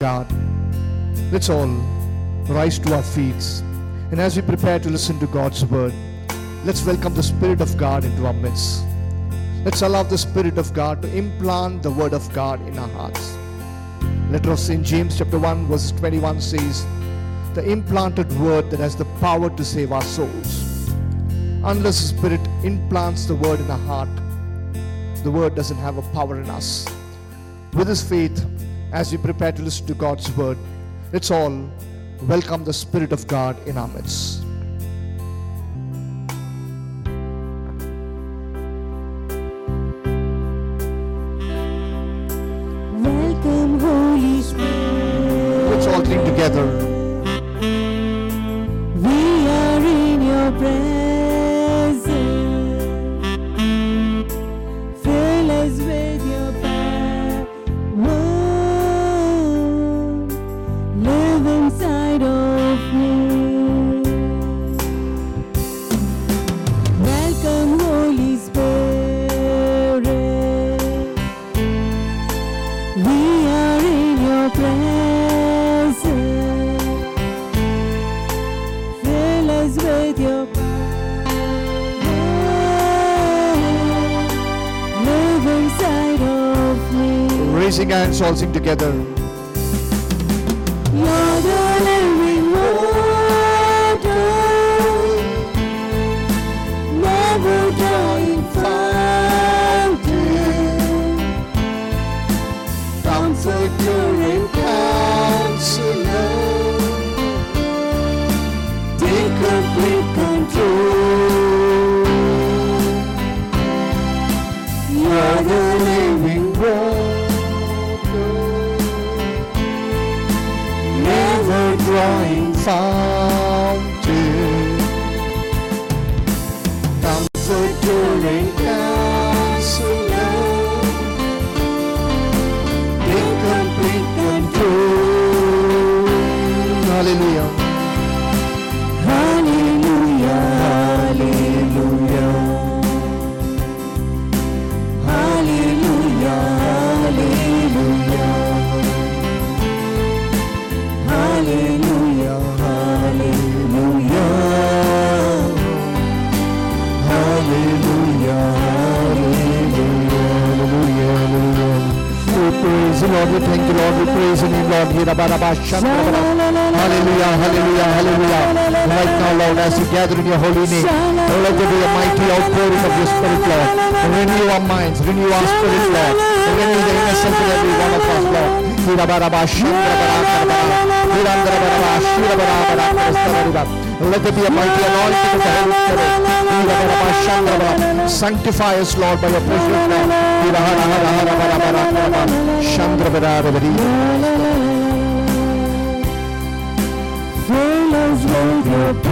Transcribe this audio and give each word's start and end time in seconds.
God. 0.00 0.32
Let's 1.30 1.50
all 1.50 1.66
rise 2.48 2.78
to 2.78 2.94
our 2.94 3.02
feet. 3.02 3.62
And 4.10 4.18
as 4.18 4.34
we 4.34 4.40
prepare 4.40 4.78
to 4.78 4.88
listen 4.88 5.18
to 5.18 5.26
God's 5.26 5.62
word, 5.66 5.92
let's 6.64 6.82
welcome 6.86 7.12
the 7.12 7.22
Spirit 7.22 7.60
of 7.60 7.76
God 7.76 8.06
into 8.06 8.24
our 8.24 8.32
midst. 8.32 8.82
Let's 9.62 9.82
allow 9.82 10.04
the 10.04 10.16
Spirit 10.16 10.56
of 10.56 10.72
God 10.72 11.02
to 11.02 11.14
implant 11.14 11.82
the 11.82 11.90
word 11.90 12.14
of 12.14 12.32
God 12.32 12.66
in 12.66 12.78
our 12.78 12.88
hearts. 12.88 13.36
Letter 14.30 14.52
of 14.52 14.58
St. 14.58 14.82
James, 14.82 15.18
chapter 15.18 15.38
1, 15.38 15.66
verse 15.66 15.92
21 15.92 16.40
says, 16.40 16.86
The 17.54 17.70
implanted 17.70 18.32
word 18.40 18.70
that 18.70 18.80
has 18.80 18.96
the 18.96 19.04
power 19.20 19.50
to 19.50 19.62
save 19.62 19.92
our 19.92 20.00
souls. 20.00 20.88
Unless 21.62 22.00
the 22.00 22.16
Spirit 22.16 22.40
implants 22.64 23.26
the 23.26 23.34
word 23.34 23.60
in 23.60 23.70
our 23.70 23.78
heart, 23.80 24.08
the 25.24 25.30
word 25.30 25.54
doesn't 25.54 25.76
have 25.76 25.98
a 25.98 26.02
power 26.14 26.40
in 26.40 26.48
us. 26.48 26.88
With 27.74 27.88
his 27.88 28.02
faith, 28.02 28.46
as 28.92 29.12
we 29.12 29.18
prepare 29.18 29.52
to 29.52 29.62
listen 29.62 29.86
to 29.86 29.94
God's 29.94 30.30
word, 30.36 30.58
let's 31.12 31.30
all 31.30 31.70
welcome 32.22 32.64
the 32.64 32.72
Spirit 32.72 33.12
of 33.12 33.26
God 33.26 33.56
in 33.66 33.78
our 33.78 33.88
midst. 33.88 34.44
Hands, 88.20 88.32
all 88.32 88.36
sing 88.36 88.52
together. 88.52 88.92
You're 90.92 91.30
Lord. 164.70 164.88
Hallelujah, 166.80 167.30
hallelujah, 167.42 167.88
hallelujah. 167.96 168.44
Right 168.90 169.12
now, 169.20 169.32
Lord, 169.40 169.58
as 169.58 169.74
we 169.78 169.84
gather 169.90 170.16
in 170.18 170.26
your 170.26 170.38
holy 170.38 170.66
name, 170.70 170.86
oh, 170.86 171.40
let 171.42 171.54
there 171.58 171.70
be 171.70 171.78
a 171.82 171.88
mighty 171.90 172.24
outpouring 172.30 172.84
of 172.86 172.92
your 172.98 173.08
spirit, 173.10 173.42
Lord. 173.50 173.68
Renew 174.10 174.46
our 174.50 174.60
minds, 174.60 174.98
renew 175.02 175.30
our 175.30 175.46
spirit, 175.46 175.84
Lord. 175.94 176.14
Renew 176.50 176.80
the 176.86 176.92
innocence 177.00 177.38
in 177.40 177.48
every 177.50 177.74
one 177.82 177.92
of 177.98 178.04
us, 178.14 178.24
Lord. 178.34 178.50
Let 184.00 184.22
there 184.24 184.32
be 184.32 184.44
a 184.46 184.50
mighty 184.50 184.82
anointing 184.88 185.34
of 185.34 185.42
the 185.44 185.50
Holy 185.60 185.74
Spirit. 185.84 186.10
Sanctify 188.08 188.74
us, 188.80 188.96
Lord, 188.96 189.20
by 189.20 189.28
your 189.28 189.40
name. 193.60 194.49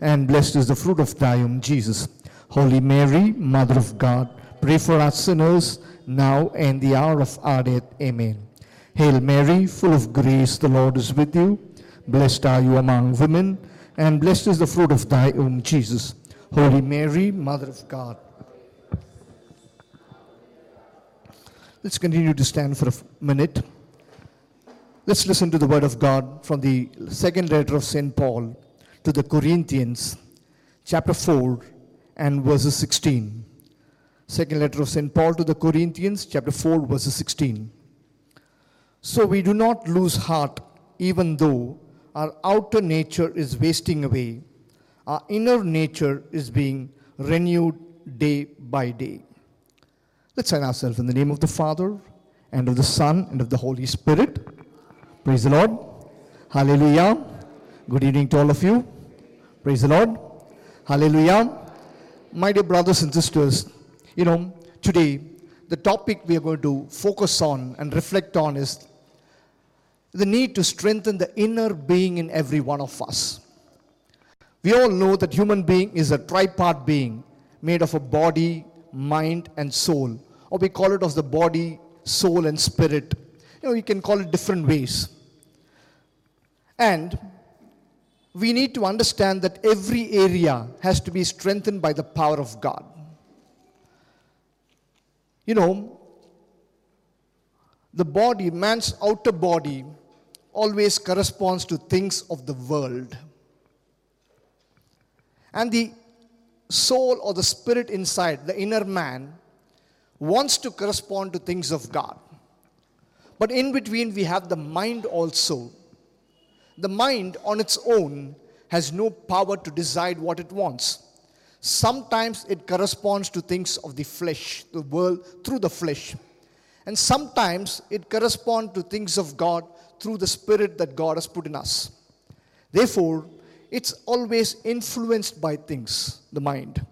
and 0.00 0.28
blessed 0.28 0.56
is 0.56 0.68
the 0.68 0.76
fruit 0.76 1.00
of 1.00 1.18
thy 1.18 1.36
womb, 1.36 1.60
Jesus. 1.60 2.08
Holy 2.48 2.80
Mary, 2.80 3.32
Mother 3.32 3.78
of 3.78 3.98
God, 3.98 4.28
pray 4.60 4.78
for 4.78 4.98
us 5.00 5.24
sinners, 5.24 5.78
now 6.06 6.50
and 6.50 6.80
the 6.80 6.94
hour 6.94 7.20
of 7.20 7.38
our 7.42 7.62
death. 7.62 7.82
Amen. 8.00 8.38
Hail 8.94 9.20
Mary, 9.20 9.66
full 9.66 9.92
of 9.92 10.12
grace, 10.12 10.58
the 10.58 10.68
Lord 10.68 10.96
is 10.96 11.12
with 11.12 11.34
you. 11.34 11.58
Blessed 12.08 12.46
are 12.46 12.60
you 12.60 12.76
among 12.76 13.16
women, 13.18 13.58
and 13.96 14.20
blessed 14.20 14.46
is 14.46 14.58
the 14.58 14.66
fruit 14.66 14.92
of 14.92 15.08
thy 15.08 15.30
womb, 15.30 15.62
Jesus. 15.62 16.14
Holy 16.52 16.80
Mary, 16.80 17.30
Mother 17.30 17.68
of 17.68 17.86
God. 17.88 18.16
Let's 21.82 21.98
continue 21.98 22.34
to 22.34 22.44
stand 22.44 22.76
for 22.76 22.88
a 22.88 22.92
minute. 23.20 23.62
Let's 25.06 25.26
listen 25.26 25.50
to 25.52 25.58
the 25.58 25.66
word 25.66 25.84
of 25.84 25.98
God 25.98 26.44
from 26.44 26.60
the 26.60 26.88
second 27.08 27.50
letter 27.50 27.76
of 27.76 27.84
St. 27.84 28.14
Paul 28.16 28.56
to 29.06 29.12
the 29.12 29.22
Corinthians, 29.22 30.16
chapter 30.84 31.14
4 31.14 31.60
and 32.16 32.42
verses 32.42 32.74
16. 32.74 33.44
Second 34.26 34.58
letter 34.58 34.82
of 34.82 34.88
St. 34.88 35.14
Paul 35.14 35.32
to 35.34 35.44
the 35.44 35.54
Corinthians, 35.54 36.26
chapter 36.26 36.50
4, 36.50 36.84
verses 36.88 37.14
16. 37.14 37.70
So 39.02 39.24
we 39.24 39.42
do 39.42 39.54
not 39.54 39.86
lose 39.86 40.16
heart, 40.16 40.58
even 40.98 41.36
though 41.36 41.78
our 42.16 42.34
outer 42.42 42.80
nature 42.80 43.32
is 43.36 43.56
wasting 43.56 44.02
away, 44.04 44.42
our 45.06 45.22
inner 45.28 45.62
nature 45.62 46.24
is 46.32 46.50
being 46.50 46.92
renewed 47.16 47.78
day 48.18 48.46
by 48.58 48.90
day. 48.90 49.24
Let's 50.34 50.50
sign 50.50 50.64
ourselves 50.64 50.98
in 50.98 51.06
the 51.06 51.14
name 51.14 51.30
of 51.30 51.38
the 51.38 51.46
Father, 51.46 51.96
and 52.50 52.68
of 52.68 52.74
the 52.74 52.82
Son, 52.82 53.28
and 53.30 53.40
of 53.40 53.50
the 53.50 53.56
Holy 53.56 53.86
Spirit. 53.86 54.44
Praise 55.22 55.44
the 55.44 55.50
Lord. 55.50 55.70
Hallelujah. 56.50 57.24
Good 57.88 58.02
evening 58.02 58.26
to 58.30 58.40
all 58.40 58.50
of 58.50 58.60
you. 58.64 58.95
Praise 59.66 59.82
the 59.82 59.88
Lord. 59.88 60.16
Hallelujah. 60.86 61.72
My 62.32 62.52
dear 62.52 62.62
brothers 62.62 63.02
and 63.02 63.12
sisters, 63.12 63.68
you 64.14 64.24
know, 64.24 64.54
today 64.80 65.20
the 65.68 65.74
topic 65.76 66.20
we 66.24 66.36
are 66.36 66.40
going 66.40 66.62
to 66.62 66.86
focus 66.88 67.42
on 67.42 67.74
and 67.80 67.92
reflect 67.92 68.36
on 68.36 68.56
is 68.56 68.86
the 70.12 70.24
need 70.24 70.54
to 70.54 70.62
strengthen 70.62 71.18
the 71.18 71.34
inner 71.34 71.74
being 71.74 72.18
in 72.18 72.30
every 72.30 72.60
one 72.60 72.80
of 72.80 73.02
us. 73.02 73.40
We 74.62 74.72
all 74.72 74.88
know 74.88 75.16
that 75.16 75.34
human 75.34 75.64
being 75.64 75.90
is 75.96 76.12
a 76.12 76.18
tripart 76.20 76.86
being 76.86 77.24
made 77.60 77.82
of 77.82 77.92
a 77.94 77.98
body, 77.98 78.64
mind, 78.92 79.48
and 79.56 79.74
soul. 79.74 80.16
Or 80.48 80.60
we 80.60 80.68
call 80.68 80.92
it 80.92 81.02
as 81.02 81.16
the 81.16 81.24
body, 81.24 81.80
soul, 82.04 82.46
and 82.46 82.60
spirit. 82.60 83.14
You 83.60 83.70
know, 83.70 83.74
you 83.74 83.82
can 83.82 84.00
call 84.00 84.20
it 84.20 84.30
different 84.30 84.64
ways. 84.64 85.08
And 86.78 87.18
we 88.36 88.52
need 88.52 88.74
to 88.74 88.84
understand 88.84 89.40
that 89.40 89.64
every 89.64 90.12
area 90.12 90.68
has 90.80 91.00
to 91.00 91.10
be 91.10 91.24
strengthened 91.24 91.80
by 91.80 91.94
the 91.94 92.02
power 92.02 92.38
of 92.38 92.60
God. 92.60 92.84
You 95.46 95.54
know, 95.54 95.98
the 97.94 98.04
body, 98.04 98.50
man's 98.50 98.94
outer 99.02 99.32
body, 99.32 99.86
always 100.52 100.98
corresponds 100.98 101.64
to 101.64 101.78
things 101.78 102.24
of 102.28 102.44
the 102.44 102.52
world. 102.52 103.16
And 105.54 105.72
the 105.72 105.92
soul 106.68 107.18
or 107.22 107.32
the 107.32 107.42
spirit 107.42 107.88
inside, 107.88 108.46
the 108.46 108.60
inner 108.60 108.84
man, 108.84 109.32
wants 110.18 110.58
to 110.58 110.70
correspond 110.70 111.32
to 111.32 111.38
things 111.38 111.70
of 111.70 111.90
God. 111.90 112.18
But 113.38 113.50
in 113.50 113.72
between, 113.72 114.12
we 114.14 114.24
have 114.24 114.50
the 114.50 114.56
mind 114.56 115.06
also. 115.06 115.70
The 116.78 116.88
mind 116.88 117.36
on 117.44 117.60
its 117.60 117.78
own 117.86 118.36
has 118.68 118.92
no 118.92 119.10
power 119.10 119.56
to 119.56 119.70
decide 119.70 120.18
what 120.18 120.40
it 120.40 120.50
wants. 120.52 121.02
Sometimes 121.60 122.44
it 122.48 122.66
corresponds 122.66 123.30
to 123.30 123.40
things 123.40 123.76
of 123.78 123.96
the 123.96 124.02
flesh, 124.02 124.64
the 124.72 124.82
world, 124.82 125.44
through 125.44 125.60
the 125.60 125.70
flesh. 125.70 126.14
And 126.84 126.96
sometimes 126.96 127.82
it 127.90 128.08
corresponds 128.08 128.72
to 128.74 128.82
things 128.82 129.18
of 129.18 129.36
God 129.36 129.64
through 129.98 130.18
the 130.18 130.26
spirit 130.26 130.78
that 130.78 130.94
God 130.94 131.16
has 131.16 131.26
put 131.26 131.46
in 131.46 131.56
us. 131.56 131.90
Therefore, 132.70 133.26
it's 133.70 133.92
always 134.06 134.56
influenced 134.64 135.40
by 135.40 135.56
things, 135.56 136.20
the 136.32 136.40
mind. 136.40 136.84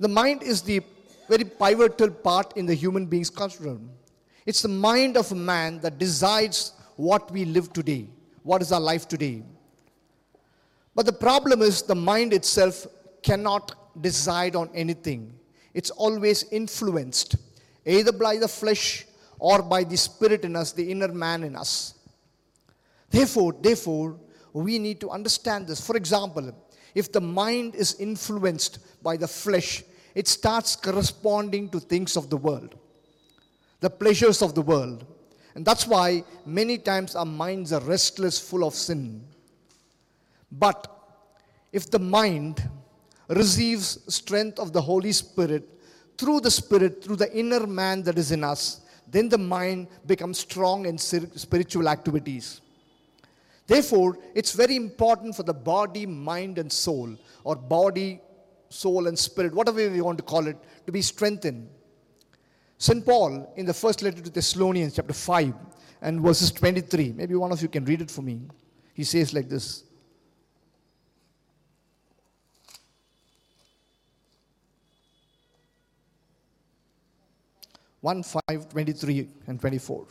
The 0.00 0.08
mind 0.08 0.42
is 0.42 0.62
the 0.62 0.80
very 1.28 1.44
pivotal 1.44 2.10
part 2.10 2.56
in 2.56 2.66
the 2.66 2.74
human 2.74 3.06
being's 3.06 3.30
construction. 3.30 3.88
It's 4.46 4.62
the 4.62 4.68
mind 4.68 5.16
of 5.16 5.30
a 5.32 5.36
man 5.36 5.80
that 5.80 5.98
decides 5.98 6.72
what 6.96 7.30
we 7.30 7.44
live 7.44 7.72
today, 7.72 8.06
what 8.42 8.62
is 8.62 8.72
our 8.72 8.80
life 8.80 9.08
today. 9.08 9.42
But 10.94 11.06
the 11.06 11.12
problem 11.12 11.62
is 11.62 11.82
the 11.82 11.94
mind 11.94 12.32
itself 12.32 12.86
cannot 13.22 13.74
decide 14.00 14.54
on 14.54 14.70
anything. 14.74 15.34
It's 15.72 15.90
always 15.90 16.44
influenced 16.52 17.36
either 17.84 18.12
by 18.12 18.36
the 18.36 18.48
flesh 18.48 19.06
or 19.38 19.62
by 19.62 19.84
the 19.84 19.96
spirit 19.96 20.44
in 20.44 20.56
us, 20.56 20.72
the 20.72 20.88
inner 20.90 21.08
man 21.08 21.42
in 21.42 21.56
us. 21.56 21.94
Therefore, 23.10 23.54
therefore, 23.60 24.18
we 24.52 24.78
need 24.78 25.00
to 25.00 25.10
understand 25.10 25.66
this. 25.66 25.84
For 25.84 25.96
example, 25.96 26.54
if 26.94 27.10
the 27.10 27.20
mind 27.20 27.74
is 27.74 27.94
influenced 27.98 28.78
by 29.02 29.16
the 29.16 29.26
flesh, 29.26 29.82
it 30.14 30.28
starts 30.28 30.76
corresponding 30.76 31.68
to 31.70 31.80
things 31.80 32.16
of 32.16 32.30
the 32.30 32.36
world, 32.36 32.76
the 33.80 33.90
pleasures 33.90 34.42
of 34.42 34.54
the 34.54 34.62
world. 34.62 35.04
And 35.54 35.64
that's 35.64 35.86
why 35.86 36.24
many 36.44 36.78
times 36.78 37.14
our 37.14 37.24
minds 37.24 37.72
are 37.72 37.80
restless, 37.80 38.38
full 38.38 38.64
of 38.64 38.74
sin. 38.74 39.24
But 40.50 40.90
if 41.72 41.90
the 41.90 41.98
mind 41.98 42.68
receives 43.28 43.98
strength 44.12 44.58
of 44.58 44.72
the 44.72 44.80
Holy 44.80 45.12
Spirit 45.12 45.68
through 46.18 46.40
the 46.40 46.50
Spirit, 46.50 47.02
through 47.02 47.16
the 47.16 47.32
inner 47.36 47.66
man 47.66 48.02
that 48.02 48.18
is 48.18 48.32
in 48.32 48.44
us, 48.44 48.80
then 49.08 49.28
the 49.28 49.38
mind 49.38 49.88
becomes 50.06 50.38
strong 50.40 50.86
in 50.86 50.98
spiritual 50.98 51.88
activities. 51.88 52.60
Therefore, 53.66 54.18
it's 54.34 54.52
very 54.52 54.76
important 54.76 55.34
for 55.34 55.42
the 55.42 55.54
body, 55.54 56.04
mind, 56.04 56.58
and 56.58 56.70
soul, 56.70 57.16
or 57.44 57.56
body, 57.56 58.20
soul, 58.68 59.06
and 59.06 59.18
spirit, 59.18 59.54
whatever 59.54 59.88
we 59.88 60.00
want 60.00 60.18
to 60.18 60.24
call 60.24 60.46
it, 60.46 60.56
to 60.86 60.92
be 60.92 61.00
strengthened. 61.00 61.68
St. 62.78 63.04
Paul, 63.04 63.52
in 63.56 63.66
the 63.66 63.74
first 63.74 64.02
letter 64.02 64.20
to 64.20 64.30
Thessalonians, 64.30 64.96
chapter 64.96 65.12
5, 65.12 65.54
and 66.02 66.20
verses 66.20 66.52
23, 66.52 67.12
maybe 67.12 67.34
one 67.34 67.50
of 67.50 67.62
you 67.62 67.68
can 67.68 67.84
read 67.84 68.02
it 68.02 68.10
for 68.10 68.22
me. 68.22 68.42
He 68.92 69.04
says 69.04 69.32
like 69.32 69.48
this 69.48 69.84
1 78.00 78.22
5, 78.22 78.68
23, 78.68 79.28
and 79.46 79.58
24. 79.58 80.06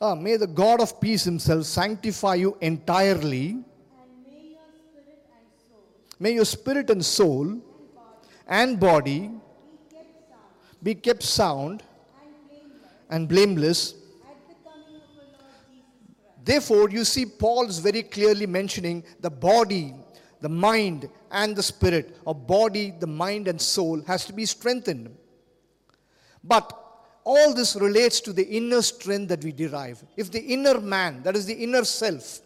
Ah, 0.00 0.14
may 0.14 0.36
the 0.36 0.46
God 0.46 0.80
of 0.80 1.00
peace 1.00 1.24
himself 1.24 1.64
sanctify 1.64 2.34
you 2.34 2.56
entirely. 2.60 3.64
May 6.18 6.32
your 6.32 6.44
spirit 6.44 6.90
and 6.90 7.04
soul 7.04 7.60
and 8.46 8.78
body 8.78 9.30
be 10.82 10.94
kept 10.94 11.22
sound 11.22 11.82
and 13.10 13.28
blameless 13.28 13.94
Therefore, 16.44 16.90
you 16.90 17.04
see, 17.04 17.24
Paul 17.24 17.68
is 17.68 17.78
very 17.78 18.02
clearly 18.02 18.46
mentioning 18.46 19.02
the 19.20 19.30
body, 19.30 19.94
the 20.42 20.48
mind, 20.48 21.08
and 21.30 21.56
the 21.56 21.62
spirit. 21.62 22.18
A 22.26 22.34
body, 22.34 22.92
the 22.98 23.06
mind, 23.06 23.48
and 23.48 23.58
soul 23.60 24.02
has 24.02 24.26
to 24.26 24.32
be 24.34 24.44
strengthened. 24.44 25.16
But 26.42 26.70
all 27.24 27.54
this 27.54 27.76
relates 27.76 28.20
to 28.20 28.34
the 28.34 28.46
inner 28.46 28.82
strength 28.82 29.28
that 29.28 29.42
we 29.42 29.52
derive. 29.52 30.04
If 30.18 30.30
the 30.30 30.40
inner 30.40 30.78
man, 30.78 31.22
that 31.22 31.34
is 31.34 31.46
the 31.46 31.54
inner 31.54 31.84
self, 31.84 32.40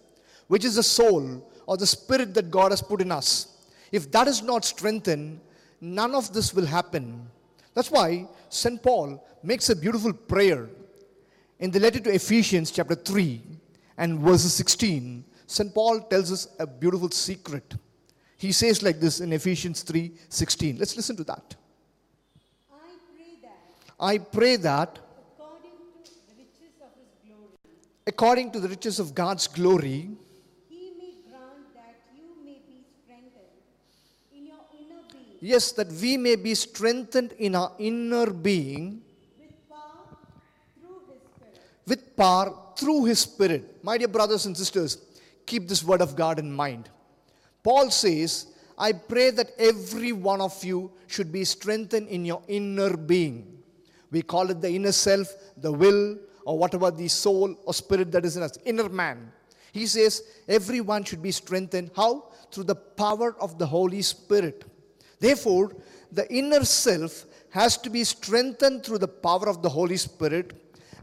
which 0.47 0.65
is 0.65 0.77
the 0.77 0.85
soul 0.85 1.51
or 1.67 1.77
the 1.77 1.87
spirit 1.87 2.35
that 2.35 2.53
God 2.53 2.71
has 2.71 2.81
put 2.81 3.03
in 3.03 3.11
us, 3.11 3.58
if 3.93 4.11
that 4.13 4.29
is 4.29 4.43
not 4.43 4.65
strengthened, 4.65 5.41
none 5.81 6.15
of 6.15 6.33
this 6.33 6.55
will 6.55 6.67
happen. 6.67 7.29
That's 7.75 7.91
why 7.91 8.27
St. 8.49 8.83
Paul 8.83 9.25
makes 9.43 9.71
a 9.71 9.77
beautiful 9.77 10.13
prayer 10.13 10.69
in 11.61 11.71
the 11.73 11.81
letter 11.81 11.99
to 12.01 12.11
Ephesians, 12.15 12.71
chapter 12.71 12.95
3 12.95 13.43
and 13.97 14.21
verses 14.21 14.55
16, 14.55 15.25
St. 15.47 15.75
Paul 15.75 16.01
tells 16.03 16.31
us 16.31 16.49
a 16.59 16.67
beautiful 16.67 17.11
secret. 17.11 17.75
He 18.37 18.53
says 18.53 18.83
like 18.83 19.01
this 19.01 19.21
in 19.21 19.33
Ephesians 19.33 19.83
3 19.83 20.13
16. 20.29 20.79
Let's 20.79 20.97
listen 20.97 21.17
to 21.17 21.25
that. 21.25 21.57
I 22.71 22.77
pray 23.17 23.35
that 23.43 23.59
I 23.99 24.19
pray 24.19 24.57
that 24.57 24.99
according 25.37 25.73
to 26.05 26.11
the 26.29 26.37
riches 26.37 26.75
of 26.81 26.91
his 26.97 27.11
glory, 27.27 27.51
according 28.07 28.51
to 28.53 28.61
the 28.61 28.69
riches 28.69 29.01
of 29.01 29.15
God's 29.15 29.49
glory, 29.49 30.11
yes, 35.41 35.73
that 35.73 35.89
we 35.89 36.17
may 36.17 36.37
be 36.37 36.55
strengthened 36.55 37.33
in 37.39 37.55
our 37.55 37.73
inner 37.79 38.31
being 38.31 39.03
with 41.87 42.17
power 42.17 42.55
through 42.77 43.07
his 43.07 43.21
spirit. 43.21 43.83
My 43.83 43.97
dear 43.99 44.09
brothers 44.09 44.47
and 44.47 44.57
sisters, 44.57 44.99
keep 45.47 45.67
this 45.69 45.83
word 45.83 46.03
of 46.03 46.15
God 46.15 46.39
in 46.39 46.53
mind. 46.53 46.91
Paul 47.63 47.91
says, 47.91 48.47
I 48.77 48.93
pray 48.93 49.31
that 49.31 49.51
every 49.59 50.13
one 50.13 50.41
of 50.41 50.63
you 50.65 50.93
should 51.07 51.33
be 51.33 51.45
strengthened 51.45 52.09
in 52.09 52.25
your 52.25 52.43
inner 52.47 52.97
being. 52.97 53.59
We 54.11 54.23
call 54.23 54.51
it 54.51 54.61
the 54.61 54.71
inner 54.71 54.93
self, 54.93 55.29
the 55.57 55.73
will, 55.73 56.19
or 56.45 56.59
whatever 56.59 56.91
the 56.91 57.09
soul 57.09 57.55
or 57.65 57.75
spirit 57.75 58.13
that 58.13 58.25
is 58.25 58.37
in 58.37 58.43
us, 58.43 58.57
inner 58.65 58.89
man. 58.89 59.33
He 59.73 59.87
says 59.87 60.23
everyone 60.49 61.05
should 61.05 61.23
be 61.23 61.31
strengthened. 61.31 61.91
How? 61.95 62.31
Through 62.51 62.65
the 62.65 62.75
power 62.75 63.37
of 63.41 63.59
the 63.59 63.67
Holy 63.67 64.01
Spirit. 64.03 64.65
Therefore, 65.21 65.73
the 66.13 66.31
inner 66.33 66.65
self 66.65 67.27
has 67.51 67.77
to 67.79 67.91
be 67.91 68.05
strengthened 68.05 68.85
through 68.85 68.99
the 68.99 69.09
power 69.09 69.49
of 69.49 69.63
the 69.63 69.69
Holy 69.69 69.97
Spirit 69.97 70.53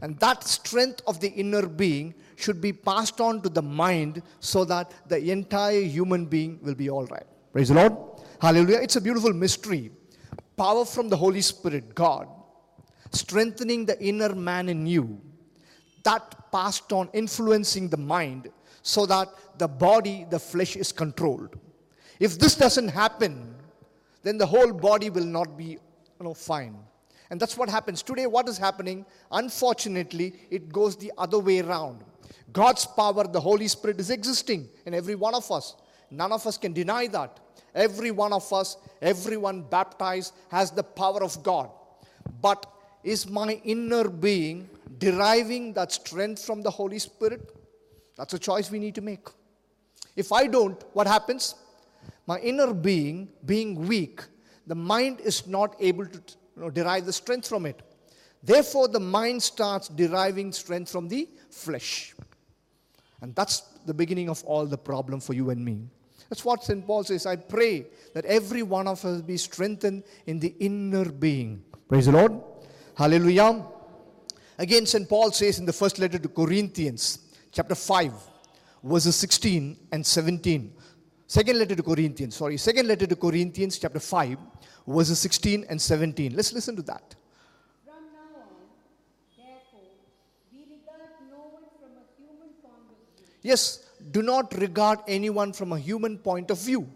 and 0.02 0.18
that 0.20 0.44
strength 0.44 1.00
of 1.06 1.20
the 1.20 1.28
inner 1.30 1.66
being 1.66 2.14
should 2.36 2.60
be 2.60 2.72
passed 2.72 3.20
on 3.20 3.40
to 3.42 3.48
the 3.48 3.62
mind 3.62 4.22
so 4.40 4.64
that 4.64 4.92
the 5.08 5.30
entire 5.30 5.80
human 5.80 6.26
being 6.26 6.58
will 6.62 6.74
be 6.74 6.90
all 6.90 7.06
right. 7.06 7.26
Praise 7.52 7.68
the 7.68 7.74
Lord. 7.74 7.94
Hallelujah. 8.40 8.78
It's 8.78 8.96
a 8.96 9.00
beautiful 9.00 9.32
mystery. 9.32 9.90
Power 10.56 10.84
from 10.84 11.08
the 11.08 11.16
Holy 11.16 11.40
Spirit, 11.40 11.94
God, 11.94 12.28
strengthening 13.10 13.86
the 13.86 14.02
inner 14.02 14.34
man 14.34 14.68
in 14.68 14.86
you. 14.86 15.20
That 16.04 16.52
passed 16.52 16.92
on, 16.92 17.08
influencing 17.12 17.88
the 17.88 17.96
mind 17.96 18.50
so 18.82 19.06
that 19.06 19.28
the 19.58 19.66
body, 19.66 20.26
the 20.30 20.38
flesh 20.38 20.76
is 20.76 20.92
controlled. 20.92 21.58
If 22.20 22.38
this 22.38 22.54
doesn't 22.54 22.88
happen, 22.88 23.55
then 24.26 24.38
the 24.38 24.46
whole 24.46 24.72
body 24.72 25.08
will 25.08 25.24
not 25.24 25.56
be 25.56 25.64
you 25.64 25.78
know, 26.20 26.34
fine. 26.34 26.76
And 27.30 27.40
that's 27.40 27.56
what 27.56 27.68
happens. 27.68 28.02
Today, 28.02 28.26
what 28.26 28.48
is 28.48 28.58
happening? 28.58 29.06
Unfortunately, 29.30 30.34
it 30.50 30.72
goes 30.72 30.96
the 30.96 31.12
other 31.16 31.38
way 31.38 31.60
around. 31.60 32.02
God's 32.52 32.86
power, 32.86 33.28
the 33.28 33.40
Holy 33.40 33.68
Spirit, 33.68 34.00
is 34.00 34.10
existing 34.10 34.68
in 34.84 34.94
every 34.94 35.14
one 35.14 35.34
of 35.34 35.48
us. 35.52 35.76
None 36.10 36.32
of 36.32 36.44
us 36.44 36.58
can 36.58 36.72
deny 36.72 37.06
that. 37.08 37.38
Every 37.72 38.10
one 38.10 38.32
of 38.32 38.52
us, 38.52 38.78
everyone 39.00 39.62
baptized 39.62 40.34
has 40.50 40.72
the 40.72 40.82
power 40.82 41.22
of 41.22 41.40
God. 41.44 41.70
But 42.40 42.66
is 43.04 43.28
my 43.28 43.60
inner 43.62 44.08
being 44.08 44.68
deriving 44.98 45.72
that 45.74 45.92
strength 45.92 46.44
from 46.44 46.62
the 46.62 46.70
Holy 46.70 46.98
Spirit? 46.98 47.54
That's 48.16 48.34
a 48.34 48.38
choice 48.40 48.72
we 48.72 48.80
need 48.80 48.96
to 48.96 49.02
make. 49.02 49.28
If 50.16 50.32
I 50.32 50.48
don't, 50.48 50.82
what 50.94 51.06
happens? 51.06 51.54
My 52.26 52.38
inner 52.38 52.74
being, 52.74 53.28
being 53.44 53.86
weak, 53.86 54.22
the 54.66 54.74
mind 54.74 55.20
is 55.20 55.46
not 55.46 55.76
able 55.78 56.06
to 56.06 56.20
you 56.56 56.62
know, 56.62 56.70
derive 56.70 57.06
the 57.06 57.12
strength 57.12 57.48
from 57.48 57.66
it. 57.66 57.82
Therefore, 58.42 58.88
the 58.88 59.00
mind 59.00 59.42
starts 59.42 59.88
deriving 59.88 60.52
strength 60.52 60.90
from 60.90 61.08
the 61.08 61.28
flesh. 61.50 62.14
And 63.20 63.34
that's 63.34 63.60
the 63.86 63.94
beginning 63.94 64.28
of 64.28 64.42
all 64.44 64.66
the 64.66 64.78
problem 64.78 65.20
for 65.20 65.32
you 65.32 65.50
and 65.50 65.64
me. 65.64 65.88
That's 66.28 66.44
what 66.44 66.64
St. 66.64 66.84
Paul 66.86 67.04
says. 67.04 67.26
I 67.26 67.36
pray 67.36 67.86
that 68.14 68.24
every 68.24 68.62
one 68.62 68.88
of 68.88 69.04
us 69.04 69.22
be 69.22 69.36
strengthened 69.36 70.02
in 70.26 70.40
the 70.40 70.54
inner 70.58 71.04
being. 71.04 71.62
Praise 71.88 72.06
the 72.06 72.12
Lord. 72.12 72.40
Hallelujah. 72.96 73.64
Again, 74.58 74.86
St. 74.86 75.08
Paul 75.08 75.30
says 75.30 75.58
in 75.58 75.66
the 75.66 75.72
first 75.72 75.98
letter 75.98 76.18
to 76.18 76.28
Corinthians, 76.28 77.18
chapter 77.52 77.74
5, 77.74 78.12
verses 78.82 79.14
16 79.16 79.76
and 79.92 80.04
17. 80.04 80.72
Second 81.28 81.58
letter 81.58 81.74
to 81.74 81.82
Corinthians, 81.82 82.36
sorry, 82.36 82.56
second 82.56 82.86
letter 82.86 83.06
to 83.06 83.16
Corinthians, 83.16 83.78
chapter 83.80 83.98
5, 83.98 84.38
verses 84.86 85.18
16 85.18 85.66
and 85.68 85.80
17. 85.80 86.36
Let's 86.36 86.52
listen 86.52 86.76
to 86.76 86.82
that. 86.82 87.16
From 87.84 87.94
now 88.14 88.42
on, 88.42 88.54
therefore, 89.36 89.90
we 90.52 90.60
regard 90.70 91.10
no 91.28 91.50
one 91.50 91.66
from 91.80 91.98
a 91.98 92.04
human 92.16 92.54
point 92.62 92.86
of 92.88 92.96
view. 93.18 93.26
Yes, 93.42 93.86
do 94.12 94.22
not 94.22 94.54
regard 94.54 95.00
anyone 95.08 95.52
from 95.52 95.72
a 95.72 95.78
human 95.80 96.16
point 96.16 96.52
of 96.52 96.60
view. 96.60 96.88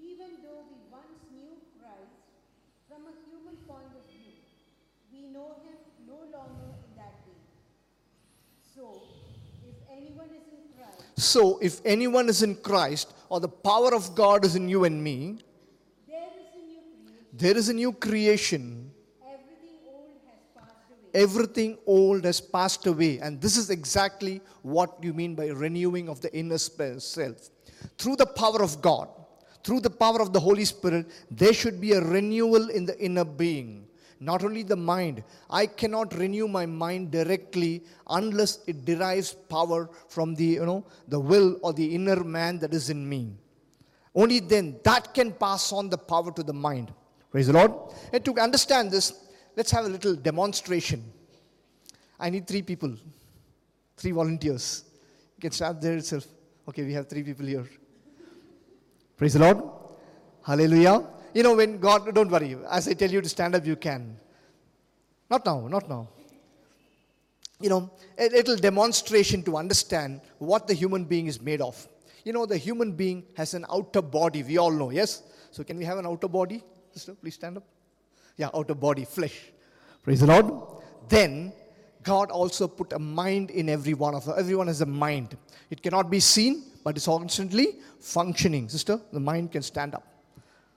Even 0.00 0.38
though 0.44 0.62
we 0.70 0.78
once 0.88 1.18
knew 1.34 1.58
Christ 1.80 2.14
from 2.86 3.02
a 3.10 3.14
human 3.26 3.56
point 3.66 3.90
of 3.90 4.06
view, 4.06 4.38
we 5.12 5.26
know 5.32 5.56
him 5.66 5.82
no 6.06 6.14
longer 6.30 6.70
in 6.78 6.94
that 6.94 7.18
way. 7.26 7.42
So, 8.72 9.02
if 9.66 9.74
anyone 9.90 10.30
is 10.30 10.46
in 10.46 10.62
Christ, 10.78 11.02
So, 11.16 11.58
if 11.60 11.80
anyone 11.84 12.28
is 12.28 12.42
in 12.44 12.54
Christ, 12.54 13.14
or 13.32 13.40
the 13.40 13.48
power 13.48 13.94
of 13.94 14.14
God 14.14 14.44
is 14.44 14.56
in 14.56 14.68
you 14.68 14.84
and 14.84 15.02
me, 15.02 15.38
there 16.06 16.26
is 16.36 16.50
a 16.50 16.52
new 16.52 16.82
creation. 16.92 17.38
there 17.38 17.56
is 17.56 17.68
a 17.70 17.72
new 17.72 17.92
creation. 17.94 18.90
Everything 19.24 19.78
old 19.88 20.20
has 20.26 20.42
passed 20.54 20.90
away. 20.90 21.22
Everything 21.24 21.78
old 21.86 22.24
has 22.26 22.40
passed 22.42 22.86
away. 22.86 23.20
And 23.20 23.40
this 23.40 23.56
is 23.56 23.70
exactly 23.70 24.42
what 24.60 25.02
you 25.02 25.14
mean 25.14 25.34
by 25.34 25.46
renewing 25.46 26.10
of 26.10 26.20
the 26.20 26.30
inner 26.36 26.58
self. 26.58 27.48
Through 27.96 28.16
the 28.16 28.26
power 28.26 28.62
of 28.62 28.82
God, 28.82 29.08
through 29.64 29.80
the 29.80 29.94
power 30.04 30.20
of 30.20 30.34
the 30.34 30.40
Holy 30.40 30.66
Spirit, 30.66 31.06
there 31.30 31.54
should 31.54 31.80
be 31.80 31.92
a 31.92 32.02
renewal 32.02 32.68
in 32.68 32.84
the 32.84 32.98
inner 32.98 33.24
being. 33.24 33.86
Not 34.22 34.44
only 34.44 34.62
the 34.62 34.76
mind. 34.76 35.24
I 35.50 35.66
cannot 35.66 36.14
renew 36.16 36.46
my 36.46 36.64
mind 36.64 37.10
directly 37.10 37.82
unless 38.08 38.60
it 38.68 38.84
derives 38.84 39.32
power 39.32 39.90
from 40.08 40.36
the, 40.36 40.44
you 40.44 40.64
know, 40.64 40.84
the 41.08 41.18
will 41.18 41.58
or 41.62 41.72
the 41.72 41.92
inner 41.92 42.22
man 42.22 42.60
that 42.60 42.72
is 42.72 42.88
in 42.88 43.08
me. 43.08 43.32
Only 44.14 44.38
then 44.38 44.78
that 44.84 45.12
can 45.12 45.32
pass 45.32 45.72
on 45.72 45.88
the 45.88 45.98
power 45.98 46.30
to 46.30 46.42
the 46.44 46.52
mind. 46.52 46.92
Praise 47.32 47.48
the 47.48 47.54
Lord. 47.54 47.72
And 48.12 48.24
to 48.24 48.38
understand 48.38 48.92
this, 48.92 49.12
let's 49.56 49.72
have 49.72 49.86
a 49.86 49.88
little 49.88 50.14
demonstration. 50.14 51.02
I 52.20 52.30
need 52.30 52.46
three 52.46 52.62
people, 52.62 52.94
three 53.96 54.12
volunteers. 54.12 54.84
You 55.36 55.40
can 55.40 55.50
stand 55.50 55.82
there 55.82 55.96
itself. 55.96 56.26
Okay, 56.68 56.84
we 56.84 56.92
have 56.92 57.08
three 57.08 57.24
people 57.24 57.46
here. 57.46 57.68
Praise 59.16 59.32
the 59.32 59.40
Lord. 59.40 59.64
Hallelujah. 60.46 61.06
You 61.34 61.42
know, 61.42 61.54
when 61.54 61.78
God, 61.78 62.14
don't 62.14 62.30
worry, 62.30 62.56
as 62.70 62.88
I 62.88 62.94
tell 62.94 63.10
you 63.10 63.20
to 63.20 63.28
stand 63.28 63.54
up, 63.54 63.66
you 63.66 63.76
can. 63.76 64.16
Not 65.30 65.46
now, 65.46 65.66
not 65.66 65.88
now. 65.88 66.08
You 67.60 67.70
know, 67.70 67.90
a 68.18 68.28
little 68.28 68.56
demonstration 68.56 69.42
to 69.44 69.56
understand 69.56 70.20
what 70.38 70.66
the 70.66 70.74
human 70.74 71.04
being 71.04 71.26
is 71.26 71.40
made 71.40 71.60
of. 71.60 71.88
You 72.24 72.32
know, 72.32 72.44
the 72.44 72.58
human 72.58 72.92
being 72.92 73.24
has 73.36 73.54
an 73.54 73.64
outer 73.70 74.02
body, 74.02 74.42
we 74.42 74.58
all 74.58 74.70
know, 74.70 74.90
yes? 74.90 75.22
So, 75.50 75.64
can 75.64 75.78
we 75.78 75.84
have 75.84 75.98
an 75.98 76.06
outer 76.06 76.28
body? 76.28 76.62
Sister, 76.92 77.14
please 77.14 77.34
stand 77.34 77.56
up. 77.56 77.64
Yeah, 78.36 78.50
outer 78.54 78.74
body, 78.74 79.04
flesh. 79.04 79.52
Praise 80.02 80.20
the 80.20 80.26
Lord. 80.26 80.82
Then, 81.08 81.52
God 82.02 82.30
also 82.30 82.68
put 82.68 82.92
a 82.92 82.98
mind 82.98 83.50
in 83.50 83.68
every 83.68 83.94
one 83.94 84.14
of 84.14 84.28
us. 84.28 84.38
Everyone 84.38 84.66
has 84.66 84.80
a 84.80 84.86
mind. 84.86 85.36
It 85.70 85.82
cannot 85.82 86.10
be 86.10 86.20
seen, 86.20 86.64
but 86.84 86.96
it's 86.96 87.06
constantly 87.06 87.78
functioning. 88.00 88.68
Sister, 88.68 89.00
the 89.12 89.20
mind 89.20 89.52
can 89.52 89.62
stand 89.62 89.94
up. 89.94 90.06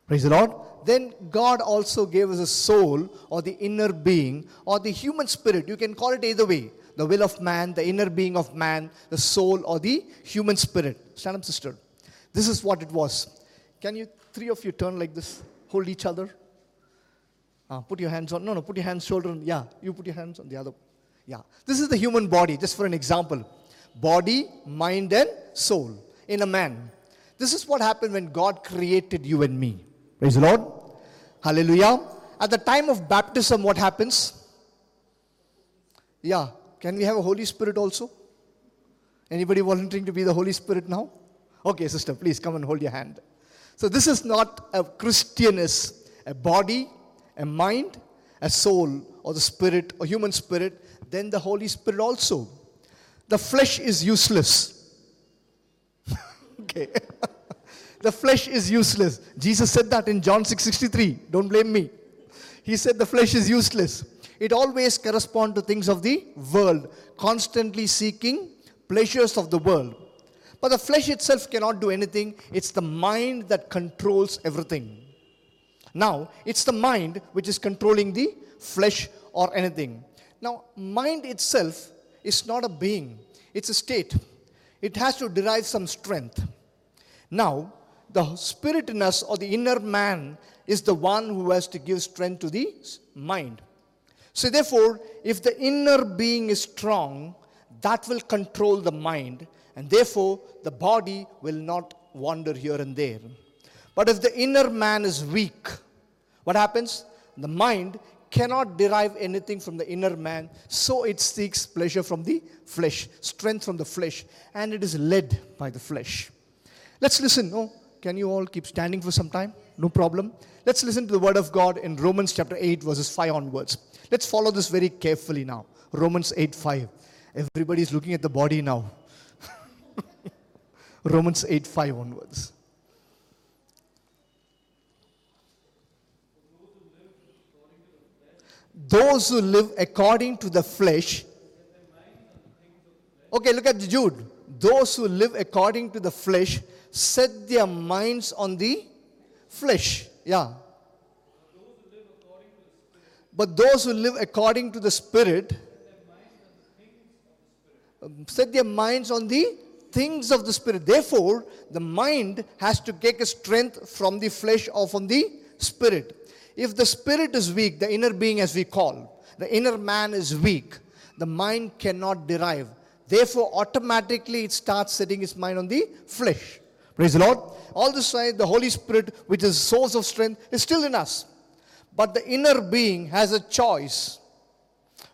Praise 0.07 0.23
the 0.23 0.29
Lord. 0.29 0.51
Then 0.85 1.13
God 1.31 1.61
also 1.61 2.05
gave 2.05 2.29
us 2.29 2.39
a 2.39 2.45
soul 2.47 3.09
or 3.29 3.41
the 3.41 3.53
inner 3.53 3.91
being 3.91 4.47
or 4.65 4.79
the 4.79 4.91
human 4.91 5.27
spirit. 5.27 5.67
You 5.67 5.77
can 5.77 5.95
call 5.95 6.11
it 6.11 6.23
either 6.23 6.45
way. 6.45 6.71
The 6.95 7.05
will 7.05 7.23
of 7.23 7.41
man, 7.41 7.73
the 7.73 7.85
inner 7.85 8.09
being 8.09 8.37
of 8.37 8.55
man, 8.55 8.89
the 9.09 9.17
soul 9.17 9.61
or 9.65 9.79
the 9.79 10.05
human 10.23 10.55
spirit. 10.55 10.97
Stand 11.15 11.37
up, 11.37 11.43
sister. 11.43 11.75
This 12.31 12.47
is 12.47 12.63
what 12.63 12.81
it 12.81 12.91
was. 12.91 13.41
Can 13.81 13.95
you, 13.95 14.07
three 14.31 14.49
of 14.49 14.63
you, 14.63 14.71
turn 14.71 14.97
like 14.99 15.13
this? 15.13 15.43
Hold 15.69 15.89
each 15.89 16.05
other. 16.05 16.29
Ah, 17.69 17.81
put 17.81 17.99
your 17.99 18.11
hands 18.11 18.31
on. 18.31 18.45
No, 18.45 18.53
no, 18.53 18.61
put 18.61 18.77
your 18.77 18.83
hands 18.83 19.03
shoulder. 19.05 19.29
on- 19.29 19.41
Yeah, 19.43 19.63
you 19.81 19.91
put 19.91 20.05
your 20.05 20.15
hands 20.15 20.39
on 20.39 20.47
the 20.47 20.55
other. 20.55 20.71
Yeah. 21.25 21.41
This 21.65 21.79
is 21.79 21.89
the 21.89 21.97
human 21.97 22.27
body, 22.27 22.55
just 22.57 22.77
for 22.77 22.85
an 22.85 22.93
example. 22.93 23.43
Body, 23.95 24.47
mind, 24.65 25.11
and 25.13 25.29
soul 25.53 25.97
in 26.27 26.43
a 26.43 26.45
man. 26.45 26.91
This 27.37 27.53
is 27.53 27.67
what 27.67 27.81
happened 27.81 28.13
when 28.13 28.31
God 28.31 28.63
created 28.63 29.25
you 29.25 29.41
and 29.41 29.59
me. 29.59 29.83
Praise 30.19 30.35
the 30.35 30.41
Lord. 30.41 30.61
Hallelujah. 31.43 31.99
At 32.39 32.49
the 32.49 32.57
time 32.57 32.89
of 32.89 33.07
baptism, 33.07 33.63
what 33.63 33.77
happens? 33.77 34.33
Yeah. 36.21 36.49
Can 36.79 36.95
we 36.95 37.03
have 37.03 37.17
a 37.17 37.21
Holy 37.21 37.45
Spirit 37.45 37.77
also? 37.77 38.09
Anybody 39.29 39.61
volunteering 39.61 40.05
to 40.05 40.13
be 40.13 40.23
the 40.23 40.33
Holy 40.33 40.51
Spirit 40.51 40.87
now? 40.87 41.09
Okay, 41.65 41.87
sister, 41.87 42.13
please 42.13 42.39
come 42.39 42.55
and 42.55 42.63
hold 42.63 42.81
your 42.81 42.91
hand. 42.91 43.19
So, 43.75 43.89
this 43.89 44.07
is 44.07 44.23
not 44.23 44.69
a 44.73 44.83
Christian, 44.83 45.57
is 45.57 46.07
a 46.25 46.33
body, 46.33 46.87
a 47.35 47.45
mind, 47.45 47.97
a 48.41 48.49
soul, 48.49 49.01
or 49.23 49.33
the 49.33 49.39
spirit, 49.39 49.93
or 49.99 50.05
human 50.05 50.31
spirit, 50.31 50.85
then 51.09 51.29
the 51.29 51.39
Holy 51.39 51.67
Spirit 51.67 51.99
also. 51.99 52.47
The 53.27 53.37
flesh 53.37 53.79
is 53.79 54.05
useless. 54.05 54.93
okay. 56.61 56.87
The 58.05 58.11
flesh 58.11 58.47
is 58.47 58.69
useless. 58.69 59.19
Jesus 59.35 59.71
said 59.71 59.89
that 59.89 60.07
in 60.07 60.21
John 60.21 60.43
6:63. 60.45 61.31
Don't 61.31 61.47
blame 61.47 61.71
me. 61.71 61.89
He 62.61 62.77
said 62.77 62.99
the 62.99 63.05
flesh 63.05 63.33
is 63.33 63.49
useless. 63.49 64.03
It 64.39 64.53
always 64.53 64.97
corresponds 64.97 65.55
to 65.55 65.61
things 65.61 65.87
of 65.89 66.03
the 66.03 66.15
world, 66.53 66.93
constantly 67.17 67.87
seeking 67.87 68.49
pleasures 68.87 69.37
of 69.37 69.49
the 69.49 69.57
world. 69.57 69.95
But 70.61 70.69
the 70.69 70.77
flesh 70.77 71.09
itself 71.09 71.49
cannot 71.49 71.79
do 71.79 71.89
anything. 71.89 72.35
It's 72.53 72.71
the 72.71 72.81
mind 72.81 73.47
that 73.49 73.69
controls 73.69 74.39
everything. 74.43 74.85
Now, 75.93 76.29
it's 76.45 76.63
the 76.63 76.73
mind 76.73 77.21
which 77.33 77.47
is 77.47 77.57
controlling 77.57 78.13
the 78.13 78.27
flesh 78.59 79.09
or 79.33 79.55
anything. 79.55 80.03
Now, 80.41 80.65
mind 80.75 81.25
itself 81.25 81.91
is 82.23 82.45
not 82.45 82.65
a 82.65 82.69
being, 82.69 83.17
it's 83.53 83.69
a 83.69 83.73
state. 83.73 84.13
It 84.81 84.95
has 84.97 85.17
to 85.17 85.29
derive 85.29 85.65
some 85.65 85.87
strength. 85.87 86.43
Now, 87.31 87.73
the 88.15 88.35
spirit 88.37 88.89
in 88.89 89.01
us 89.01 89.23
or 89.23 89.35
the 89.37 89.53
inner 89.57 89.79
man 89.79 90.37
is 90.65 90.81
the 90.81 90.93
one 90.93 91.27
who 91.27 91.51
has 91.51 91.67
to 91.67 91.77
give 91.77 92.01
strength 92.01 92.39
to 92.39 92.49
the 92.49 92.73
mind. 93.13 93.61
So, 94.33 94.49
therefore, 94.49 94.99
if 95.23 95.43
the 95.43 95.57
inner 95.59 96.03
being 96.03 96.49
is 96.49 96.63
strong, 96.63 97.35
that 97.81 98.07
will 98.07 98.21
control 98.21 98.77
the 98.77 98.91
mind, 98.91 99.47
and 99.75 99.89
therefore 99.89 100.39
the 100.63 100.71
body 100.71 101.27
will 101.41 101.61
not 101.73 101.93
wander 102.13 102.53
here 102.53 102.75
and 102.75 102.95
there. 102.95 103.19
But 103.95 104.09
if 104.09 104.21
the 104.21 104.33
inner 104.37 104.69
man 104.69 105.05
is 105.05 105.23
weak, 105.23 105.67
what 106.45 106.55
happens? 106.55 107.05
The 107.37 107.47
mind 107.47 107.99
cannot 108.31 108.77
derive 108.77 109.15
anything 109.17 109.59
from 109.59 109.77
the 109.77 109.87
inner 109.89 110.15
man, 110.15 110.49
so 110.67 111.03
it 111.03 111.19
seeks 111.19 111.65
pleasure 111.65 112.03
from 112.03 112.23
the 112.23 112.41
flesh, 112.65 113.09
strength 113.19 113.65
from 113.65 113.77
the 113.77 113.85
flesh, 113.85 114.25
and 114.53 114.73
it 114.73 114.83
is 114.83 114.97
led 114.97 115.39
by 115.57 115.69
the 115.69 115.79
flesh. 115.79 116.31
Let's 117.01 117.19
listen. 117.21 117.51
No, 117.51 117.71
can 118.05 118.17
you 118.17 118.29
all 118.29 118.45
keep 118.45 118.67
standing 118.67 119.01
for 119.01 119.09
some 119.09 119.31
time? 119.31 119.51
No 119.79 119.89
problem. 119.89 120.31
Let's 120.63 120.83
listen 120.83 121.07
to 121.07 121.13
the 121.13 121.17
word 121.17 121.37
of 121.37 121.51
God 121.51 121.79
in 121.79 121.95
Romans 121.95 122.33
chapter 122.33 122.55
8, 122.55 122.83
verses 122.83 123.09
5 123.09 123.33
onwards. 123.33 123.79
Let's 124.11 124.29
follow 124.29 124.51
this 124.51 124.67
very 124.69 124.89
carefully 124.89 125.43
now. 125.43 125.65
Romans 125.91 126.31
8 126.37 126.53
5. 126.53 126.87
Everybody's 127.35 127.91
looking 127.91 128.13
at 128.13 128.21
the 128.21 128.29
body 128.29 128.61
now. 128.61 128.91
Romans 131.03 131.45
8 131.49 131.65
5 131.65 131.97
onwards. 131.97 132.53
Those 138.87 139.29
who 139.29 139.41
live 139.41 139.71
according 139.79 140.37
to 140.45 140.51
the 140.51 140.61
flesh. 140.61 141.25
Okay, 143.33 143.51
look 143.51 143.65
at 143.65 143.79
Jude. 143.79 144.23
Those 144.59 144.95
who 144.95 145.07
live 145.07 145.33
according 145.33 145.89
to 145.97 145.99
the 145.99 146.11
flesh 146.11 146.61
set 146.95 147.47
their 147.49 147.67
minds 147.67 148.31
on 148.31 148.55
the 148.55 148.85
flesh. 149.49 150.07
Yeah. 150.23 150.53
But 153.33 153.57
those 153.57 153.83
who 153.83 153.93
live 153.93 154.15
according 154.19 154.71
to 154.71 154.79
the 154.79 154.89
Spirit 154.89 155.57
um, 158.01 158.25
set 158.29 158.53
their 158.53 158.63
minds 158.63 159.11
on 159.11 159.27
the 159.27 159.57
things 159.91 160.31
of 160.31 160.45
the 160.45 160.53
Spirit. 160.53 160.85
Therefore, 160.85 161.45
the 161.69 161.81
mind 161.81 162.45
has 162.57 162.79
to 162.81 162.93
take 162.93 163.19
a 163.19 163.25
strength 163.25 163.89
from 163.89 164.19
the 164.19 164.29
flesh 164.29 164.69
or 164.73 164.87
from 164.87 165.05
the 165.05 165.33
Spirit. 165.57 166.31
If 166.55 166.77
the 166.77 166.85
Spirit 166.85 167.35
is 167.35 167.51
weak, 167.51 167.79
the 167.79 167.93
inner 167.93 168.13
being, 168.13 168.39
as 168.39 168.55
we 168.55 168.63
call, 168.63 169.25
the 169.37 169.53
inner 169.53 169.77
man 169.77 170.13
is 170.13 170.33
weak, 170.33 170.77
the 171.17 171.25
mind 171.25 171.77
cannot 171.77 172.25
derive. 172.25 172.69
Therefore, 173.05 173.51
automatically 173.53 174.45
it 174.45 174.53
starts 174.53 174.93
setting 174.93 175.21
its 175.23 175.35
mind 175.35 175.59
on 175.59 175.67
the 175.67 175.89
flesh. 176.07 176.61
Praise 176.95 177.13
the 177.13 177.19
Lord. 177.19 177.39
All 177.73 177.91
this 177.91 178.11
time, 178.11 178.37
the 178.37 178.47
Holy 178.47 178.69
Spirit, 178.69 179.13
which 179.27 179.43
is 179.43 179.57
source 179.57 179.95
of 179.95 180.05
strength, 180.05 180.41
is 180.51 180.63
still 180.63 180.83
in 180.85 180.95
us. 180.95 181.25
But 181.95 182.13
the 182.13 182.25
inner 182.25 182.61
being 182.61 183.07
has 183.07 183.31
a 183.33 183.39
choice 183.39 184.19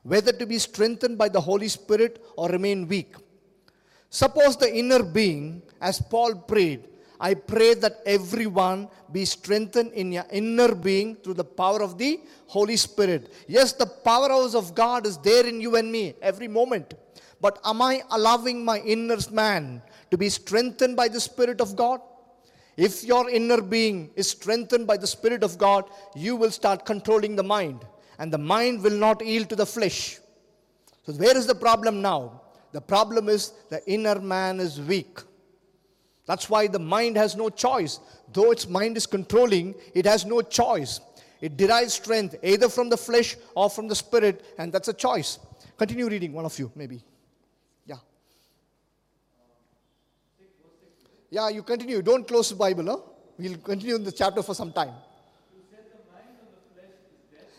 whether 0.03 0.31
to 0.31 0.45
be 0.45 0.57
strengthened 0.57 1.17
by 1.17 1.29
the 1.29 1.41
Holy 1.41 1.67
Spirit 1.67 2.23
or 2.37 2.49
remain 2.49 2.87
weak. 2.87 3.15
Suppose 4.09 4.57
the 4.57 4.73
inner 4.73 5.03
being, 5.03 5.61
as 5.79 6.01
Paul 6.01 6.35
prayed, 6.35 6.87
I 7.19 7.35
pray 7.35 7.75
that 7.75 8.01
everyone 8.05 8.89
be 9.11 9.25
strengthened 9.25 9.93
in 9.93 10.11
your 10.11 10.25
inner 10.31 10.73
being 10.73 11.15
through 11.15 11.35
the 11.35 11.43
power 11.43 11.81
of 11.81 11.97
the 11.97 12.19
Holy 12.47 12.77
Spirit. 12.77 13.31
Yes, 13.47 13.73
the 13.73 13.85
powerhouse 13.85 14.55
of 14.55 14.73
God 14.73 15.05
is 15.05 15.17
there 15.19 15.45
in 15.45 15.61
you 15.61 15.75
and 15.75 15.91
me 15.91 16.15
every 16.21 16.47
moment. 16.47 16.95
But 17.39 17.59
am 17.63 17.81
I 17.81 18.01
allowing 18.09 18.65
my 18.65 18.79
inner 18.79 19.17
man 19.31 19.83
to 20.11 20.17
be 20.17 20.29
strengthened 20.29 20.95
by 20.95 21.07
the 21.07 21.19
Spirit 21.19 21.61
of 21.61 21.75
God? 21.75 22.01
If 22.77 23.03
your 23.03 23.29
inner 23.29 23.61
being 23.61 24.11
is 24.15 24.29
strengthened 24.29 24.87
by 24.87 24.97
the 24.97 25.07
Spirit 25.07 25.43
of 25.43 25.57
God, 25.57 25.89
you 26.15 26.35
will 26.35 26.51
start 26.51 26.85
controlling 26.85 27.35
the 27.35 27.43
mind, 27.43 27.85
and 28.19 28.31
the 28.31 28.37
mind 28.37 28.83
will 28.83 28.97
not 28.97 29.25
yield 29.25 29.49
to 29.49 29.55
the 29.55 29.65
flesh. 29.65 30.19
So, 31.05 31.13
where 31.13 31.35
is 31.35 31.47
the 31.47 31.55
problem 31.55 32.01
now? 32.01 32.41
The 32.71 32.81
problem 32.81 33.27
is 33.27 33.53
the 33.69 33.85
inner 33.91 34.19
man 34.19 34.59
is 34.59 34.79
weak. 34.79 35.19
That's 36.25 36.49
why 36.49 36.67
the 36.67 36.79
mind 36.79 37.17
has 37.17 37.35
no 37.35 37.49
choice. 37.49 37.99
Though 38.31 38.51
its 38.51 38.67
mind 38.67 38.95
is 38.95 39.05
controlling, 39.05 39.75
it 39.93 40.05
has 40.05 40.25
no 40.25 40.41
choice. 40.41 41.01
It 41.41 41.57
derives 41.57 41.95
strength 41.95 42.35
either 42.43 42.69
from 42.69 42.87
the 42.89 42.97
flesh 42.97 43.35
or 43.55 43.69
from 43.69 43.87
the 43.87 43.95
spirit, 43.95 44.45
and 44.57 44.71
that's 44.71 44.87
a 44.87 44.93
choice. 44.93 45.39
Continue 45.77 46.07
reading, 46.07 46.31
one 46.33 46.45
of 46.45 46.57
you, 46.57 46.71
maybe. 46.75 47.03
Yeah, 51.31 51.47
you 51.47 51.63
continue. 51.63 52.01
Don't 52.01 52.27
close 52.27 52.49
the 52.49 52.55
Bible, 52.55 52.85
huh? 52.85 52.97
We'll 53.37 53.57
continue 53.57 53.95
in 53.95 54.03
the 54.03 54.11
chapter 54.11 54.43
for 54.43 54.53
some 54.53 54.73
time. 54.73 54.93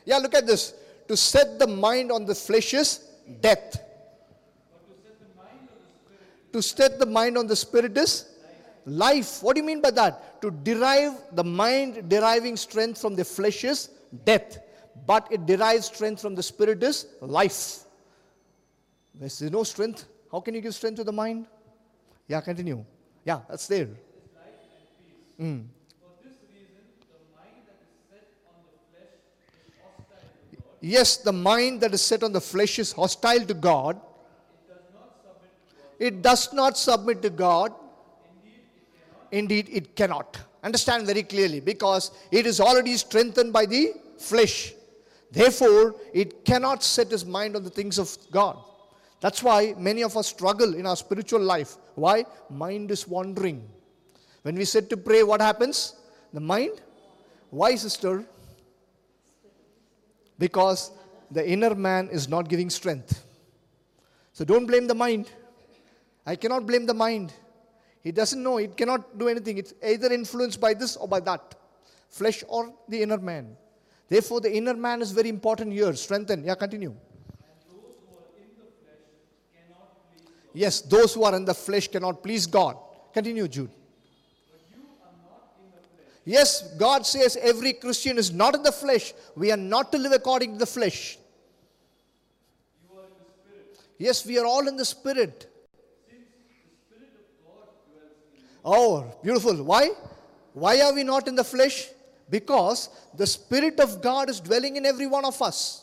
Yeah, 0.04 0.18
look 0.18 0.34
at 0.34 0.46
this. 0.46 0.74
To 1.08 1.16
set 1.16 1.58
the 1.58 1.66
mind 1.66 2.12
on 2.12 2.26
the 2.26 2.34
flesh 2.34 2.74
is 2.74 3.08
death. 3.40 3.80
To 6.52 6.60
set 6.60 6.98
the 6.98 7.06
mind 7.06 7.38
on 7.38 7.46
the 7.46 7.56
spirit 7.56 7.96
is 7.96 8.26
life. 8.84 9.42
What 9.42 9.54
do 9.54 9.62
you 9.62 9.66
mean 9.66 9.80
by 9.80 9.90
that? 9.92 10.42
To 10.42 10.50
derive 10.50 11.14
the 11.32 11.42
mind 11.42 12.10
deriving 12.10 12.58
strength 12.58 13.00
from 13.00 13.16
the 13.16 13.24
flesh 13.24 13.64
is 13.64 13.88
death, 14.26 14.58
but 15.06 15.26
it 15.30 15.46
derives 15.46 15.86
strength 15.86 16.20
from 16.20 16.34
the 16.34 16.42
spirit 16.42 16.82
is 16.82 17.06
life. 17.22 17.84
There's 19.14 19.40
no 19.40 19.62
strength. 19.62 20.04
How 20.30 20.40
can 20.40 20.54
you 20.54 20.60
give 20.60 20.74
strength 20.74 20.96
to 20.96 21.04
the 21.04 21.12
mind? 21.12 21.46
Yeah, 22.28 22.40
continue. 22.42 22.84
Yeah, 23.24 23.40
that's 23.48 23.66
there. 23.66 23.88
Mm. 25.40 25.66
Yes, 30.80 31.16
the 31.18 31.32
mind 31.32 31.80
that 31.80 31.94
is 31.94 32.02
set 32.02 32.24
on 32.24 32.32
the 32.32 32.40
flesh 32.40 32.80
is 32.80 32.90
hostile 32.90 33.44
to 33.46 33.54
God. 33.54 34.00
It 36.00 36.20
does 36.22 36.52
not 36.52 36.76
submit 36.76 37.22
to 37.22 37.30
God. 37.30 37.72
Indeed, 39.30 39.68
it 39.70 39.94
cannot. 39.94 40.38
Understand 40.64 41.06
very 41.06 41.22
clearly 41.22 41.60
because 41.60 42.10
it 42.32 42.46
is 42.46 42.60
already 42.60 42.96
strengthened 42.96 43.52
by 43.52 43.66
the 43.66 43.92
flesh. 44.18 44.74
Therefore, 45.30 45.94
it 46.12 46.44
cannot 46.44 46.82
set 46.82 47.10
his 47.10 47.24
mind 47.24 47.54
on 47.54 47.62
the 47.62 47.70
things 47.70 47.98
of 47.98 48.16
God. 48.32 48.58
That's 49.22 49.40
why 49.40 49.74
many 49.78 50.02
of 50.02 50.16
us 50.16 50.26
struggle 50.26 50.74
in 50.74 50.84
our 50.84 50.96
spiritual 50.96 51.40
life. 51.40 51.76
Why? 51.94 52.26
Mind 52.50 52.90
is 52.90 53.06
wandering. 53.06 53.62
When 54.42 54.56
we 54.56 54.64
sit 54.64 54.90
to 54.90 54.96
pray, 54.96 55.22
what 55.22 55.40
happens? 55.40 55.94
The 56.32 56.40
mind? 56.40 56.80
Why, 57.50 57.76
sister? 57.76 58.24
Because 60.40 60.90
the 61.30 61.48
inner 61.48 61.72
man 61.76 62.08
is 62.10 62.28
not 62.28 62.48
giving 62.48 62.68
strength. 62.68 63.24
So 64.32 64.44
don't 64.44 64.66
blame 64.66 64.88
the 64.88 64.94
mind. 64.94 65.30
I 66.26 66.34
cannot 66.34 66.66
blame 66.66 66.84
the 66.84 66.94
mind. 66.94 67.32
He 68.02 68.10
doesn't 68.10 68.42
know, 68.42 68.58
it 68.58 68.76
cannot 68.76 69.18
do 69.20 69.28
anything. 69.28 69.56
It's 69.56 69.72
either 69.86 70.12
influenced 70.12 70.60
by 70.60 70.74
this 70.74 70.96
or 70.96 71.06
by 71.06 71.20
that 71.20 71.54
flesh 72.08 72.42
or 72.48 72.74
the 72.88 73.00
inner 73.00 73.18
man. 73.18 73.56
Therefore, 74.08 74.40
the 74.40 74.52
inner 74.52 74.74
man 74.74 75.00
is 75.00 75.12
very 75.12 75.28
important 75.28 75.72
here. 75.72 75.94
Strengthen. 75.94 76.42
Yeah, 76.42 76.56
continue. 76.56 76.96
Yes, 80.54 80.80
those 80.80 81.14
who 81.14 81.24
are 81.24 81.34
in 81.34 81.44
the 81.44 81.54
flesh 81.54 81.88
cannot 81.88 82.22
please 82.22 82.46
God. 82.46 82.76
Continue, 83.12 83.48
Jude. 83.48 83.70
Yes, 86.24 86.74
God 86.76 87.04
says 87.04 87.36
every 87.40 87.72
Christian 87.72 88.16
is 88.16 88.32
not 88.32 88.54
in 88.54 88.62
the 88.62 88.72
flesh. 88.72 89.12
We 89.34 89.50
are 89.50 89.56
not 89.56 89.90
to 89.92 89.98
live 89.98 90.12
according 90.12 90.52
to 90.52 90.58
the 90.58 90.66
flesh. 90.66 91.18
Yes, 93.98 94.24
we 94.24 94.38
are 94.38 94.46
all 94.46 94.68
in 94.68 94.76
the 94.76 94.84
spirit. 94.84 95.48
Oh, 98.64 99.12
beautiful. 99.22 99.62
Why? 99.64 99.90
Why 100.54 100.80
are 100.82 100.94
we 100.94 101.02
not 101.02 101.26
in 101.26 101.34
the 101.34 101.44
flesh? 101.44 101.88
Because 102.30 102.88
the 103.16 103.26
Spirit 103.26 103.80
of 103.80 104.00
God 104.00 104.30
is 104.30 104.40
dwelling 104.40 104.76
in 104.76 104.86
every 104.86 105.06
one 105.06 105.24
of 105.24 105.40
us. 105.42 105.81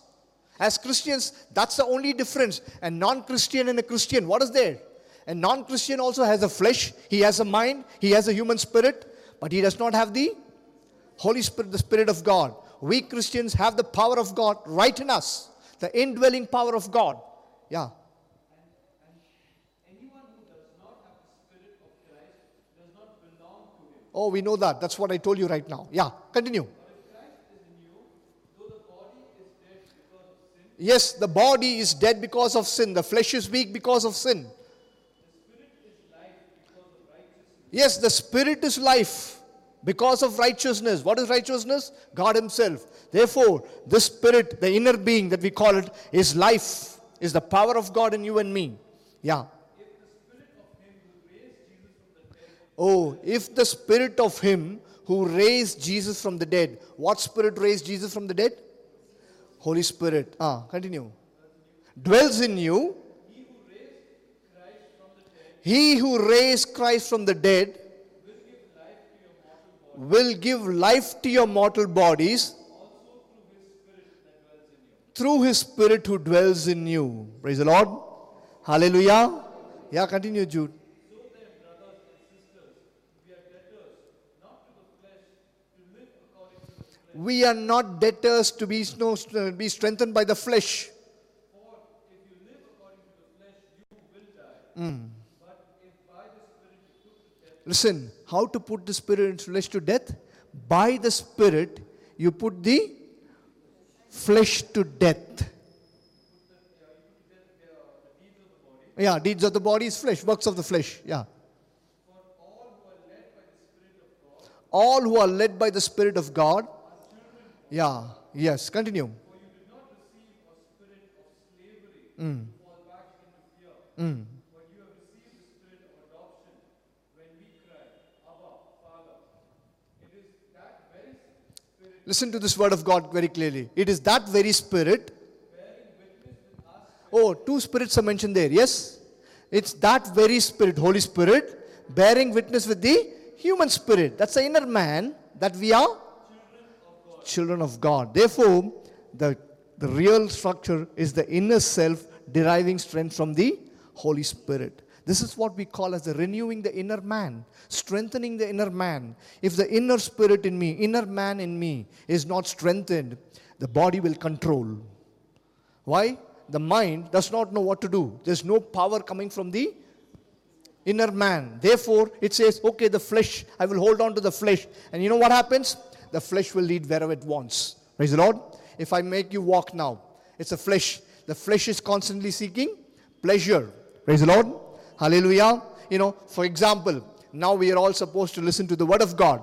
As 0.60 0.78
Christians, 0.78 1.46
that's 1.54 1.78
the 1.78 1.86
only 1.86 2.12
difference. 2.12 2.62
A 2.82 2.92
non 2.92 3.24
Christian 3.24 3.70
and 3.70 3.80
a 3.80 3.84
Christian, 3.84 4.28
what 4.28 4.44
is 4.44 4.52
there? 4.52 4.80
A 5.26 5.34
non 5.34 5.64
Christian 5.64 6.00
also 6.00 6.24
has 6.24 6.44
a 6.44 6.50
flesh, 6.50 6.92
he 7.10 7.22
has 7.22 7.40
a 7.40 7.46
mind, 7.46 7.86
he 8.00 8.12
has 8.12 8.28
a 8.28 8.34
human 8.34 8.58
spirit, 8.58 9.16
but 9.40 9.52
he 9.52 9.62
does 9.62 9.80
not 9.80 9.94
have 9.94 10.14
the 10.14 10.36
Holy 11.18 11.42
Spirit, 11.42 11.72
the 11.72 11.78
Spirit 11.78 12.10
of 12.10 12.24
God. 12.24 12.56
We 12.82 13.02
Christians 13.02 13.54
have 13.54 13.78
the 13.78 13.84
power 13.84 14.20
of 14.20 14.36
God 14.36 14.58
right 14.66 14.98
in 15.00 15.10
us, 15.10 15.50
the 15.80 15.98
indwelling 15.98 16.48
power 16.48 16.76
of 16.76 16.92
God. 16.92 17.22
Yeah. 17.70 17.90
Oh, 24.14 24.30
we 24.30 24.42
know 24.42 24.56
that. 24.58 24.82
That's 24.82 24.98
what 25.00 25.12
I 25.12 25.18
told 25.18 25.38
you 25.38 25.48
right 25.48 25.68
now. 25.70 25.88
Yeah, 25.92 26.10
continue. 26.34 26.68
Yes, 30.82 31.12
the 31.12 31.28
body 31.28 31.80
is 31.80 31.94
dead 31.94 32.22
because 32.22 32.56
of 32.56 32.66
sin. 32.66 32.94
The 32.94 33.04
flesh 33.04 33.34
is 33.34 33.50
weak 33.50 33.74
because 33.74 34.06
of 34.06 34.16
sin. 34.16 34.48
Yes, 37.70 37.98
the 37.98 38.10
spirit 38.10 38.64
is 38.64 38.78
life 38.78 39.40
because 39.84 40.24
of 40.24 40.40
righteousness. 40.40 41.04
What 41.04 41.20
is 41.20 41.30
righteousness? 41.30 41.92
God 42.16 42.38
Himself. 42.38 43.12
Therefore, 43.12 43.68
the 43.88 44.00
spirit, 44.00 44.62
the 44.62 44.74
inner 44.74 44.96
being 44.96 45.28
that 45.30 45.42
we 45.42 45.50
call 45.50 45.76
it, 45.76 45.90
is 46.14 46.34
life, 46.34 46.98
is 47.20 47.34
the 47.34 47.42
power 47.42 47.78
of 47.78 47.92
God 47.92 48.14
in 48.14 48.24
you 48.24 48.40
and 48.40 48.54
me. 48.54 48.80
Yeah. 49.22 49.46
Oh, 52.78 53.20
if 53.22 53.54
the 53.54 53.66
spirit 53.66 54.18
of 54.22 54.40
Him 54.40 54.80
who 55.04 55.28
raised 55.28 55.84
Jesus 55.84 56.22
from 56.22 56.38
the 56.38 56.46
dead, 56.46 56.80
what 56.96 57.20
spirit 57.20 57.60
raised 57.60 57.86
Jesus 57.86 58.14
from 58.14 58.28
the 58.28 58.34
dead? 58.34 58.54
Holy 59.60 59.82
Spirit. 59.82 60.36
Ah, 60.40 60.62
continue. 60.70 61.12
Dwells 62.02 62.42
in 62.42 62.58
you. 62.58 62.96
He 65.62 65.98
who 65.98 66.28
raised 66.28 66.74
Christ 66.74 67.10
from 67.10 67.26
the 67.26 67.34
dead 67.34 67.78
will 69.96 70.34
give 70.34 70.62
life 70.62 71.22
to 71.22 71.30
your 71.30 71.46
mortal 71.46 71.86
bodies 71.86 72.56
through 75.14 75.42
his 75.42 75.58
spirit 75.60 76.08
who 76.08 76.18
dwells 76.18 76.68
in 76.70 76.88
you. 76.88 77.30
Praise 77.42 77.58
the 77.58 77.66
Lord. 77.66 77.90
Hallelujah. 78.66 79.44
Yeah, 79.92 80.06
continue, 80.08 80.46
Jude. 80.46 80.72
We 87.20 87.44
are 87.44 87.54
not 87.54 88.00
debtors 88.00 88.52
to 88.54 88.68
be, 88.68 88.86
no, 88.98 89.16
be 89.52 89.68
strengthened 89.68 90.14
by 90.14 90.24
the 90.24 90.36
flesh. 90.36 90.90
Mm. 94.78 95.10
Listen, 97.66 98.12
how 98.26 98.46
to 98.48 98.60
put 98.60 98.86
the 98.86 98.94
spirit 98.94 99.30
and 99.30 99.42
flesh 99.42 99.68
to 99.70 99.82
death? 99.82 100.16
by 100.68 100.98
the 100.98 101.12
Spirit, 101.12 101.80
you 102.18 102.32
put 102.32 102.64
the 102.64 102.92
flesh 104.10 104.62
to 104.74 104.84
death. 104.84 105.50
Yeah, 108.98 109.18
deeds 109.18 109.44
of 109.46 109.54
the 109.54 109.62
body 109.62 109.86
is 109.86 109.98
flesh, 109.98 110.24
works 110.24 110.46
of 110.46 110.58
the 110.58 110.64
flesh. 110.64 111.00
Yeah. 111.06 111.24
All 114.72 115.02
who 115.02 115.18
are 115.18 115.28
led 115.28 115.58
by 115.58 115.70
the 115.70 115.82
Spirit 115.82 116.18
of 116.18 116.34
God. 116.34 116.68
Yeah, 117.70 118.04
yes, 118.34 118.70
continue. 118.70 119.10
Mm. 122.20 122.46
Mm. 123.98 124.26
Listen 132.06 132.32
to 132.32 132.40
this 132.40 132.58
word 132.58 132.74
of 132.74 132.84
God 132.84 133.14
very 133.14 133.28
clearly. 133.28 133.70
It 133.76 133.88
is 133.88 134.00
that 134.02 134.28
very 134.28 134.52
spirit. 134.52 135.16
Oh, 137.14 137.36
two 137.36 137.60
spirits 137.60 137.98
are 138.00 138.02
mentioned 138.02 138.36
there. 138.36 138.52
Yes? 138.52 139.00
It's 139.52 139.74
that 139.74 140.14
very 140.16 140.40
spirit, 140.40 140.78
Holy 140.78 141.00
Spirit, 141.00 141.70
bearing 141.90 142.34
witness 142.34 142.66
with 142.68 142.82
the 142.82 143.12
human 143.38 143.70
spirit. 143.70 144.18
That's 144.18 144.34
the 144.34 144.44
inner 144.44 144.66
man 144.66 145.14
that 145.40 145.56
we 145.56 145.72
are 145.72 145.98
children 147.30 147.62
of 147.62 147.80
God. 147.80 148.14
Therefore, 148.14 148.74
the, 149.14 149.38
the 149.78 149.88
real 149.88 150.28
structure 150.28 150.88
is 150.96 151.14
the 151.14 151.28
inner 151.30 151.60
self 151.60 152.06
deriving 152.32 152.78
strength 152.78 153.16
from 153.16 153.34
the 153.34 153.60
Holy 153.94 154.24
Spirit. 154.24 154.82
This 155.06 155.22
is 155.22 155.36
what 155.38 155.56
we 155.58 155.66
call 155.66 155.96
as 155.96 156.04
the 156.04 156.14
renewing 156.14 156.62
the 156.62 156.74
inner 156.76 157.02
man, 157.02 157.46
strengthening 157.68 158.38
the 158.38 158.48
inner 158.48 158.70
man. 158.70 159.16
If 159.42 159.56
the 159.56 159.68
inner 159.80 159.98
spirit 159.98 160.46
in 160.46 160.60
me, 160.60 160.72
inner 160.72 161.06
man 161.06 161.40
in 161.40 161.58
me, 161.58 161.88
is 162.08 162.26
not 162.26 162.46
strengthened, 162.46 163.18
the 163.58 163.68
body 163.68 164.00
will 164.00 164.16
control. 164.16 164.78
Why? 165.86 166.18
The 166.50 166.60
mind 166.60 167.12
does 167.12 167.32
not 167.32 167.54
know 167.54 167.62
what 167.62 167.82
to 167.82 167.90
do. 167.90 168.20
There's 168.24 168.46
no 168.46 168.60
power 168.60 169.00
coming 169.00 169.30
from 169.30 169.50
the 169.50 169.74
inner 170.86 171.12
man. 171.12 171.58
Therefore, 171.62 172.12
it 172.22 172.34
says, 172.34 172.62
okay, 172.64 172.88
the 172.88 173.00
flesh, 173.00 173.46
I 173.60 173.66
will 173.66 173.80
hold 173.80 174.02
on 174.02 174.16
to 174.16 174.22
the 174.22 174.32
flesh. 174.32 174.68
And 174.92 175.02
you 175.04 175.10
know 175.10 175.18
what 175.18 175.32
happens? 175.32 175.78
The 176.12 176.22
flesh 176.22 176.54
will 176.54 176.64
lead 176.64 176.88
wherever 176.88 177.12
it 177.12 177.24
wants. 177.24 177.76
Praise 177.98 178.12
the 178.12 178.18
Lord. 178.18 178.38
If 178.78 178.94
I 178.94 179.02
make 179.02 179.34
you 179.34 179.42
walk 179.42 179.74
now, 179.74 180.02
it's 180.38 180.52
a 180.52 180.58
flesh. 180.58 181.02
The 181.26 181.36
flesh 181.36 181.68
is 181.68 181.80
constantly 181.80 182.32
seeking 182.32 182.78
pleasure. 183.22 183.72
Praise 184.06 184.22
the 184.22 184.28
Lord. 184.28 184.48
Hallelujah. 185.00 185.62
You 185.90 185.98
know, 185.98 186.12
for 186.28 186.46
example, 186.46 187.04
now 187.34 187.54
we 187.54 187.72
are 187.72 187.78
all 187.78 187.94
supposed 187.94 188.34
to 188.36 188.42
listen 188.42 188.68
to 188.68 188.76
the 188.76 188.86
Word 188.86 189.02
of 189.02 189.16
God. 189.16 189.42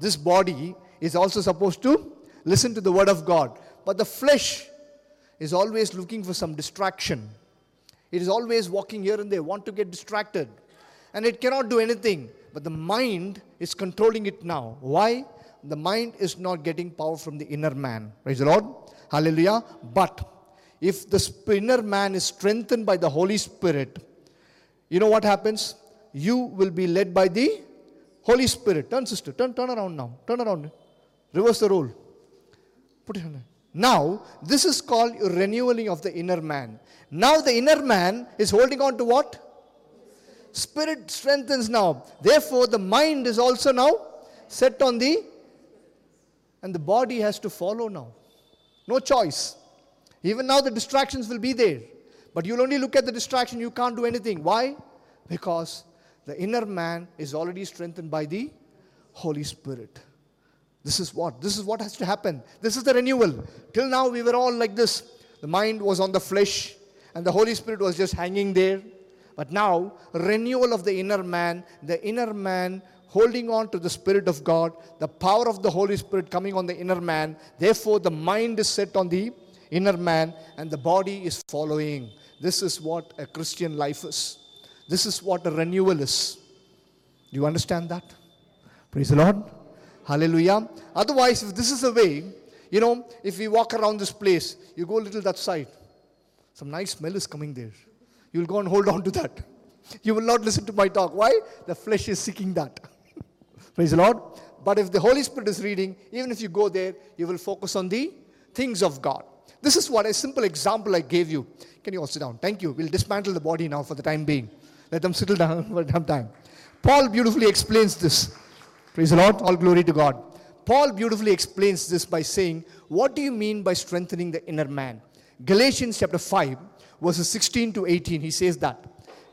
This 0.00 0.16
body 0.16 0.74
is 1.00 1.14
also 1.14 1.40
supposed 1.40 1.82
to 1.82 2.12
listen 2.44 2.74
to 2.74 2.80
the 2.80 2.90
Word 2.90 3.08
of 3.08 3.24
God. 3.24 3.58
But 3.84 3.98
the 3.98 4.04
flesh 4.04 4.66
is 5.38 5.52
always 5.52 5.94
looking 5.94 6.24
for 6.24 6.34
some 6.34 6.54
distraction. 6.54 7.28
It 8.10 8.22
is 8.22 8.28
always 8.28 8.70
walking 8.70 9.02
here 9.02 9.20
and 9.20 9.30
there, 9.30 9.42
want 9.42 9.66
to 9.66 9.72
get 9.72 9.90
distracted. 9.90 10.48
And 11.14 11.26
it 11.26 11.40
cannot 11.40 11.68
do 11.68 11.78
anything. 11.78 12.30
But 12.52 12.64
the 12.64 12.70
mind 12.70 13.42
is 13.60 13.74
controlling 13.74 14.26
it 14.26 14.44
now. 14.44 14.78
Why? 14.80 15.24
The 15.64 15.76
mind 15.76 16.14
is 16.18 16.38
not 16.38 16.62
getting 16.62 16.90
power 16.90 17.16
from 17.16 17.38
the 17.38 17.46
inner 17.46 17.74
man. 17.74 18.12
Praise 18.22 18.38
the 18.38 18.46
Lord. 18.46 18.64
Hallelujah. 19.10 19.62
But 19.92 20.26
if 20.80 21.08
the 21.10 21.20
inner 21.56 21.82
man 21.82 22.14
is 22.14 22.24
strengthened 22.24 22.86
by 22.86 22.96
the 22.96 23.08
Holy 23.08 23.36
Spirit, 23.36 23.98
you 24.88 25.00
know 25.00 25.08
what 25.08 25.24
happens? 25.24 25.74
You 26.12 26.36
will 26.36 26.70
be 26.70 26.86
led 26.86 27.12
by 27.12 27.28
the 27.28 27.62
Holy 28.22 28.46
Spirit. 28.46 28.90
Turn, 28.90 29.06
sister. 29.06 29.32
Turn, 29.32 29.52
turn 29.54 29.70
around 29.70 29.96
now. 29.96 30.16
Turn 30.26 30.40
around. 30.40 30.70
Reverse 31.32 31.60
the 31.60 31.68
role. 31.68 31.88
Put 33.04 33.16
it 33.16 33.24
on. 33.24 33.42
Now, 33.74 34.22
this 34.42 34.64
is 34.64 34.80
called 34.80 35.14
renewing 35.20 35.88
of 35.88 36.02
the 36.02 36.12
inner 36.14 36.40
man. 36.40 36.80
Now, 37.10 37.40
the 37.40 37.56
inner 37.56 37.82
man 37.82 38.26
is 38.38 38.50
holding 38.50 38.80
on 38.80 38.96
to 38.98 39.04
what? 39.04 39.44
Spirit 40.52 41.10
strengthens 41.10 41.68
now. 41.68 42.04
Therefore, 42.20 42.66
the 42.66 42.78
mind 42.78 43.26
is 43.26 43.38
also 43.38 43.72
now 43.72 44.06
set 44.48 44.80
on 44.82 44.98
the, 44.98 45.24
and 46.62 46.74
the 46.74 46.78
body 46.78 47.18
has 47.20 47.38
to 47.40 47.50
follow 47.50 47.88
now. 47.88 48.08
No 48.86 48.98
choice. 48.98 49.56
Even 50.22 50.46
now, 50.46 50.60
the 50.60 50.70
distractions 50.70 51.28
will 51.28 51.38
be 51.38 51.52
there. 51.52 51.80
But 52.34 52.46
you'll 52.46 52.60
only 52.60 52.78
look 52.78 52.96
at 52.96 53.06
the 53.06 53.12
distraction, 53.12 53.60
you 53.60 53.70
can't 53.70 53.96
do 53.96 54.04
anything. 54.04 54.42
Why? 54.42 54.76
Because 55.28 55.84
the 56.24 56.38
inner 56.40 56.66
man 56.66 57.08
is 57.16 57.34
already 57.34 57.64
strengthened 57.64 58.10
by 58.10 58.26
the 58.26 58.50
Holy 59.12 59.44
Spirit. 59.44 60.00
This 60.84 61.00
is 61.00 61.14
what? 61.14 61.40
This 61.40 61.58
is 61.58 61.64
what 61.64 61.80
has 61.80 61.96
to 61.96 62.06
happen. 62.06 62.42
This 62.60 62.76
is 62.76 62.84
the 62.84 62.94
renewal. 62.94 63.44
Till 63.72 63.86
now, 63.86 64.08
we 64.08 64.22
were 64.22 64.34
all 64.34 64.52
like 64.52 64.74
this. 64.74 65.02
The 65.40 65.46
mind 65.46 65.80
was 65.80 66.00
on 66.00 66.12
the 66.12 66.20
flesh, 66.20 66.74
and 67.14 67.24
the 67.24 67.32
Holy 67.32 67.54
Spirit 67.54 67.80
was 67.80 67.96
just 67.96 68.14
hanging 68.14 68.52
there. 68.52 68.82
But 69.36 69.52
now, 69.52 69.92
renewal 70.12 70.72
of 70.72 70.84
the 70.84 70.98
inner 70.98 71.22
man, 71.22 71.64
the 71.82 72.04
inner 72.04 72.34
man 72.34 72.82
holding 73.08 73.50
on 73.50 73.68
to 73.70 73.78
the 73.78 73.90
Spirit 73.90 74.28
of 74.28 74.44
God, 74.44 74.72
the 74.98 75.08
power 75.08 75.48
of 75.48 75.62
the 75.62 75.70
Holy 75.70 75.96
Spirit 75.96 76.30
coming 76.30 76.54
on 76.54 76.66
the 76.66 76.76
inner 76.76 77.00
man. 77.00 77.36
Therefore, 77.58 77.98
the 77.98 78.10
mind 78.10 78.60
is 78.60 78.68
set 78.68 78.96
on 78.96 79.08
the 79.08 79.32
inner 79.70 79.96
man, 79.96 80.34
and 80.56 80.70
the 80.70 80.78
body 80.78 81.24
is 81.24 81.42
following. 81.48 82.10
This 82.40 82.62
is 82.62 82.80
what 82.80 83.12
a 83.18 83.26
Christian 83.26 83.76
life 83.76 84.04
is. 84.04 84.38
This 84.88 85.04
is 85.04 85.22
what 85.22 85.46
a 85.46 85.50
renewal 85.50 86.00
is. 86.00 86.38
Do 87.30 87.40
you 87.40 87.46
understand 87.46 87.88
that? 87.90 88.04
Praise 88.90 89.10
the 89.10 89.16
Lord. 89.16 89.42
Hallelujah. 90.06 90.66
Otherwise, 90.94 91.42
if 91.42 91.54
this 91.54 91.70
is 91.70 91.82
the 91.82 91.92
way, 91.92 92.24
you 92.70 92.80
know, 92.80 93.06
if 93.22 93.38
we 93.38 93.48
walk 93.48 93.74
around 93.74 93.98
this 93.98 94.12
place, 94.12 94.56
you 94.76 94.86
go 94.86 94.98
a 94.98 95.02
little 95.02 95.20
that 95.22 95.36
side, 95.36 95.68
some 96.54 96.70
nice 96.70 96.92
smell 96.92 97.14
is 97.14 97.26
coming 97.26 97.52
there. 97.52 97.72
You 98.32 98.40
will 98.40 98.46
go 98.46 98.58
and 98.58 98.68
hold 98.68 98.88
on 98.88 99.02
to 99.02 99.10
that. 99.12 99.42
You 100.02 100.14
will 100.14 100.22
not 100.22 100.42
listen 100.42 100.64
to 100.66 100.72
my 100.72 100.88
talk. 100.88 101.14
Why? 101.14 101.32
The 101.66 101.74
flesh 101.74 102.08
is 102.08 102.18
seeking 102.18 102.54
that. 102.54 102.80
Praise 103.78 103.92
the 103.92 103.96
Lord. 103.96 104.16
But 104.64 104.76
if 104.80 104.90
the 104.90 104.98
Holy 104.98 105.22
Spirit 105.22 105.48
is 105.48 105.62
reading, 105.62 105.94
even 106.10 106.32
if 106.32 106.40
you 106.40 106.48
go 106.48 106.68
there, 106.68 106.94
you 107.16 107.28
will 107.28 107.38
focus 107.38 107.76
on 107.76 107.88
the 107.88 108.12
things 108.52 108.82
of 108.82 109.00
God. 109.00 109.22
This 109.62 109.76
is 109.76 109.88
what 109.88 110.04
a 110.04 110.12
simple 110.12 110.42
example 110.42 110.96
I 110.96 111.00
gave 111.00 111.30
you. 111.30 111.46
Can 111.84 111.94
you 111.94 112.00
all 112.00 112.08
sit 112.08 112.18
down? 112.18 112.38
Thank 112.38 112.60
you. 112.60 112.72
We'll 112.72 112.88
dismantle 112.88 113.34
the 113.34 113.40
body 113.40 113.68
now 113.68 113.84
for 113.84 113.94
the 113.94 114.02
time 114.02 114.24
being. 114.24 114.50
Let 114.90 115.02
them 115.02 115.14
settle 115.14 115.36
down 115.36 115.62
for 115.72 115.86
some 115.88 116.04
time. 116.04 116.28
Paul 116.82 117.08
beautifully 117.08 117.48
explains 117.48 117.94
this. 117.94 118.36
Praise 118.94 119.10
the 119.10 119.16
Lord. 119.16 119.36
All 119.42 119.54
glory 119.54 119.84
to 119.84 119.92
God. 119.92 120.24
Paul 120.64 120.92
beautifully 120.92 121.30
explains 121.30 121.88
this 121.88 122.04
by 122.04 122.22
saying, 122.22 122.64
What 122.88 123.14
do 123.14 123.22
you 123.22 123.30
mean 123.30 123.62
by 123.62 123.74
strengthening 123.74 124.32
the 124.32 124.44
inner 124.48 124.66
man? 124.66 125.00
Galatians 125.44 126.00
chapter 126.00 126.18
5, 126.18 126.58
verses 127.00 127.28
16 127.28 127.74
to 127.74 127.86
18, 127.86 128.20
he 128.20 128.32
says 128.32 128.58
that. 128.58 128.84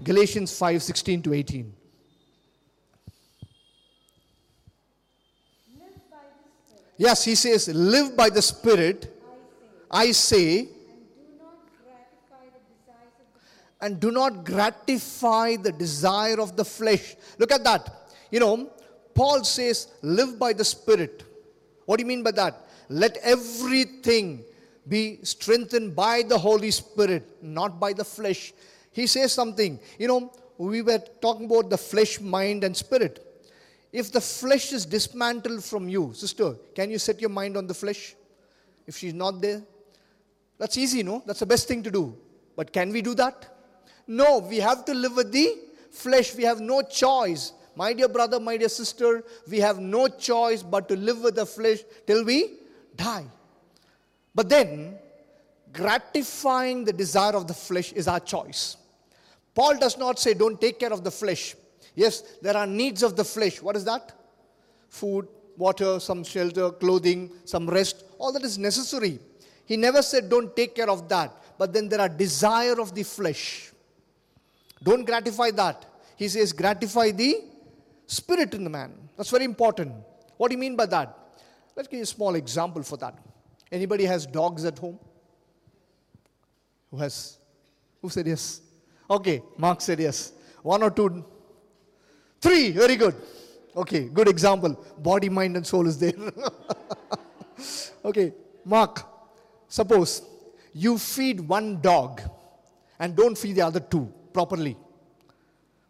Galatians 0.03 0.55
5, 0.55 0.83
16 0.83 1.23
to 1.23 1.33
18. 1.33 1.73
Live 5.77 5.89
by 6.09 6.17
the 6.17 6.49
Spirit, 6.67 6.84
Yes, 6.97 7.25
he 7.25 7.35
says, 7.35 7.67
Live 7.67 8.15
by 8.15 8.29
the 8.29 8.41
Spirit, 8.41 9.11
I 9.91 10.11
say, 10.11 10.69
and 13.81 13.99
do 13.99 14.11
not 14.11 14.45
gratify 14.45 15.57
the 15.57 15.71
desire 15.71 16.39
of 16.39 16.55
the 16.55 16.65
flesh. 16.65 17.15
Look 17.37 17.51
at 17.51 17.63
that. 17.63 18.11
You 18.31 18.39
know, 18.39 18.71
Paul 19.13 19.43
says, 19.43 19.87
live 20.01 20.37
by 20.39 20.53
the 20.53 20.65
Spirit. 20.65 21.23
What 21.85 21.97
do 21.97 22.03
you 22.03 22.07
mean 22.07 22.23
by 22.23 22.31
that? 22.31 22.67
Let 22.89 23.17
everything 23.17 24.43
be 24.87 25.19
strengthened 25.23 25.95
by 25.95 26.23
the 26.23 26.37
Holy 26.37 26.71
Spirit, 26.71 27.41
not 27.41 27.79
by 27.79 27.93
the 27.93 28.03
flesh. 28.03 28.53
He 28.91 29.07
says 29.07 29.33
something. 29.33 29.79
You 29.97 30.07
know, 30.07 30.33
we 30.57 30.81
were 30.81 30.99
talking 31.21 31.45
about 31.45 31.69
the 31.69 31.77
flesh, 31.77 32.19
mind, 32.19 32.63
and 32.63 32.75
spirit. 32.75 33.24
If 33.95 34.11
the 34.11 34.19
flesh 34.19 34.73
is 34.73 34.85
dismantled 34.85 35.63
from 35.63 35.87
you, 35.87 36.11
sister, 36.13 36.55
can 36.75 36.91
you 36.91 36.99
set 36.99 37.21
your 37.21 37.29
mind 37.29 37.55
on 37.55 37.65
the 37.65 37.73
flesh? 37.73 38.13
If 38.85 38.97
she's 38.97 39.13
not 39.13 39.39
there? 39.39 39.63
That's 40.57 40.77
easy, 40.77 41.01
no? 41.01 41.23
That's 41.25 41.39
the 41.39 41.45
best 41.45 41.69
thing 41.69 41.81
to 41.83 41.89
do. 41.89 42.13
But 42.57 42.73
can 42.73 42.91
we 42.91 43.01
do 43.01 43.15
that? 43.15 43.55
No, 44.05 44.39
we 44.39 44.57
have 44.57 44.83
to 44.83 44.93
live 44.93 45.15
with 45.15 45.31
the 45.31 45.47
flesh. 45.91 46.35
We 46.35 46.43
have 46.43 46.59
no 46.59 46.81
choice. 46.81 47.53
My 47.73 47.93
dear 47.93 48.09
brother, 48.09 48.37
my 48.37 48.57
dear 48.57 48.67
sister, 48.67 49.23
we 49.49 49.61
have 49.61 49.79
no 49.79 50.09
choice 50.09 50.61
but 50.61 50.89
to 50.89 50.97
live 50.97 51.21
with 51.21 51.35
the 51.35 51.45
flesh 51.45 51.79
till 52.05 52.25
we 52.25 52.57
die. 52.97 53.23
But 54.33 54.49
then, 54.49 54.95
gratifying 55.71 56.83
the 56.83 56.91
desire 56.91 57.33
of 57.33 57.47
the 57.47 57.53
flesh 57.53 57.93
is 57.93 58.09
our 58.09 58.19
choice. 58.19 58.75
Paul 59.53 59.77
does 59.77 59.97
not 59.97 60.19
say, 60.19 60.33
don't 60.33 60.59
take 60.59 60.81
care 60.81 60.91
of 60.91 61.01
the 61.01 61.11
flesh. 61.11 61.55
Yes, 61.95 62.21
there 62.41 62.55
are 62.55 62.67
needs 62.67 63.03
of 63.03 63.15
the 63.15 63.23
flesh. 63.23 63.61
What 63.61 63.75
is 63.75 63.85
that? 63.85 64.11
Food, 64.89 65.27
water, 65.57 65.99
some 65.99 66.23
shelter, 66.23 66.71
clothing, 66.71 67.31
some 67.45 67.69
rest. 67.69 68.03
All 68.19 68.31
that 68.33 68.43
is 68.43 68.57
necessary. 68.57 69.19
He 69.65 69.77
never 69.77 70.01
said, 70.01 70.29
don't 70.29 70.55
take 70.55 70.75
care 70.75 70.89
of 70.89 71.07
that. 71.09 71.31
But 71.57 71.73
then 71.73 71.87
there 71.87 72.01
are 72.01 72.09
desire 72.09 72.79
of 72.79 72.93
the 72.93 73.03
flesh. 73.03 73.71
Don't 74.83 75.05
gratify 75.05 75.51
that. 75.51 75.85
He 76.17 76.27
says, 76.27 76.53
gratify 76.53 77.11
the 77.11 77.43
spirit 78.05 78.53
in 78.53 78.63
the 78.63 78.69
man. 78.69 78.93
That's 79.17 79.29
very 79.29 79.45
important. 79.45 79.93
What 80.37 80.49
do 80.49 80.55
you 80.55 80.59
mean 80.59 80.75
by 80.75 80.85
that? 80.87 81.17
Let's 81.75 81.87
give 81.87 81.97
you 81.97 82.03
a 82.03 82.07
small 82.07 82.35
example 82.35 82.83
for 82.83 82.97
that. 82.97 83.17
Anybody 83.71 84.05
has 84.05 84.25
dogs 84.25 84.65
at 84.65 84.77
home? 84.77 84.99
Who 86.91 86.97
has? 86.97 87.37
Who 88.01 88.09
said 88.09 88.27
yes? 88.27 88.61
Okay, 89.09 89.41
Mark 89.57 89.81
said 89.81 89.99
yes. 89.99 90.33
One 90.61 90.83
or 90.83 90.91
two? 90.91 91.25
Three, 92.41 92.71
very 92.71 92.95
good. 92.95 93.15
Okay, 93.75 94.05
good 94.05 94.27
example. 94.27 94.83
Body, 94.97 95.29
mind, 95.29 95.57
and 95.57 95.65
soul 95.65 95.87
is 95.87 95.97
there. 95.97 96.13
okay, 98.05 98.33
Mark, 98.63 99.03
suppose 99.67 100.21
you 100.73 100.97
feed 100.97 101.39
one 101.41 101.81
dog 101.81 102.21
and 102.99 103.15
don't 103.15 103.37
feed 103.37 103.53
the 103.53 103.61
other 103.61 103.79
two 103.79 104.11
properly. 104.33 104.77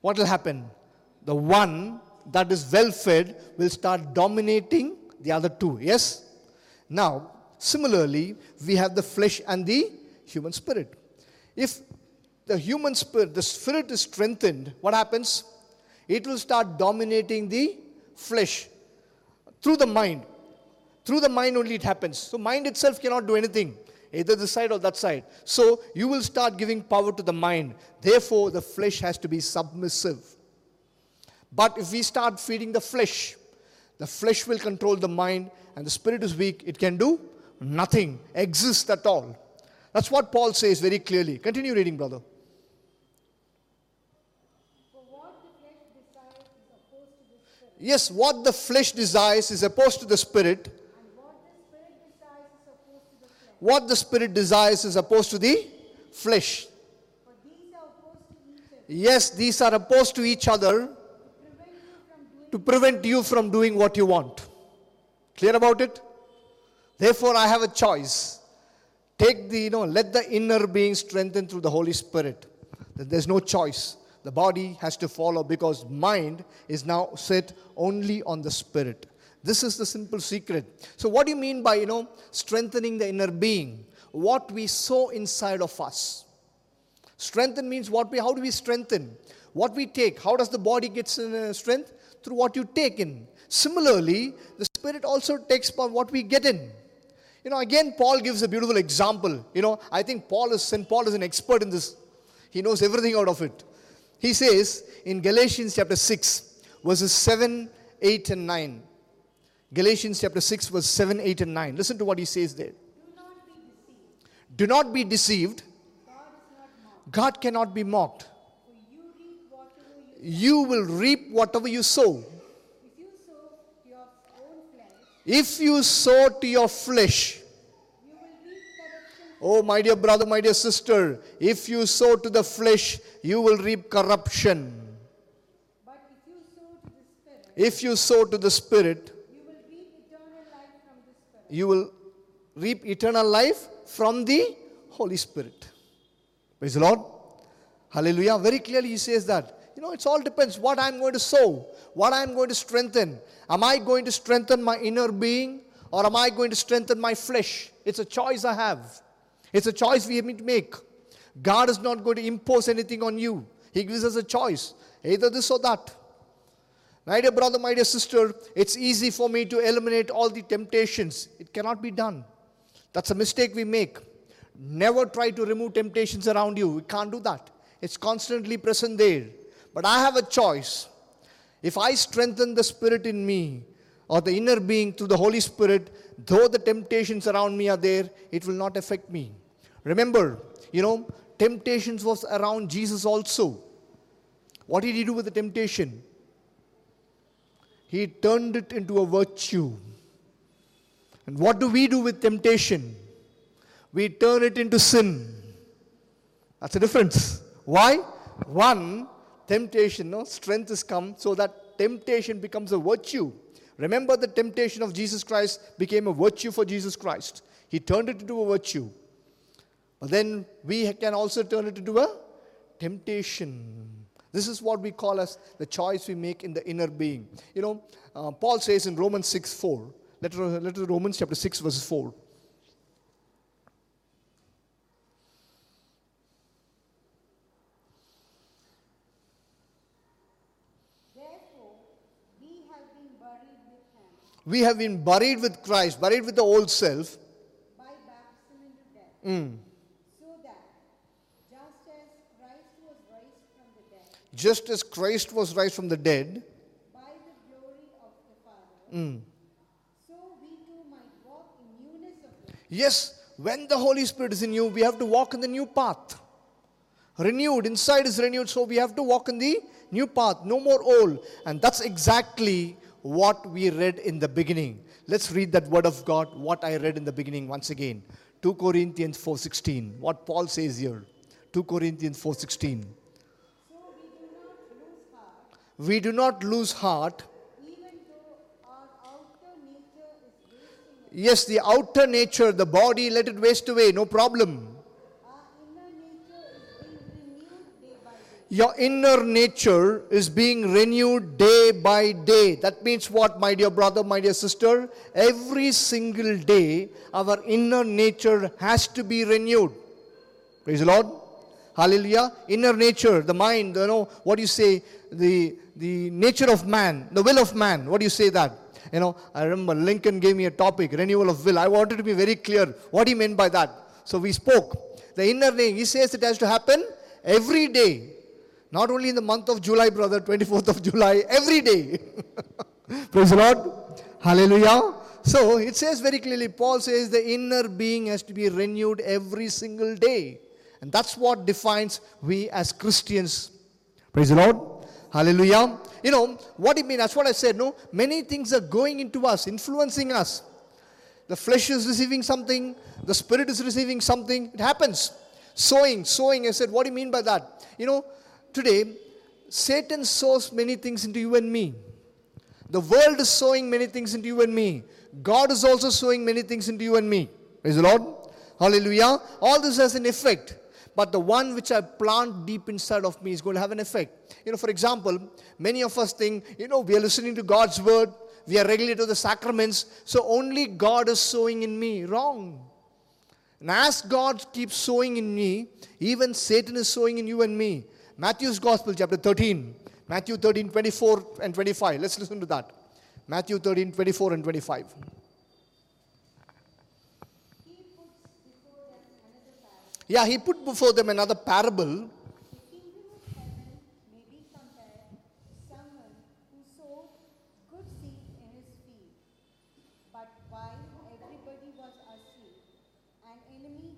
What 0.02 0.18
will 0.18 0.26
happen? 0.26 0.66
The 1.24 1.36
one 1.36 2.00
that 2.32 2.52
is 2.52 2.72
well 2.72 2.92
fed 2.92 3.42
will 3.58 3.70
start 3.70 4.14
dominating 4.14 4.98
the 5.20 5.32
other 5.32 5.50
two. 5.50 5.80
Yes? 5.82 6.26
Now, 6.90 7.32
similarly, 7.58 8.36
we 8.66 8.76
have 8.76 8.96
the 8.96 9.04
flesh 9.04 9.42
and 9.48 9.66
the 9.66 9.92
human 10.26 10.52
spirit. 10.52 10.94
If 11.56 11.80
the 12.46 12.58
human 12.58 12.94
spirit, 12.96 13.34
the 13.34 13.42
spirit 13.42 13.90
is 13.92 14.02
strengthened, 14.02 14.74
what 14.82 14.94
happens? 14.94 15.44
It 16.08 16.26
will 16.28 16.38
start 16.38 16.78
dominating 16.78 17.50
the 17.50 17.78
flesh 18.16 18.68
through 19.62 19.78
the 19.78 19.88
mind. 19.88 20.24
Through 21.04 21.22
the 21.22 21.30
mind 21.30 21.58
only 21.58 21.76
it 21.76 21.84
happens. 21.84 22.18
So, 22.18 22.38
mind 22.38 22.68
itself 22.68 23.00
cannot 23.00 23.28
do 23.28 23.36
anything, 23.36 23.78
either 24.12 24.36
this 24.36 24.52
side 24.52 24.72
or 24.72 24.80
that 24.80 24.98
side. 24.98 25.24
So, 25.44 25.82
you 25.94 26.08
will 26.08 26.22
start 26.22 26.58
giving 26.58 26.82
power 26.82 27.12
to 27.12 27.24
the 27.24 27.34
mind. 27.34 27.76
Therefore, 28.02 28.52
the 28.52 28.62
flesh 28.62 29.00
has 29.00 29.18
to 29.20 29.28
be 29.28 29.40
submissive. 29.40 30.24
But 31.52 31.78
if 31.78 31.92
we 31.92 32.02
start 32.02 32.40
feeding 32.40 32.72
the 32.72 32.82
flesh, 32.82 33.36
the 33.98 34.08
flesh 34.08 34.46
will 34.46 34.60
control 34.60 34.96
the 34.96 35.08
mind, 35.08 35.52
and 35.76 35.86
the 35.86 35.92
spirit 35.92 36.24
is 36.24 36.36
weak, 36.36 36.64
it 36.66 36.78
can 36.78 36.98
do 36.98 37.20
nothing, 37.60 38.20
exist 38.34 38.90
at 38.90 39.06
all. 39.06 39.38
That's 39.94 40.12
what 40.12 40.32
Paul 40.32 40.54
says 40.54 40.82
very 40.82 41.00
clearly. 41.00 41.38
Continue 41.38 41.74
reading, 41.74 41.96
brother. 41.96 42.20
For 44.92 45.02
what 45.10 45.42
the 45.42 45.50
flesh 45.62 45.80
desires 45.96 46.50
is 46.60 46.68
opposed 46.70 47.16
to 47.16 47.24
the 47.32 47.40
spirit, 47.56 47.65
Yes, 47.80 48.10
what 48.10 48.44
the 48.44 48.54
flesh 48.54 48.92
desires 48.94 49.52
is 49.52 49.64
opposed 49.64 50.00
to 50.00 50.06
the 50.06 50.18
spirit. 50.18 50.68
and 50.68 51.08
what 51.16 51.38
the 51.48 51.56
spirit 51.56 51.94
desires 52.04 52.50
is 52.56 52.66
opposed 52.68 53.10
to 53.10 53.22
the 53.22 53.28
flesh. 53.28 53.56
What 53.60 53.88
the 53.88 53.96
spirit 53.96 54.34
desires 54.34 54.86
is 54.86 54.96
opposed 54.96 55.30
to 55.32 55.38
the 55.40 55.68
flesh. 56.12 56.68
For 57.26 57.32
these 57.44 57.74
are 57.74 57.88
opposed 57.88 58.28
to 58.30 58.36
each 58.54 58.62
other 58.72 58.84
Yes, 58.88 59.30
these 59.32 59.62
are 59.62 59.74
opposed 59.74 60.16
to 60.16 60.24
each 60.24 60.48
other 60.48 60.88
to 60.88 60.90
prevent 60.90 61.76
you 61.84 62.02
from 62.08 62.24
doing 62.24 62.52
to 62.52 62.60
prevent 62.60 63.06
you 63.06 63.24
from 63.24 63.52
doing 63.52 63.76
what 63.76 63.98
you 63.98 64.06
want. 64.06 64.48
Clear 65.38 65.56
about 65.56 65.82
it? 65.82 66.00
Therefore, 66.98 67.36
I 67.36 67.48
have 67.48 67.62
a 67.62 67.68
choice. 67.68 68.40
Take 69.18 69.50
the, 69.50 69.60
you 69.60 69.70
know, 69.70 69.84
let 69.84 70.14
the 70.14 70.30
inner 70.32 70.66
being 70.66 70.96
strengthen 70.96 71.48
through 71.48 71.62
the 71.62 71.70
Holy 71.70 71.94
Spirit. 71.94 72.46
Then 72.96 73.10
there's 73.10 73.28
no 73.28 73.40
choice. 73.40 73.98
The 74.26 74.32
body 74.32 74.76
has 74.82 74.98
to 74.98 75.08
follow 75.08 75.44
because 75.44 75.86
mind 75.88 76.44
is 76.68 76.84
now 76.84 77.12
set 77.14 77.54
only 77.78 78.24
on 78.24 78.42
the 78.42 78.50
spirit. 78.50 79.06
This 79.44 79.62
is 79.62 79.78
the 79.78 79.86
simple 79.86 80.20
secret. 80.20 80.66
So, 80.98 81.08
what 81.08 81.28
do 81.28 81.30
you 81.30 81.36
mean 81.36 81.62
by, 81.62 81.76
you 81.76 81.86
know, 81.86 82.10
strengthening 82.32 82.98
the 82.98 83.08
inner 83.08 83.30
being? 83.30 83.86
What 84.12 84.52
we 84.52 84.66
sow 84.66 85.10
inside 85.10 85.62
of 85.62 85.80
us. 85.80 86.26
Strengthen 87.18 87.70
means 87.70 87.92
what 87.92 88.10
we, 88.10 88.18
how 88.18 88.34
do 88.34 88.42
we 88.42 88.50
strengthen? 88.50 89.16
What 89.54 89.76
we 89.76 89.86
take. 89.86 90.20
How 90.20 90.36
does 90.36 90.50
the 90.50 90.58
body 90.58 90.90
get 90.90 91.06
uh, 91.20 91.54
strength? 91.54 91.94
Through 92.24 92.36
what 92.36 92.56
you 92.56 92.68
take 92.74 93.00
in. 93.00 93.28
Similarly, 93.48 94.34
the 94.58 94.66
spirit 94.76 95.06
also 95.06 95.38
takes 95.38 95.70
by 95.70 95.86
what 95.86 96.12
we 96.12 96.24
get 96.24 96.46
in. 96.46 96.72
You 97.44 97.52
know, 97.52 97.60
again, 97.60 97.94
Paul 97.96 98.22
gives 98.22 98.42
a 98.42 98.48
beautiful 98.48 98.78
example. 98.78 99.46
You 99.54 99.62
know, 99.62 99.80
I 99.92 100.02
think 100.02 100.28
Paul 100.28 100.52
is, 100.54 100.64
St. 100.64 100.90
Paul 100.90 101.08
is 101.08 101.14
an 101.14 101.22
expert 101.22 101.62
in 101.62 101.70
this. 101.70 101.96
He 102.50 102.64
knows 102.64 102.82
everything 102.82 103.14
out 103.14 103.28
of 103.28 103.40
it. 103.44 103.64
He 104.20 104.34
says 104.34 104.84
in 105.06 105.22
Galatians 105.22 105.76
chapter 105.76 105.96
6, 105.96 106.64
verses 106.84 107.12
7, 107.12 107.70
8, 108.02 108.30
and 108.32 108.48
9. 108.48 108.84
Galatians 109.74 110.22
chapter 110.22 110.42
6, 110.42 110.68
verse 110.70 110.86
7, 110.86 111.20
8, 111.20 111.42
and 111.42 111.54
9. 111.54 111.76
Listen 111.76 111.98
to 111.98 112.06
what 112.06 112.18
he 112.18 112.26
says 112.26 112.56
there. 112.56 112.72
Do 114.56 114.68
not 114.68 114.94
be 114.94 115.04
deceived. 115.04 115.64
God 117.12 117.42
cannot 117.42 117.74
be 117.74 117.84
mocked. 117.84 118.28
You 120.22 120.62
will 120.62 120.86
reap 120.86 121.30
whatever 121.30 121.68
you 121.68 121.84
sow. 121.84 122.24
If 122.24 122.98
you 122.98 123.08
sow 123.26 123.40
to 123.80 123.88
your 123.90 124.08
flesh, 124.28 124.92
If 125.26 125.60
you 125.60 125.84
sow 125.84 126.30
to 126.30 126.48
your 126.48 126.68
flesh, 126.70 127.38
you 128.02 128.12
will 128.12 128.18
reap 128.46 128.58
corruption. 128.80 129.35
Oh 129.46 129.62
my 129.62 129.80
dear 129.82 129.96
brother, 129.96 130.26
my 130.26 130.42
dear 130.42 130.56
sister, 130.56 131.20
if 131.40 131.70
you 131.70 131.86
sow 131.86 132.16
to 132.16 132.30
the 132.30 132.44
flesh, 132.44 133.00
you 133.22 133.40
will 133.40 133.58
reap 133.58 133.90
corruption. 133.92 134.60
But 135.86 136.02
if 136.16 136.24
you 136.34 136.46
sow 136.56 136.66
to 136.84 136.90
the 136.90 137.02
Spirit, 137.12 137.54
If 137.56 137.84
you 137.84 137.96
sow 137.96 138.26
to 138.26 138.38
the 138.40 138.52
Spirit, 138.52 139.12
you 139.30 139.48
will 139.48 139.62
reap 139.70 139.94
eternal 140.02 140.46
life 140.58 140.74
from 140.86 140.98
the 141.06 141.14
Spirit. 141.14 141.46
you 141.60 141.68
will 141.68 141.86
reap 142.56 142.86
eternal 142.86 143.28
life 143.28 143.68
from 143.86 144.26
the 144.26 144.56
Holy 144.90 145.18
Spirit. 145.18 145.68
Praise 146.60 146.74
the 146.74 146.80
Lord. 146.80 147.00
Hallelujah. 147.90 148.40
Very 148.40 148.60
clearly, 148.60 148.90
he 148.90 148.98
says 148.98 149.28
that. 149.28 149.74
You 149.76 149.82
know, 149.84 149.92
it 149.92 150.06
all 150.08 150.22
depends 150.22 150.58
what 150.58 150.80
I'm 150.80 151.00
going 151.00 151.14
to 151.14 151.20
sow, 151.20 151.68
what 151.94 152.14
I'm 152.14 152.34
going 152.34 152.50
to 152.50 152.56
strengthen. 152.56 153.20
Am 153.48 153.64
I 153.64 153.78
going 153.78 154.06
to 154.06 154.12
strengthen 154.12 154.64
my 154.64 154.78
inner 154.78 155.12
being 155.12 155.62
or 155.92 156.06
am 156.06 156.16
I 156.16 156.30
going 156.30 156.50
to 156.50 156.56
strengthen 156.56 157.00
my 157.00 157.14
flesh? 157.14 157.70
It's 157.84 158.00
a 158.00 158.06
choice 158.06 158.46
I 158.46 158.54
have. 158.54 159.02
It's 159.56 159.68
a 159.68 159.74
choice 159.74 160.06
we 160.06 160.18
have 160.18 160.28
to 160.38 160.44
make. 160.44 160.76
God 161.42 161.70
is 161.70 161.80
not 161.80 162.04
going 162.04 162.18
to 162.18 162.28
impose 162.28 162.68
anything 162.68 163.02
on 163.02 163.18
you, 163.18 163.48
He 163.72 163.86
gives 163.86 164.04
us 164.04 164.18
a 164.18 164.24
choice 164.24 164.74
either 165.04 165.30
this 165.30 165.50
or 165.50 165.60
that. 165.60 165.96
My 167.06 167.22
dear 167.22 167.32
brother, 167.32 167.60
my 167.60 167.74
dear 167.74 167.86
sister, 167.86 168.34
it's 168.56 168.76
easy 168.76 169.12
for 169.12 169.30
me 169.30 169.46
to 169.46 169.60
eliminate 169.60 170.10
all 170.10 170.30
the 170.30 170.42
temptations. 170.42 171.30
It 171.40 171.54
cannot 171.54 171.82
be 171.82 171.92
done. 171.92 172.26
That's 172.92 173.12
a 173.12 173.16
mistake 173.16 173.56
we 173.56 173.64
make. 173.64 174.00
Never 174.58 175.06
try 175.06 175.30
to 175.30 175.46
remove 175.46 175.74
temptations 175.74 176.28
around 176.28 176.58
you. 176.58 176.68
We 176.70 176.82
can't 176.82 177.12
do 177.12 177.20
that. 177.22 177.52
It's 177.82 177.96
constantly 177.96 178.58
present 178.58 178.98
there. 178.98 179.28
But 179.74 179.86
I 179.86 180.00
have 180.00 180.16
a 180.16 180.24
choice. 180.24 180.90
If 181.62 181.78
I 181.78 181.94
strengthen 181.94 182.56
the 182.56 182.64
spirit 182.64 183.06
in 183.06 183.26
me 183.26 183.64
or 184.08 184.20
the 184.20 184.36
inner 184.36 184.60
being 184.60 184.92
through 184.92 185.08
the 185.08 185.18
Holy 185.18 185.40
Spirit, 185.40 185.92
though 186.26 186.48
the 186.48 186.60
temptations 186.60 187.28
around 187.28 187.56
me 187.56 187.70
are 187.70 187.78
there, 187.78 188.10
it 188.32 188.46
will 188.46 188.56
not 188.56 188.76
affect 188.78 189.10
me. 189.10 189.32
Remember, 189.86 190.40
you 190.72 190.82
know, 190.82 191.08
temptations 191.40 192.04
was 192.04 192.26
around 192.26 192.70
Jesus 192.70 193.06
also. 193.06 193.64
What 194.66 194.82
did 194.82 194.96
he 194.96 195.04
do 195.04 195.14
with 195.14 195.26
the 195.26 195.32
temptation? 195.32 196.04
He 197.88 198.08
turned 198.08 198.56
it 198.56 198.74
into 198.74 199.00
a 199.00 199.06
virtue. 199.06 199.78
And 201.28 201.38
what 201.38 201.60
do 201.60 201.70
we 201.70 201.88
do 201.88 202.00
with 202.00 202.22
temptation? 202.22 202.96
We 203.94 204.10
turn 204.10 204.44
it 204.44 204.58
into 204.58 204.80
sin. 204.80 205.34
That's 206.60 206.74
the 206.74 206.80
difference. 206.80 207.42
Why? 207.64 207.98
One, 208.48 209.08
temptation, 209.48 210.10
no? 210.10 210.24
strength 210.24 210.70
has 210.70 210.84
come 210.84 211.14
so 211.18 211.36
that 211.36 211.78
temptation 211.78 212.40
becomes 212.40 212.72
a 212.72 212.78
virtue. 212.78 213.32
Remember, 213.78 214.18
the 214.18 214.28
temptation 214.28 214.82
of 214.82 214.94
Jesus 214.94 215.24
Christ 215.24 215.78
became 215.78 216.08
a 216.08 216.14
virtue 216.14 216.52
for 216.52 216.66
Jesus 216.66 216.96
Christ. 216.96 217.44
He 217.70 217.80
turned 217.80 218.10
it 218.10 218.22
into 218.22 218.42
a 218.42 218.46
virtue. 218.48 218.90
Then 220.08 220.46
we 220.64 220.92
can 220.94 221.14
also 221.14 221.44
turn 221.44 221.68
it 221.68 221.78
into 221.78 221.98
a 222.00 222.18
temptation. 222.80 224.06
This 224.32 224.48
is 224.48 224.62
what 224.62 224.82
we 224.82 224.92
call 224.92 225.20
as 225.22 225.38
the 225.58 225.66
choice 225.66 226.08
we 226.08 226.16
make 226.16 226.44
in 226.44 226.54
the 226.54 226.68
inner 226.68 226.88
being. 226.88 227.28
You 227.54 227.62
know, 227.62 227.84
uh, 228.16 228.32
Paul 228.32 228.60
says 228.60 228.86
in 228.86 228.96
Romans 228.96 229.28
6 229.28 229.54
4, 229.54 229.94
letter, 230.22 230.46
letter 230.60 230.82
to 230.82 230.86
Romans 230.86 231.18
chapter 231.18 231.36
6, 231.36 231.60
verse 231.62 231.82
4. 231.88 232.14
Therefore, 241.16 241.76
we 242.42 242.64
have 242.70 242.86
been 242.96 243.12
buried 243.20 243.60
with 243.70 244.46
We 244.46 244.60
have 244.62 244.78
been 244.78 245.04
buried 245.04 245.42
with 245.42 245.62
Christ, 245.64 246.00
buried 246.02 246.26
with 246.26 246.36
the 246.36 246.44
old 246.44 246.70
self. 246.70 247.18
by 247.78 247.86
baptism 248.06 248.60
into 248.68 248.84
death, 248.94 249.14
Mm. 249.24 249.58
so 250.20 250.28
that 250.44 250.62
just 251.50 251.82
as 251.88 252.10
Christ 252.38 252.70
was 252.86 252.98
raised 253.10 253.48
from 253.56 253.68
the 253.78 253.84
dead 253.96 254.08
Just 254.36 254.70
as 254.70 254.84
Christ 254.84 255.32
was 255.34 255.56
raised 255.56 255.76
from 255.76 255.88
the 255.88 255.98
dead, 255.98 256.44
by 256.94 257.00
the 257.00 257.34
glory 257.48 257.88
of 258.04 258.12
the 258.28 258.36
Father, 258.44 258.98
Mm. 258.98 259.22
so 260.08 260.14
we 260.42 260.50
too 260.50 260.84
might 260.90 261.00
walk 261.26 261.58
in 261.62 261.86
newness 261.86 262.20
of 262.24 262.32
life. 262.50 262.60
yes, 262.70 263.18
when 263.38 263.68
the 263.68 263.78
Holy 263.78 264.06
Spirit 264.06 264.34
is 264.34 264.44
in 264.44 264.52
you, 264.54 264.66
we 264.68 264.82
have 264.82 265.00
to 265.00 265.06
walk 265.06 265.34
in 265.34 265.40
the 265.40 265.48
new 265.48 265.66
path. 265.66 266.20
Renewed, 267.18 267.66
inside 267.66 268.06
is 268.06 268.20
renewed, 268.20 268.50
so 268.50 268.64
we 268.64 268.76
have 268.76 268.94
to 268.96 269.04
walk 269.04 269.30
in 269.30 269.38
the 269.38 269.62
new 269.90 270.06
path, 270.06 270.44
no 270.44 270.60
more 270.60 270.84
old. 270.84 271.26
And 271.46 271.62
that's 271.62 271.80
exactly 271.80 272.78
what 273.02 273.46
we 273.50 273.70
read 273.70 274.00
in 274.00 274.20
the 274.20 274.28
beginning. 274.28 274.84
Let's 275.08 275.32
read 275.32 275.54
that 275.54 275.68
word 275.70 275.86
of 275.86 276.04
God, 276.04 276.38
what 276.38 276.62
I 276.64 276.76
read 276.76 276.98
in 276.98 277.06
the 277.06 277.14
beginning 277.14 277.48
once 277.48 277.70
again. 277.70 278.04
2 278.42 278.56
Corinthians 278.56 279.18
4:16. 279.18 279.98
What 280.00 280.26
Paul 280.26 280.48
says 280.48 280.78
here. 280.78 281.06
2 281.54 281.64
Corinthians 281.64 282.18
4:16. 282.22 282.84
We 285.78 286.00
do 286.00 286.12
not 286.12 286.44
lose 286.44 286.72
heart. 286.72 287.24
Yes, 291.12 291.46
the 291.46 291.62
outer 291.66 292.08
nature, 292.08 292.52
the 292.52 292.66
body, 292.66 293.10
let 293.10 293.30
it 293.30 293.40
waste 293.40 293.70
away, 293.70 293.92
no 293.94 294.06
problem. 294.06 294.76
Your 298.50 298.76
inner 298.78 299.24
nature 299.24 300.04
is 300.12 300.30
being 300.30 300.72
renewed 300.72 301.38
day 301.38 301.72
by 301.72 302.12
day. 302.12 302.56
That 302.56 302.84
means 302.84 303.10
what, 303.10 303.40
my 303.40 303.56
dear 303.56 303.70
brother, 303.70 304.04
my 304.04 304.20
dear 304.20 304.34
sister? 304.34 304.88
Every 305.14 305.72
single 305.72 306.38
day, 306.38 306.90
our 307.14 307.44
inner 307.46 307.84
nature 307.84 308.52
has 308.60 308.88
to 308.90 309.04
be 309.04 309.26
renewed. 309.26 309.72
Praise 310.64 310.82
the 310.82 310.86
Lord. 310.86 311.08
Hallelujah. 311.76 312.32
Inner 312.48 312.74
nature, 312.74 313.22
the 313.22 313.34
mind, 313.34 313.76
you 313.76 313.88
know, 313.88 314.06
what 314.24 314.36
do 314.36 314.42
you 314.42 314.48
say? 314.48 314.84
The, 315.18 315.58
the 315.76 316.10
nature 316.10 316.52
of 316.52 316.66
man, 316.68 317.08
the 317.12 317.24
will 317.24 317.40
of 317.40 317.56
man. 317.56 317.90
What 317.90 318.00
do 318.00 318.06
you 318.06 318.10
say 318.10 318.30
that? 318.30 318.52
You 318.92 319.00
know, 319.00 319.16
I 319.34 319.44
remember 319.44 319.76
Lincoln 319.76 320.20
gave 320.20 320.36
me 320.36 320.46
a 320.46 320.52
topic, 320.52 320.92
renewal 320.92 321.30
of 321.30 321.44
will. 321.46 321.60
I 321.60 321.68
wanted 321.68 321.98
to 321.98 322.04
be 322.04 322.14
very 322.14 322.36
clear 322.36 322.66
what 322.92 323.08
he 323.08 323.16
meant 323.16 323.36
by 323.36 323.50
that. 323.50 323.70
So 324.04 324.20
we 324.20 324.32
spoke. 324.32 325.16
The 325.16 325.30
inner 325.30 325.52
nature, 325.52 325.76
he 325.76 325.86
says 325.86 326.14
it 326.14 326.24
has 326.24 326.38
to 326.40 326.48
happen 326.48 326.86
every 327.24 327.68
day. 327.68 328.12
Not 328.72 328.90
only 328.90 329.10
in 329.10 329.16
the 329.16 329.22
month 329.22 329.50
of 329.50 329.62
July, 329.62 329.90
brother, 329.90 330.20
24th 330.20 330.68
of 330.68 330.82
July, 330.82 331.24
every 331.30 331.62
day. 331.62 332.00
Praise 333.12 333.30
the 333.30 333.38
Lord. 333.38 333.58
Hallelujah. 334.22 334.94
So 335.24 335.58
it 335.58 335.76
says 335.76 336.02
very 336.02 336.20
clearly, 336.20 336.50
Paul 336.50 336.80
says 336.80 337.10
the 337.10 337.34
inner 337.34 337.68
being 337.68 338.08
has 338.08 338.22
to 338.24 338.34
be 338.34 338.50
renewed 338.50 339.02
every 339.02 339.50
single 339.50 339.96
day. 339.96 340.40
And 340.82 340.92
that's 340.92 341.18
what 341.18 341.46
defines 341.46 342.02
we 342.22 342.50
as 342.50 342.72
Christians. 342.72 343.52
Praise 344.14 344.30
the 344.30 344.36
Lord. 344.36 344.75
Hallelujah. 345.16 345.80
You 346.04 346.12
know, 346.12 346.28
what 346.58 346.78
it 346.78 346.86
means, 346.86 347.00
that's 347.00 347.16
what 347.16 347.26
I 347.26 347.32
said, 347.32 347.56
no? 347.56 347.74
Many 347.94 348.24
things 348.24 348.52
are 348.52 348.60
going 348.60 349.00
into 349.00 349.26
us, 349.26 349.48
influencing 349.48 350.12
us. 350.12 350.44
The 351.30 351.38
flesh 351.38 351.70
is 351.70 351.88
receiving 351.88 352.22
something, 352.22 352.76
the 353.02 353.14
spirit 353.14 353.50
is 353.50 353.64
receiving 353.64 354.02
something. 354.02 354.52
It 354.54 354.60
happens. 354.60 355.14
Sowing, 355.54 356.04
sowing. 356.04 356.46
I 356.48 356.52
said, 356.52 356.70
what 356.70 356.84
do 356.84 356.90
you 356.90 356.96
mean 356.96 357.12
by 357.12 357.22
that? 357.22 357.66
You 357.78 357.86
know, 357.86 358.06
today, 358.52 358.98
Satan 359.48 360.04
sows 360.04 360.52
many 360.52 360.76
things 360.76 361.06
into 361.06 361.22
you 361.22 361.36
and 361.36 361.50
me. 361.50 361.76
The 362.70 362.82
world 362.82 363.18
is 363.22 363.30
sowing 363.30 363.70
many 363.70 363.86
things 363.86 364.16
into 364.16 364.28
you 364.28 364.42
and 364.42 364.54
me. 364.54 364.84
God 365.24 365.50
is 365.50 365.64
also 365.64 365.92
sowing 365.92 366.26
many 366.26 366.42
things 366.42 366.68
into 366.68 366.84
you 366.84 366.98
and 366.98 367.10
me. 367.10 367.30
Praise 367.62 367.78
the 367.78 367.84
Lord. 367.84 368.02
Hallelujah. 368.60 369.18
All 369.40 369.62
this 369.62 369.78
has 369.78 369.96
an 369.96 370.06
effect. 370.06 370.58
But 370.96 371.12
the 371.12 371.20
one 371.20 371.56
which 371.56 371.72
I 371.72 371.82
plant 371.82 372.46
deep 372.46 372.70
inside 372.70 373.04
of 373.04 373.22
me 373.22 373.32
is 373.32 373.42
going 373.42 373.56
to 373.56 373.60
have 373.60 373.72
an 373.72 373.80
effect. 373.80 374.36
You 374.46 374.52
know, 374.52 374.58
for 374.58 374.70
example, 374.70 375.20
many 375.60 375.84
of 375.84 375.98
us 375.98 376.14
think, 376.14 376.56
you 376.58 376.68
know, 376.68 376.80
we 376.80 376.96
are 376.96 377.02
listening 377.02 377.36
to 377.36 377.44
God's 377.44 377.82
word, 377.82 378.14
we 378.48 378.58
are 378.60 378.66
regular 378.66 378.96
to 378.96 379.06
the 379.06 379.16
sacraments, 379.16 380.02
so 380.06 380.26
only 380.26 380.68
God 380.68 381.10
is 381.10 381.20
sowing 381.20 381.64
in 381.64 381.78
me. 381.78 382.06
Wrong. 382.06 382.62
And 383.60 383.72
as 383.72 384.02
God 384.02 384.46
keeps 384.54 384.76
sowing 384.76 385.18
in 385.18 385.34
me, 385.34 385.68
even 386.00 386.34
Satan 386.34 386.76
is 386.76 386.88
sowing 386.88 387.18
in 387.18 387.28
you 387.28 387.42
and 387.42 387.58
me. 387.58 387.86
Matthew's 388.18 388.60
Gospel, 388.60 388.94
chapter 388.94 389.18
13. 389.18 389.76
Matthew 390.08 390.38
13, 390.38 390.70
24 390.70 391.26
and 391.42 391.54
25. 391.54 392.00
Let's 392.00 392.20
listen 392.20 392.40
to 392.40 392.46
that. 392.46 392.70
Matthew 393.28 393.58
13, 393.58 393.92
24 393.92 394.34
and 394.34 394.44
25. 394.44 394.86
He 394.86 394.94
puts 397.74 397.90
before 397.90 398.06
them 398.06 398.14
another 398.22 398.44
parable. 398.46 398.46
Yeah, 398.46 398.46
he 398.46 398.46
put 398.46 398.46
before 398.46 398.86
them 398.86 399.02
another 399.26 399.58
parable. 399.64 399.74
The 399.74 399.74
kingdom 399.74 399.74
of 399.74 399.74
heaven 399.74 399.76
may 399.76 399.76
be 399.76 399.76
compared 399.76 399.76
to 399.76 399.76
someone 399.76 399.76
who 399.76 399.76
sowed 399.76 399.76
good 399.76 399.76
seed 399.76 399.76
in 399.76 399.76
his 399.76 399.76
field. 399.76 399.76
But 399.76 399.76
while 399.76 399.76
everybody 399.76 399.76
was 399.76 399.76
asleep, 399.76 399.76
an 399.76 399.76
enemy 399.76 399.95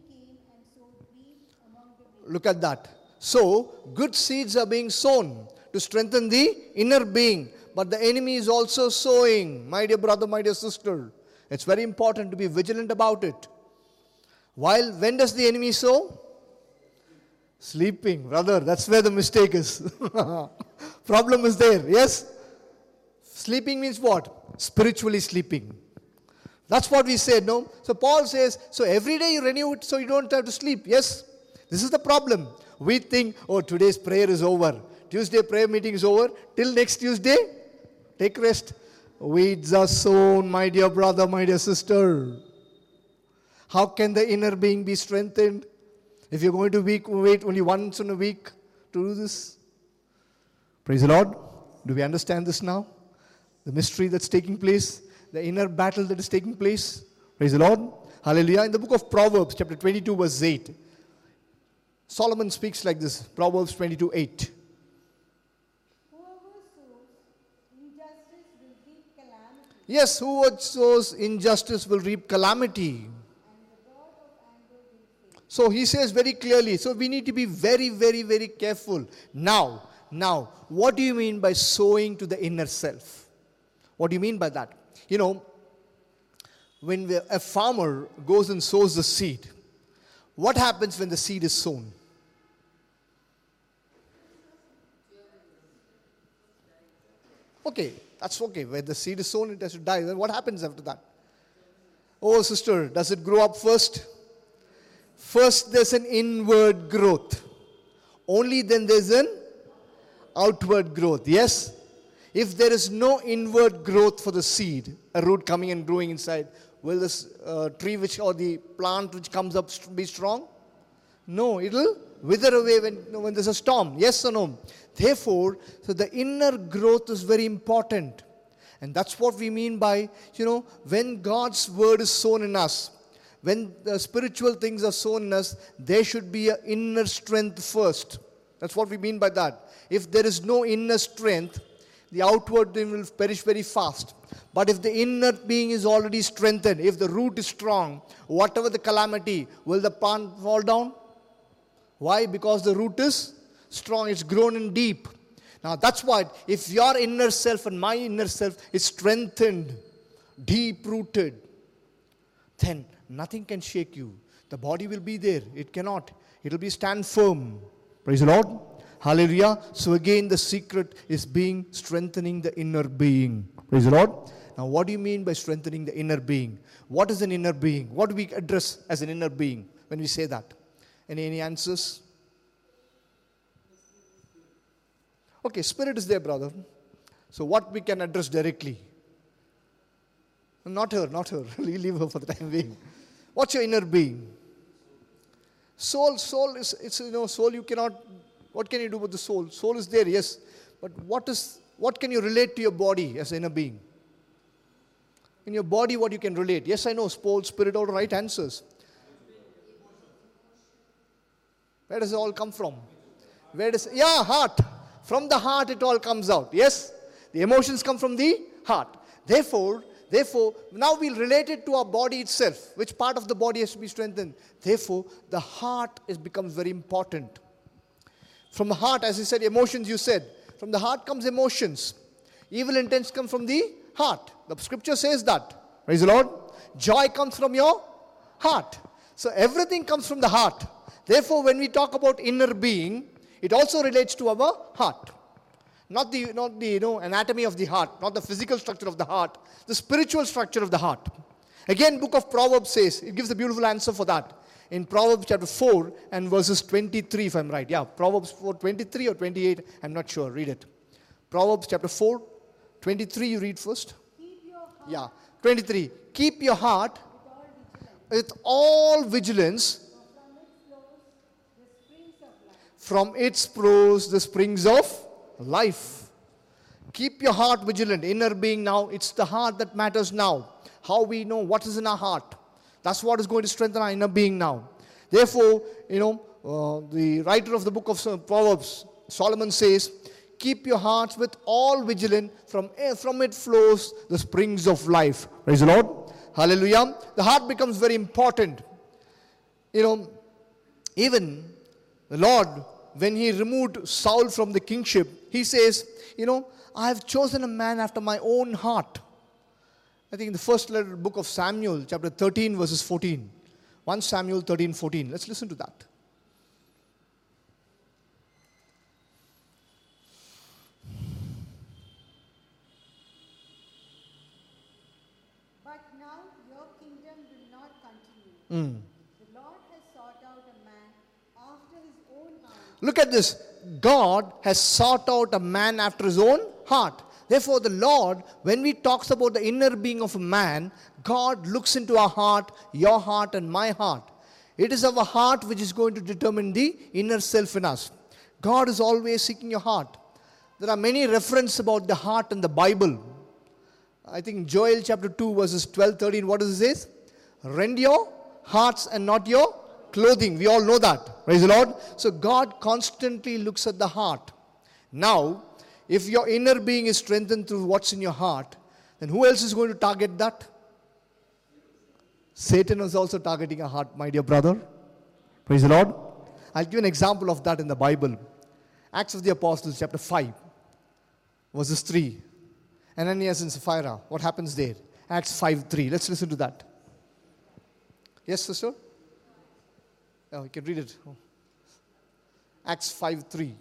came 0.08 0.38
and 0.54 0.64
sowed 0.74 0.96
weeds 1.14 1.56
among 1.68 1.92
the 2.00 2.06
wheat. 2.06 2.32
Look 2.32 2.46
at 2.46 2.62
that. 2.62 2.88
So, 3.20 3.74
good 3.94 4.16
seeds 4.16 4.56
are 4.56 4.66
being 4.66 4.90
sown 4.90 5.48
to 5.74 5.80
strengthen 5.80 6.30
the 6.30 6.56
inner 6.76 7.04
being. 7.04 7.50
But 7.76 7.90
the 7.90 8.02
enemy 8.02 8.36
is 8.36 8.48
also 8.48 8.88
sowing, 8.88 9.70
my 9.70 9.86
dear 9.86 9.98
brother, 9.98 10.26
my 10.26 10.42
dear 10.42 10.54
sister. 10.54 11.12
It's 11.50 11.66
very 11.66 11.84
important 11.84 12.32
to 12.32 12.38
be 12.38 12.48
vigilant 12.48 12.92
about 12.92 13.26
it. 13.26 13.48
While, 14.58 14.92
when 14.94 15.18
does 15.18 15.36
the 15.36 15.48
enemy 15.48 15.72
sow? 15.72 16.20
Sleeping, 17.60 18.28
brother. 18.28 18.60
That's 18.60 18.90
where 18.90 19.04
the 19.04 19.12
mistake 19.12 19.54
is. 19.54 19.94
Problem 21.06 21.46
is 21.46 21.58
there, 21.58 21.88
yes? 21.88 22.26
Sleeping 23.22 23.80
means 23.80 24.00
what? 24.00 24.34
Spiritually 24.58 25.20
sleeping. 25.20 25.76
That's 26.68 26.90
what 26.90 27.06
we 27.06 27.18
said, 27.18 27.46
no? 27.46 27.72
So 27.84 27.94
Paul 27.94 28.26
says, 28.26 28.58
so 28.72 28.84
every 28.84 29.20
day 29.20 29.34
you 29.34 29.46
renew 29.46 29.74
it 29.74 29.84
so 29.84 29.98
you 29.98 30.08
don't 30.08 30.32
have 30.32 30.46
to 30.46 30.52
sleep. 30.52 30.88
Yes? 30.88 31.24
This 31.70 31.84
is 31.84 31.92
the 31.92 32.00
problem. 32.00 32.48
We 32.80 32.98
think, 32.98 33.36
oh, 33.48 33.62
today's 33.62 34.00
prayer 34.00 34.28
is 34.28 34.42
over. 34.42 34.82
Tuesday 35.12 35.44
prayer 35.44 35.68
meeting 35.68 35.94
is 35.94 36.04
over. 36.04 36.30
Till 36.56 36.74
next 36.74 36.98
Tuesday, 36.98 37.38
take 38.18 38.40
rest. 38.40 38.74
Weeds 39.20 39.72
are 39.72 39.88
sown, 39.88 40.50
my 40.50 40.68
dear 40.68 40.90
brother, 40.90 41.28
my 41.28 41.46
dear 41.46 41.60
sister. 41.60 42.38
How 43.70 43.86
can 43.86 44.14
the 44.14 44.28
inner 44.30 44.56
being 44.56 44.84
be 44.84 44.96
strengthened? 44.96 45.66
If 46.32 46.42
you're 46.44 46.52
going 46.52 46.72
to 46.72 46.82
week, 46.82 47.08
wait 47.08 47.44
only 47.44 47.62
once 47.62 48.00
in 48.00 48.10
a 48.10 48.16
week 48.16 48.46
to 48.94 49.10
do 49.10 49.14
this. 49.14 49.58
Praise 50.84 51.02
the 51.02 51.08
Lord. 51.08 51.36
Do 51.86 51.94
we 51.94 52.02
understand 52.02 52.46
this 52.46 52.62
now? 52.62 52.86
The 53.66 53.72
mystery 53.72 54.08
that's 54.08 54.30
taking 54.30 54.58
place, 54.58 55.02
the 55.34 55.44
inner 55.44 55.68
battle 55.68 56.06
that 56.06 56.20
is 56.20 56.30
taking 56.30 56.56
place. 56.56 57.04
Praise 57.38 57.52
the 57.52 57.60
Lord. 57.60 57.80
Hallelujah. 58.24 58.64
In 58.64 58.72
the 58.72 58.80
book 58.80 58.92
of 58.92 59.10
Proverbs, 59.10 59.56
chapter 59.56 59.76
22, 59.76 60.16
verse 60.16 60.42
8, 60.42 60.70
Solomon 62.08 62.50
speaks 62.50 62.84
like 62.86 63.00
this 63.00 63.22
Proverbs 63.22 63.74
22, 63.76 64.12
8. 64.14 64.52
Whoever 66.12 66.26
sows 66.74 67.08
injustice 67.78 68.48
will 68.62 68.76
reap 68.86 69.16
calamity, 69.16 69.84
Yes, 69.88 70.20
who 70.20 70.46
sows 70.60 71.14
injustice 71.14 71.88
will 71.88 72.00
reap 72.00 72.28
calamity. 72.28 72.90
and 72.90 73.12
the 73.70 73.92
rod 73.92 74.12
of 74.24 74.32
anger 74.44 74.80
will 74.92 75.32
fail. 75.32 75.47
So 75.58 75.72
he 75.72 75.88
says 75.88 76.12
very 76.12 76.34
clearly. 76.34 76.78
So 76.78 76.94
we 76.94 77.08
need 77.08 77.26
to 77.26 77.32
be 77.32 77.46
very, 77.46 77.90
very, 77.90 78.22
very 78.22 78.48
careful. 78.48 79.08
Now, 79.34 79.82
now, 80.12 80.50
what 80.70 80.96
do 80.96 81.02
you 81.02 81.16
mean 81.16 81.40
by 81.40 81.54
sowing 81.54 82.16
to 82.18 82.28
the 82.28 82.40
inner 82.40 82.68
self? 82.68 83.26
What 83.96 84.12
do 84.12 84.14
you 84.14 84.20
mean 84.20 84.38
by 84.38 84.50
that? 84.50 84.72
You 85.10 85.18
know, 85.18 85.42
when 86.80 87.12
a 87.32 87.40
farmer 87.40 88.08
goes 88.24 88.52
and 88.52 88.62
sows 88.62 88.94
the 88.94 89.02
seed, 89.02 89.48
what 90.36 90.56
happens 90.56 91.00
when 91.00 91.10
the 91.10 91.18
seed 91.18 91.44
is 91.44 91.54
sown? 91.54 91.92
Okay, 97.66 97.94
that's 98.22 98.40
okay. 98.44 98.66
When 98.66 98.86
the 98.86 98.94
seed 98.94 99.22
is 99.22 99.28
sown, 99.28 99.54
it 99.54 99.62
has 99.64 99.72
to 99.72 99.80
die. 99.80 100.02
Then 100.02 100.20
what 100.20 100.30
happens 100.30 100.64
after 100.64 100.84
that? 100.84 101.04
Oh, 102.22 102.44
sister, 102.44 102.90
does 102.90 103.10
it 103.10 103.24
grow 103.24 103.44
up 103.44 103.58
first? 103.58 104.06
First, 105.18 105.72
there's 105.72 105.94
an 105.94 106.06
inward 106.06 106.90
growth. 106.90 107.44
Only 108.28 108.62
then 108.62 108.86
there's 108.86 109.10
an 109.10 109.28
outward 110.36 110.94
growth. 110.94 111.28
Yes? 111.28 111.74
If 112.34 112.56
there 112.56 112.72
is 112.72 112.90
no 112.92 113.20
inward 113.22 113.84
growth 113.84 114.24
for 114.24 114.32
the 114.32 114.44
seed, 114.44 114.96
a 115.16 115.22
root 115.22 115.46
coming 115.46 115.72
and 115.72 115.86
growing 115.86 116.12
inside, 116.12 116.48
will 116.84 117.00
this 117.00 117.30
uh, 117.46 117.70
tree 117.70 117.98
which 117.98 118.20
or 118.20 118.34
the 118.34 118.58
plant 118.58 119.16
which 119.16 119.32
comes 119.32 119.56
up 119.56 119.70
be 119.96 120.06
strong? 120.06 120.48
No, 121.26 121.60
it'll 121.60 121.98
wither 122.22 122.56
away 122.56 122.80
when, 122.80 122.96
when 123.22 123.34
there's 123.34 123.48
a 123.48 123.54
storm. 123.54 123.96
Yes 123.98 124.24
or 124.24 124.32
no? 124.32 124.58
Therefore, 124.96 125.58
so 125.82 125.94
the 125.94 126.12
inner 126.14 126.58
growth 126.58 127.10
is 127.10 127.24
very 127.24 127.46
important. 127.46 128.24
And 128.82 128.94
that's 128.94 129.20
what 129.20 129.36
we 129.36 129.50
mean 129.50 129.78
by, 129.78 130.10
you 130.36 130.46
know, 130.46 130.66
when 130.88 131.22
God's 131.22 131.70
word 131.70 132.02
is 132.02 132.12
sown 132.12 132.44
in 132.44 132.56
us, 132.56 132.92
when 133.42 133.74
the 133.84 134.00
spiritual 134.00 134.56
things 134.56 134.84
are 134.84 134.92
sown 134.92 135.24
in 135.24 135.34
us, 135.34 135.56
there 135.78 136.04
should 136.04 136.32
be 136.32 136.50
an 136.50 136.58
inner 136.66 137.06
strength 137.06 137.64
first. 137.64 138.20
That's 138.60 138.76
what 138.76 138.90
we 138.90 138.98
mean 138.98 139.20
by 139.20 139.30
that. 139.30 139.70
If 139.90 140.12
there 140.12 140.26
is 140.26 140.44
no 140.44 140.66
inner 140.66 140.98
strength, 140.98 141.60
the 142.12 142.22
outward 142.22 142.74
thing 142.74 142.92
will 142.92 143.06
perish 143.06 143.42
very 143.44 143.64
fast. 143.64 144.16
But 144.54 144.70
if 144.70 144.82
the 144.82 144.94
inner 144.94 145.32
being 145.32 145.72
is 145.72 145.86
already 145.86 146.22
strengthened, 146.22 146.80
if 146.80 146.98
the 146.98 147.10
root 147.10 147.38
is 147.38 147.48
strong, 147.48 148.02
whatever 148.28 148.70
the 148.70 148.80
calamity, 148.80 149.48
will 149.66 149.82
the 149.82 149.92
plant 149.92 150.40
fall 150.40 150.62
down? 150.62 150.94
Why? 152.00 152.26
Because 152.26 152.64
the 152.64 152.76
root 152.76 153.00
is 153.00 153.34
strong, 153.70 154.10
it's 154.10 154.24
grown 154.24 154.56
in 154.56 154.74
deep. 154.74 155.08
Now 155.64 155.76
that's 155.76 156.04
why 156.04 156.26
if 156.48 156.70
your 156.70 156.98
inner 156.98 157.32
self 157.32 157.66
and 157.66 157.80
my 157.80 157.96
inner 157.96 158.28
self 158.28 158.58
is 158.72 158.86
strengthened, 158.86 159.76
deep 160.46 160.86
rooted, 160.86 161.42
then 162.60 162.86
nothing 163.10 163.46
can 163.46 163.62
shake 163.62 163.96
you. 163.96 164.18
The 164.50 164.58
body 164.58 164.88
will 164.88 165.00
be 165.00 165.18
there. 165.18 165.42
It 165.56 165.74
cannot. 165.74 166.12
It 166.44 166.52
will 166.52 166.60
be 166.60 166.70
stand 166.70 167.06
firm. 167.06 167.60
Praise 168.04 168.22
the 168.22 168.28
Lord. 168.28 168.48
Hallelujah. 169.00 169.60
So 169.74 169.94
again, 169.94 170.28
the 170.28 170.38
secret 170.38 170.96
is 171.08 171.26
being 171.26 171.66
strengthening 171.72 172.42
the 172.42 172.58
inner 172.58 172.84
being. 172.84 173.48
Praise 173.70 173.86
the 173.86 173.92
Lord. 173.92 174.12
Now, 174.58 174.66
what 174.66 174.88
do 174.88 174.94
you 174.94 175.00
mean 175.00 175.24
by 175.24 175.34
strengthening 175.34 175.86
the 175.86 175.96
inner 175.96 176.20
being? 176.20 176.58
What 176.88 177.12
is 177.12 177.22
an 177.22 177.32
inner 177.32 177.54
being? 177.54 177.94
What 177.94 178.10
do 178.10 178.16
we 178.16 178.26
address 178.30 178.84
as 178.90 179.02
an 179.02 179.10
inner 179.10 179.30
being 179.30 179.70
when 179.88 180.00
we 180.00 180.08
say 180.08 180.26
that? 180.26 180.54
Any, 181.08 181.26
any 181.26 181.42
answers? 181.42 182.02
Okay, 185.46 185.62
spirit 185.62 185.98
is 185.98 186.08
there, 186.08 186.20
brother. 186.20 186.52
So, 187.30 187.46
what 187.46 187.72
we 187.72 187.82
can 187.82 188.02
address 188.02 188.30
directly? 188.30 188.78
Not 190.66 190.92
her, 190.92 191.08
not 191.08 191.30
her. 191.30 191.46
Leave 191.58 191.98
her 192.00 192.10
for 192.10 192.20
the 192.20 192.34
time 192.34 192.50
being. 192.50 192.78
What's 193.38 193.54
your 193.54 193.62
inner 193.62 193.82
being? 193.82 194.28
Soul, 195.76 196.18
soul 196.18 196.56
is, 196.56 196.74
it's, 196.82 197.00
you 197.00 197.12
know, 197.12 197.28
soul 197.28 197.54
you 197.54 197.62
cannot, 197.62 197.94
what 198.52 198.68
can 198.68 198.82
you 198.82 198.90
do 198.90 198.98
with 198.98 199.12
the 199.12 199.18
soul? 199.20 199.48
Soul 199.52 199.78
is 199.78 199.88
there, 199.88 200.08
yes. 200.08 200.40
But 200.82 200.90
what 201.04 201.30
is, 201.30 201.60
what 201.78 202.00
can 202.00 202.10
you 202.10 202.20
relate 202.20 202.56
to 202.56 202.64
your 202.64 202.72
body 202.72 203.20
as 203.20 203.32
inner 203.34 203.50
being? 203.50 203.80
In 205.46 205.54
your 205.54 205.62
body, 205.62 205.98
what 205.98 206.12
you 206.12 206.18
can 206.18 206.34
relate? 206.34 206.66
Yes, 206.66 206.88
I 206.88 206.94
know, 206.94 207.10
soul, 207.10 207.44
spirit, 207.44 207.76
all 207.76 207.86
right 207.86 208.12
answers. 208.12 208.64
Where 211.90 212.00
does 212.00 212.14
it 212.14 212.16
all 212.16 212.34
come 212.34 212.52
from? 212.52 212.74
Where 213.52 213.70
does, 213.70 213.88
yeah, 213.94 214.24
heart. 214.24 214.60
From 215.04 215.30
the 215.30 215.38
heart, 215.38 215.70
it 215.70 215.84
all 215.84 216.00
comes 216.00 216.32
out. 216.32 216.50
Yes? 216.52 216.92
The 217.34 217.42
emotions 217.42 217.84
come 217.84 218.00
from 218.00 218.16
the 218.16 218.48
heart. 218.66 218.98
Therefore, 219.28 219.84
Therefore, 220.10 220.56
now 220.72 220.96
we'll 221.00 221.16
relate 221.16 221.50
it 221.50 221.66
to 221.66 221.76
our 221.76 221.86
body 221.86 222.22
itself. 222.22 222.72
Which 222.76 222.98
part 222.98 223.18
of 223.18 223.28
the 223.28 223.36
body 223.36 223.60
has 223.60 223.74
to 223.74 223.78
be 223.78 223.88
strengthened? 223.88 224.36
Therefore, 224.62 225.06
the 225.30 225.40
heart 225.40 226.00
is 226.08 226.18
becomes 226.18 226.54
very 226.54 226.70
important. 226.70 227.40
From 228.52 228.70
the 228.70 228.76
heart, 228.76 229.04
as 229.04 229.20
I 229.20 229.24
said, 229.24 229.44
emotions 229.44 229.90
you 229.90 229.98
said. 229.98 230.26
From 230.58 230.72
the 230.72 230.80
heart 230.80 231.06
comes 231.06 231.26
emotions. 231.26 231.94
Evil 232.50 232.78
intents 232.78 233.12
come 233.12 233.28
from 233.28 233.46
the 233.46 233.74
heart. 233.94 234.32
The 234.48 234.58
scripture 234.58 234.96
says 234.96 235.24
that. 235.26 235.86
Praise 235.86 236.02
the 236.02 236.08
Lord. 236.08 236.28
Joy 236.78 237.08
comes 237.10 237.38
from 237.38 237.54
your 237.54 237.82
heart. 238.40 238.80
So 239.16 239.30
everything 239.36 239.84
comes 239.84 240.08
from 240.08 240.22
the 240.22 240.30
heart. 240.30 240.66
Therefore, 241.06 241.44
when 241.44 241.58
we 241.58 241.68
talk 241.68 241.94
about 241.94 242.20
inner 242.20 242.54
being, 242.54 243.10
it 243.42 243.54
also 243.54 243.84
relates 243.84 244.16
to 244.16 244.30
our 244.30 244.58
heart. 244.76 245.12
Not 245.90 246.12
the, 246.12 246.34
not 246.34 246.60
the 246.60 246.68
you 246.68 246.80
know, 246.80 247.00
anatomy 247.00 247.46
of 247.46 247.56
the 247.56 247.66
heart, 247.66 248.02
not 248.02 248.14
the 248.14 248.22
physical 248.22 248.60
structure 248.60 248.88
of 248.88 248.98
the 248.98 249.06
heart, 249.06 249.38
the 249.68 249.76
spiritual 249.76 250.26
structure 250.26 250.62
of 250.62 250.70
the 250.70 250.78
heart. 250.78 251.08
Again, 251.70 252.00
book 252.00 252.16
of 252.16 252.30
Proverbs 252.30 252.72
says, 252.72 253.02
it 253.02 253.16
gives 253.16 253.32
a 253.32 253.36
beautiful 253.36 253.66
answer 253.66 253.94
for 253.94 254.06
that. 254.06 254.34
In 254.70 254.86
Proverbs 254.86 255.26
chapter 255.28 255.46
4 255.46 255.94
and 256.12 256.30
verses 256.30 256.62
23, 256.62 257.28
if 257.28 257.36
I'm 257.36 257.50
right. 257.50 257.70
Yeah, 257.70 257.86
Proverbs 257.86 258.32
4, 258.32 258.56
23 258.56 259.08
or 259.08 259.14
28, 259.14 259.62
I'm 259.82 259.94
not 259.94 260.10
sure. 260.10 260.30
Read 260.30 260.50
it. 260.50 260.66
Proverbs 261.30 261.68
chapter 261.68 261.88
4, 261.88 262.22
23, 262.82 263.28
you 263.28 263.40
read 263.40 263.58
first. 263.58 263.94
Keep 264.18 264.44
your 264.46 264.60
heart 264.60 264.90
Yeah, 264.90 265.08
23. 265.42 265.92
Keep 266.14 266.44
your 266.44 266.56
heart 266.56 267.00
with 268.10 268.32
all 268.44 269.04
vigilance, 269.04 269.90
with 269.92 269.92
all 270.18 270.34
vigilance, 270.70 272.36
for 272.78 273.06
from 273.06 273.14
its 273.16 273.46
flows 273.46 274.12
the 274.12 274.20
springs 274.20 274.66
of 274.66 275.07
life. 275.40 276.10
Keep 276.94 277.22
your 277.22 277.34
heart 277.34 277.64
vigilant. 277.64 278.04
Inner 278.04 278.34
being 278.34 278.64
now, 278.64 278.90
it's 278.90 279.12
the 279.12 279.26
heart 279.26 279.58
that 279.60 279.76
matters 279.76 280.12
now. 280.12 280.50
How 280.84 281.04
we 281.04 281.24
know 281.24 281.38
what 281.38 281.66
is 281.66 281.78
in 281.78 281.86
our 281.86 281.98
heart. 281.98 282.36
That's 282.84 283.04
what 283.04 283.20
is 283.20 283.28
going 283.28 283.44
to 283.44 283.48
strengthen 283.48 283.82
our 283.82 283.92
inner 283.92 284.08
being 284.08 284.38
now. 284.38 284.70
Therefore, 285.10 285.62
you 285.90 286.00
know, 286.00 286.22
uh, 286.44 286.94
the 286.94 287.22
writer 287.22 287.54
of 287.54 287.66
the 287.66 287.72
book 287.72 287.90
of 287.90 288.26
Proverbs, 288.26 288.86
Solomon 289.10 289.52
says, 289.52 289.92
Keep 290.40 290.68
your 290.68 290.78
hearts 290.78 291.18
with 291.18 291.36
all 291.46 291.84
vigilant, 291.84 292.32
from, 292.48 292.70
from 292.96 293.22
it 293.22 293.34
flows 293.34 293.94
the 294.10 294.18
springs 294.18 294.68
of 294.68 294.88
life. 294.88 295.28
Praise 295.44 295.62
the 295.62 295.66
Lord. 295.66 296.12
Hallelujah. 296.36 296.96
The 297.16 297.24
heart 297.24 297.48
becomes 297.48 297.78
very 297.78 297.96
important. 297.96 298.62
You 299.74 299.84
know, 299.84 300.10
even 300.96 301.52
the 302.10 302.18
Lord, 302.18 302.48
when 302.94 303.16
he 303.16 303.32
removed 303.32 303.88
Saul 303.88 304.30
from 304.30 304.52
the 304.52 304.60
kingship, 304.60 305.08
he 305.30 305.44
says, 305.44 305.88
You 306.18 306.26
know, 306.26 306.48
I 306.76 306.90
have 306.90 307.06
chosen 307.06 307.44
a 307.44 307.48
man 307.48 307.80
after 307.80 308.00
my 308.00 308.20
own 308.20 308.54
heart. 308.54 309.00
I 310.12 310.16
think 310.16 310.28
in 310.28 310.34
the 310.34 310.40
first 310.40 310.70
letter, 310.70 310.96
book 310.96 311.18
of 311.18 311.28
Samuel, 311.28 311.84
chapter 311.86 312.10
13, 312.10 312.56
verses 312.58 312.82
14. 312.82 313.30
1 313.84 314.02
Samuel 314.02 314.42
13, 314.42 314.74
14. 314.74 315.12
Let's 315.12 315.28
listen 315.28 315.48
to 315.50 315.56
that. 315.56 315.86
But 325.64 325.80
now 326.00 326.20
your 326.48 326.68
kingdom 326.80 327.16
will 327.32 327.50
not 327.52 327.72
continue. 327.82 328.76
Mm. 328.76 328.82
The 329.20 329.40
Lord 329.40 329.60
has 329.72 329.82
sought 329.94 330.22
out 330.26 330.44
a 330.52 330.66
man 330.66 330.92
after 331.38 331.78
his 331.78 331.96
own 332.14 332.34
heart, 332.44 332.60
Look 332.82 333.00
at 333.00 333.12
this. 333.12 333.42
God 333.80 334.32
has 334.42 334.60
sought 334.60 335.08
out 335.10 335.34
a 335.34 335.40
man 335.40 335.80
after 335.80 336.06
his 336.06 336.18
own 336.18 336.40
heart. 336.66 337.04
Therefore, 337.28 337.60
the 337.60 337.70
Lord, 337.70 338.24
when 338.44 338.62
we 338.62 338.74
talks 338.74 339.12
about 339.12 339.34
the 339.34 339.46
inner 339.46 339.76
being 339.76 340.02
of 340.02 340.16
a 340.16 340.20
man, 340.20 340.72
God 341.04 341.46
looks 341.46 341.76
into 341.76 341.98
our 341.98 342.10
heart, 342.10 342.52
your 342.72 343.00
heart 343.00 343.36
and 343.36 343.50
my 343.50 343.72
heart. 343.72 344.04
It 344.58 344.72
is 344.72 344.84
our 344.84 345.04
heart 345.04 345.44
which 345.44 345.62
is 345.62 345.74
going 345.74 345.94
to 345.96 346.02
determine 346.02 346.54
the 346.54 346.76
inner 346.94 347.20
self 347.20 347.56
in 347.56 347.66
us. 347.66 347.92
God 348.42 348.70
is 348.70 348.80
always 348.80 349.22
seeking 349.22 349.52
your 349.52 349.60
heart. 349.60 349.98
There 350.60 350.70
are 350.70 350.78
many 350.78 351.06
references 351.06 351.60
about 351.60 351.88
the 351.88 351.96
heart 351.96 352.32
in 352.32 352.42
the 352.42 352.50
Bible. 352.50 353.04
I 354.06 354.22
think 354.22 354.48
Joel 354.48 354.82
chapter 354.82 355.10
2 355.10 355.36
verses 355.36 355.66
12, 355.66 356.00
13, 356.00 356.28
what 356.28 356.40
does 356.40 356.62
it 356.62 356.78
say? 356.78 356.90
Rend 357.44 357.78
your 357.78 358.12
hearts 358.44 358.88
and 358.88 359.06
not 359.06 359.28
your 359.28 359.54
clothing. 359.92 360.38
We 360.38 360.48
all 360.48 360.64
know 360.64 360.78
that. 360.80 361.26
Praise 361.26 361.42
the 361.42 361.48
Lord. 361.48 361.70
So 361.98 362.12
God 362.12 362.60
constantly 362.60 363.38
looks 363.38 363.68
at 363.68 363.80
the 363.80 363.88
heart. 363.88 364.32
Now, 364.92 365.44
if 365.88 366.08
your 366.08 366.28
inner 366.28 366.60
being 366.60 366.88
is 366.88 366.98
strengthened 366.98 367.48
through 367.48 367.66
what's 367.66 367.94
in 367.94 368.02
your 368.02 368.12
heart, 368.12 368.56
then 369.00 369.10
who 369.10 369.26
else 369.26 369.42
is 369.42 369.54
going 369.54 369.70
to 369.70 369.76
target 369.76 370.18
that? 370.18 370.48
Satan 372.34 372.82
is 372.82 372.96
also 372.96 373.18
targeting 373.18 373.62
a 373.62 373.68
heart, 373.68 373.98
my 373.98 374.10
dear 374.10 374.24
brother. 374.24 374.60
Praise 375.46 375.64
the 375.64 375.70
Lord. 375.70 375.94
I'll 376.54 376.66
give 376.66 376.80
an 376.80 376.86
example 376.86 377.30
of 377.30 377.44
that 377.44 377.60
in 377.60 377.68
the 377.68 377.76
Bible. 377.76 378.18
Acts 378.94 379.16
of 379.16 379.24
the 379.24 379.32
Apostles, 379.32 379.80
chapter 379.80 379.98
5, 379.98 380.34
verses 381.54 381.82
3. 381.82 382.22
Ananias 382.98 383.42
and 383.42 383.52
Sapphira. 383.52 384.00
What 384.10 384.22
happens 384.22 384.56
there? 384.56 384.76
Acts 385.10 385.40
5 385.40 385.68
3. 385.70 385.90
Let's 385.90 386.10
listen 386.10 386.30
to 386.30 386.36
that. 386.38 386.64
Yes, 388.26 388.42
sister? 388.42 388.74
Oh, 390.32 390.44
you 390.44 390.50
can 390.50 390.66
read 390.66 390.80
it. 390.80 390.96
Acts 392.66 392.92
5 392.92 393.24
3. 393.30 393.56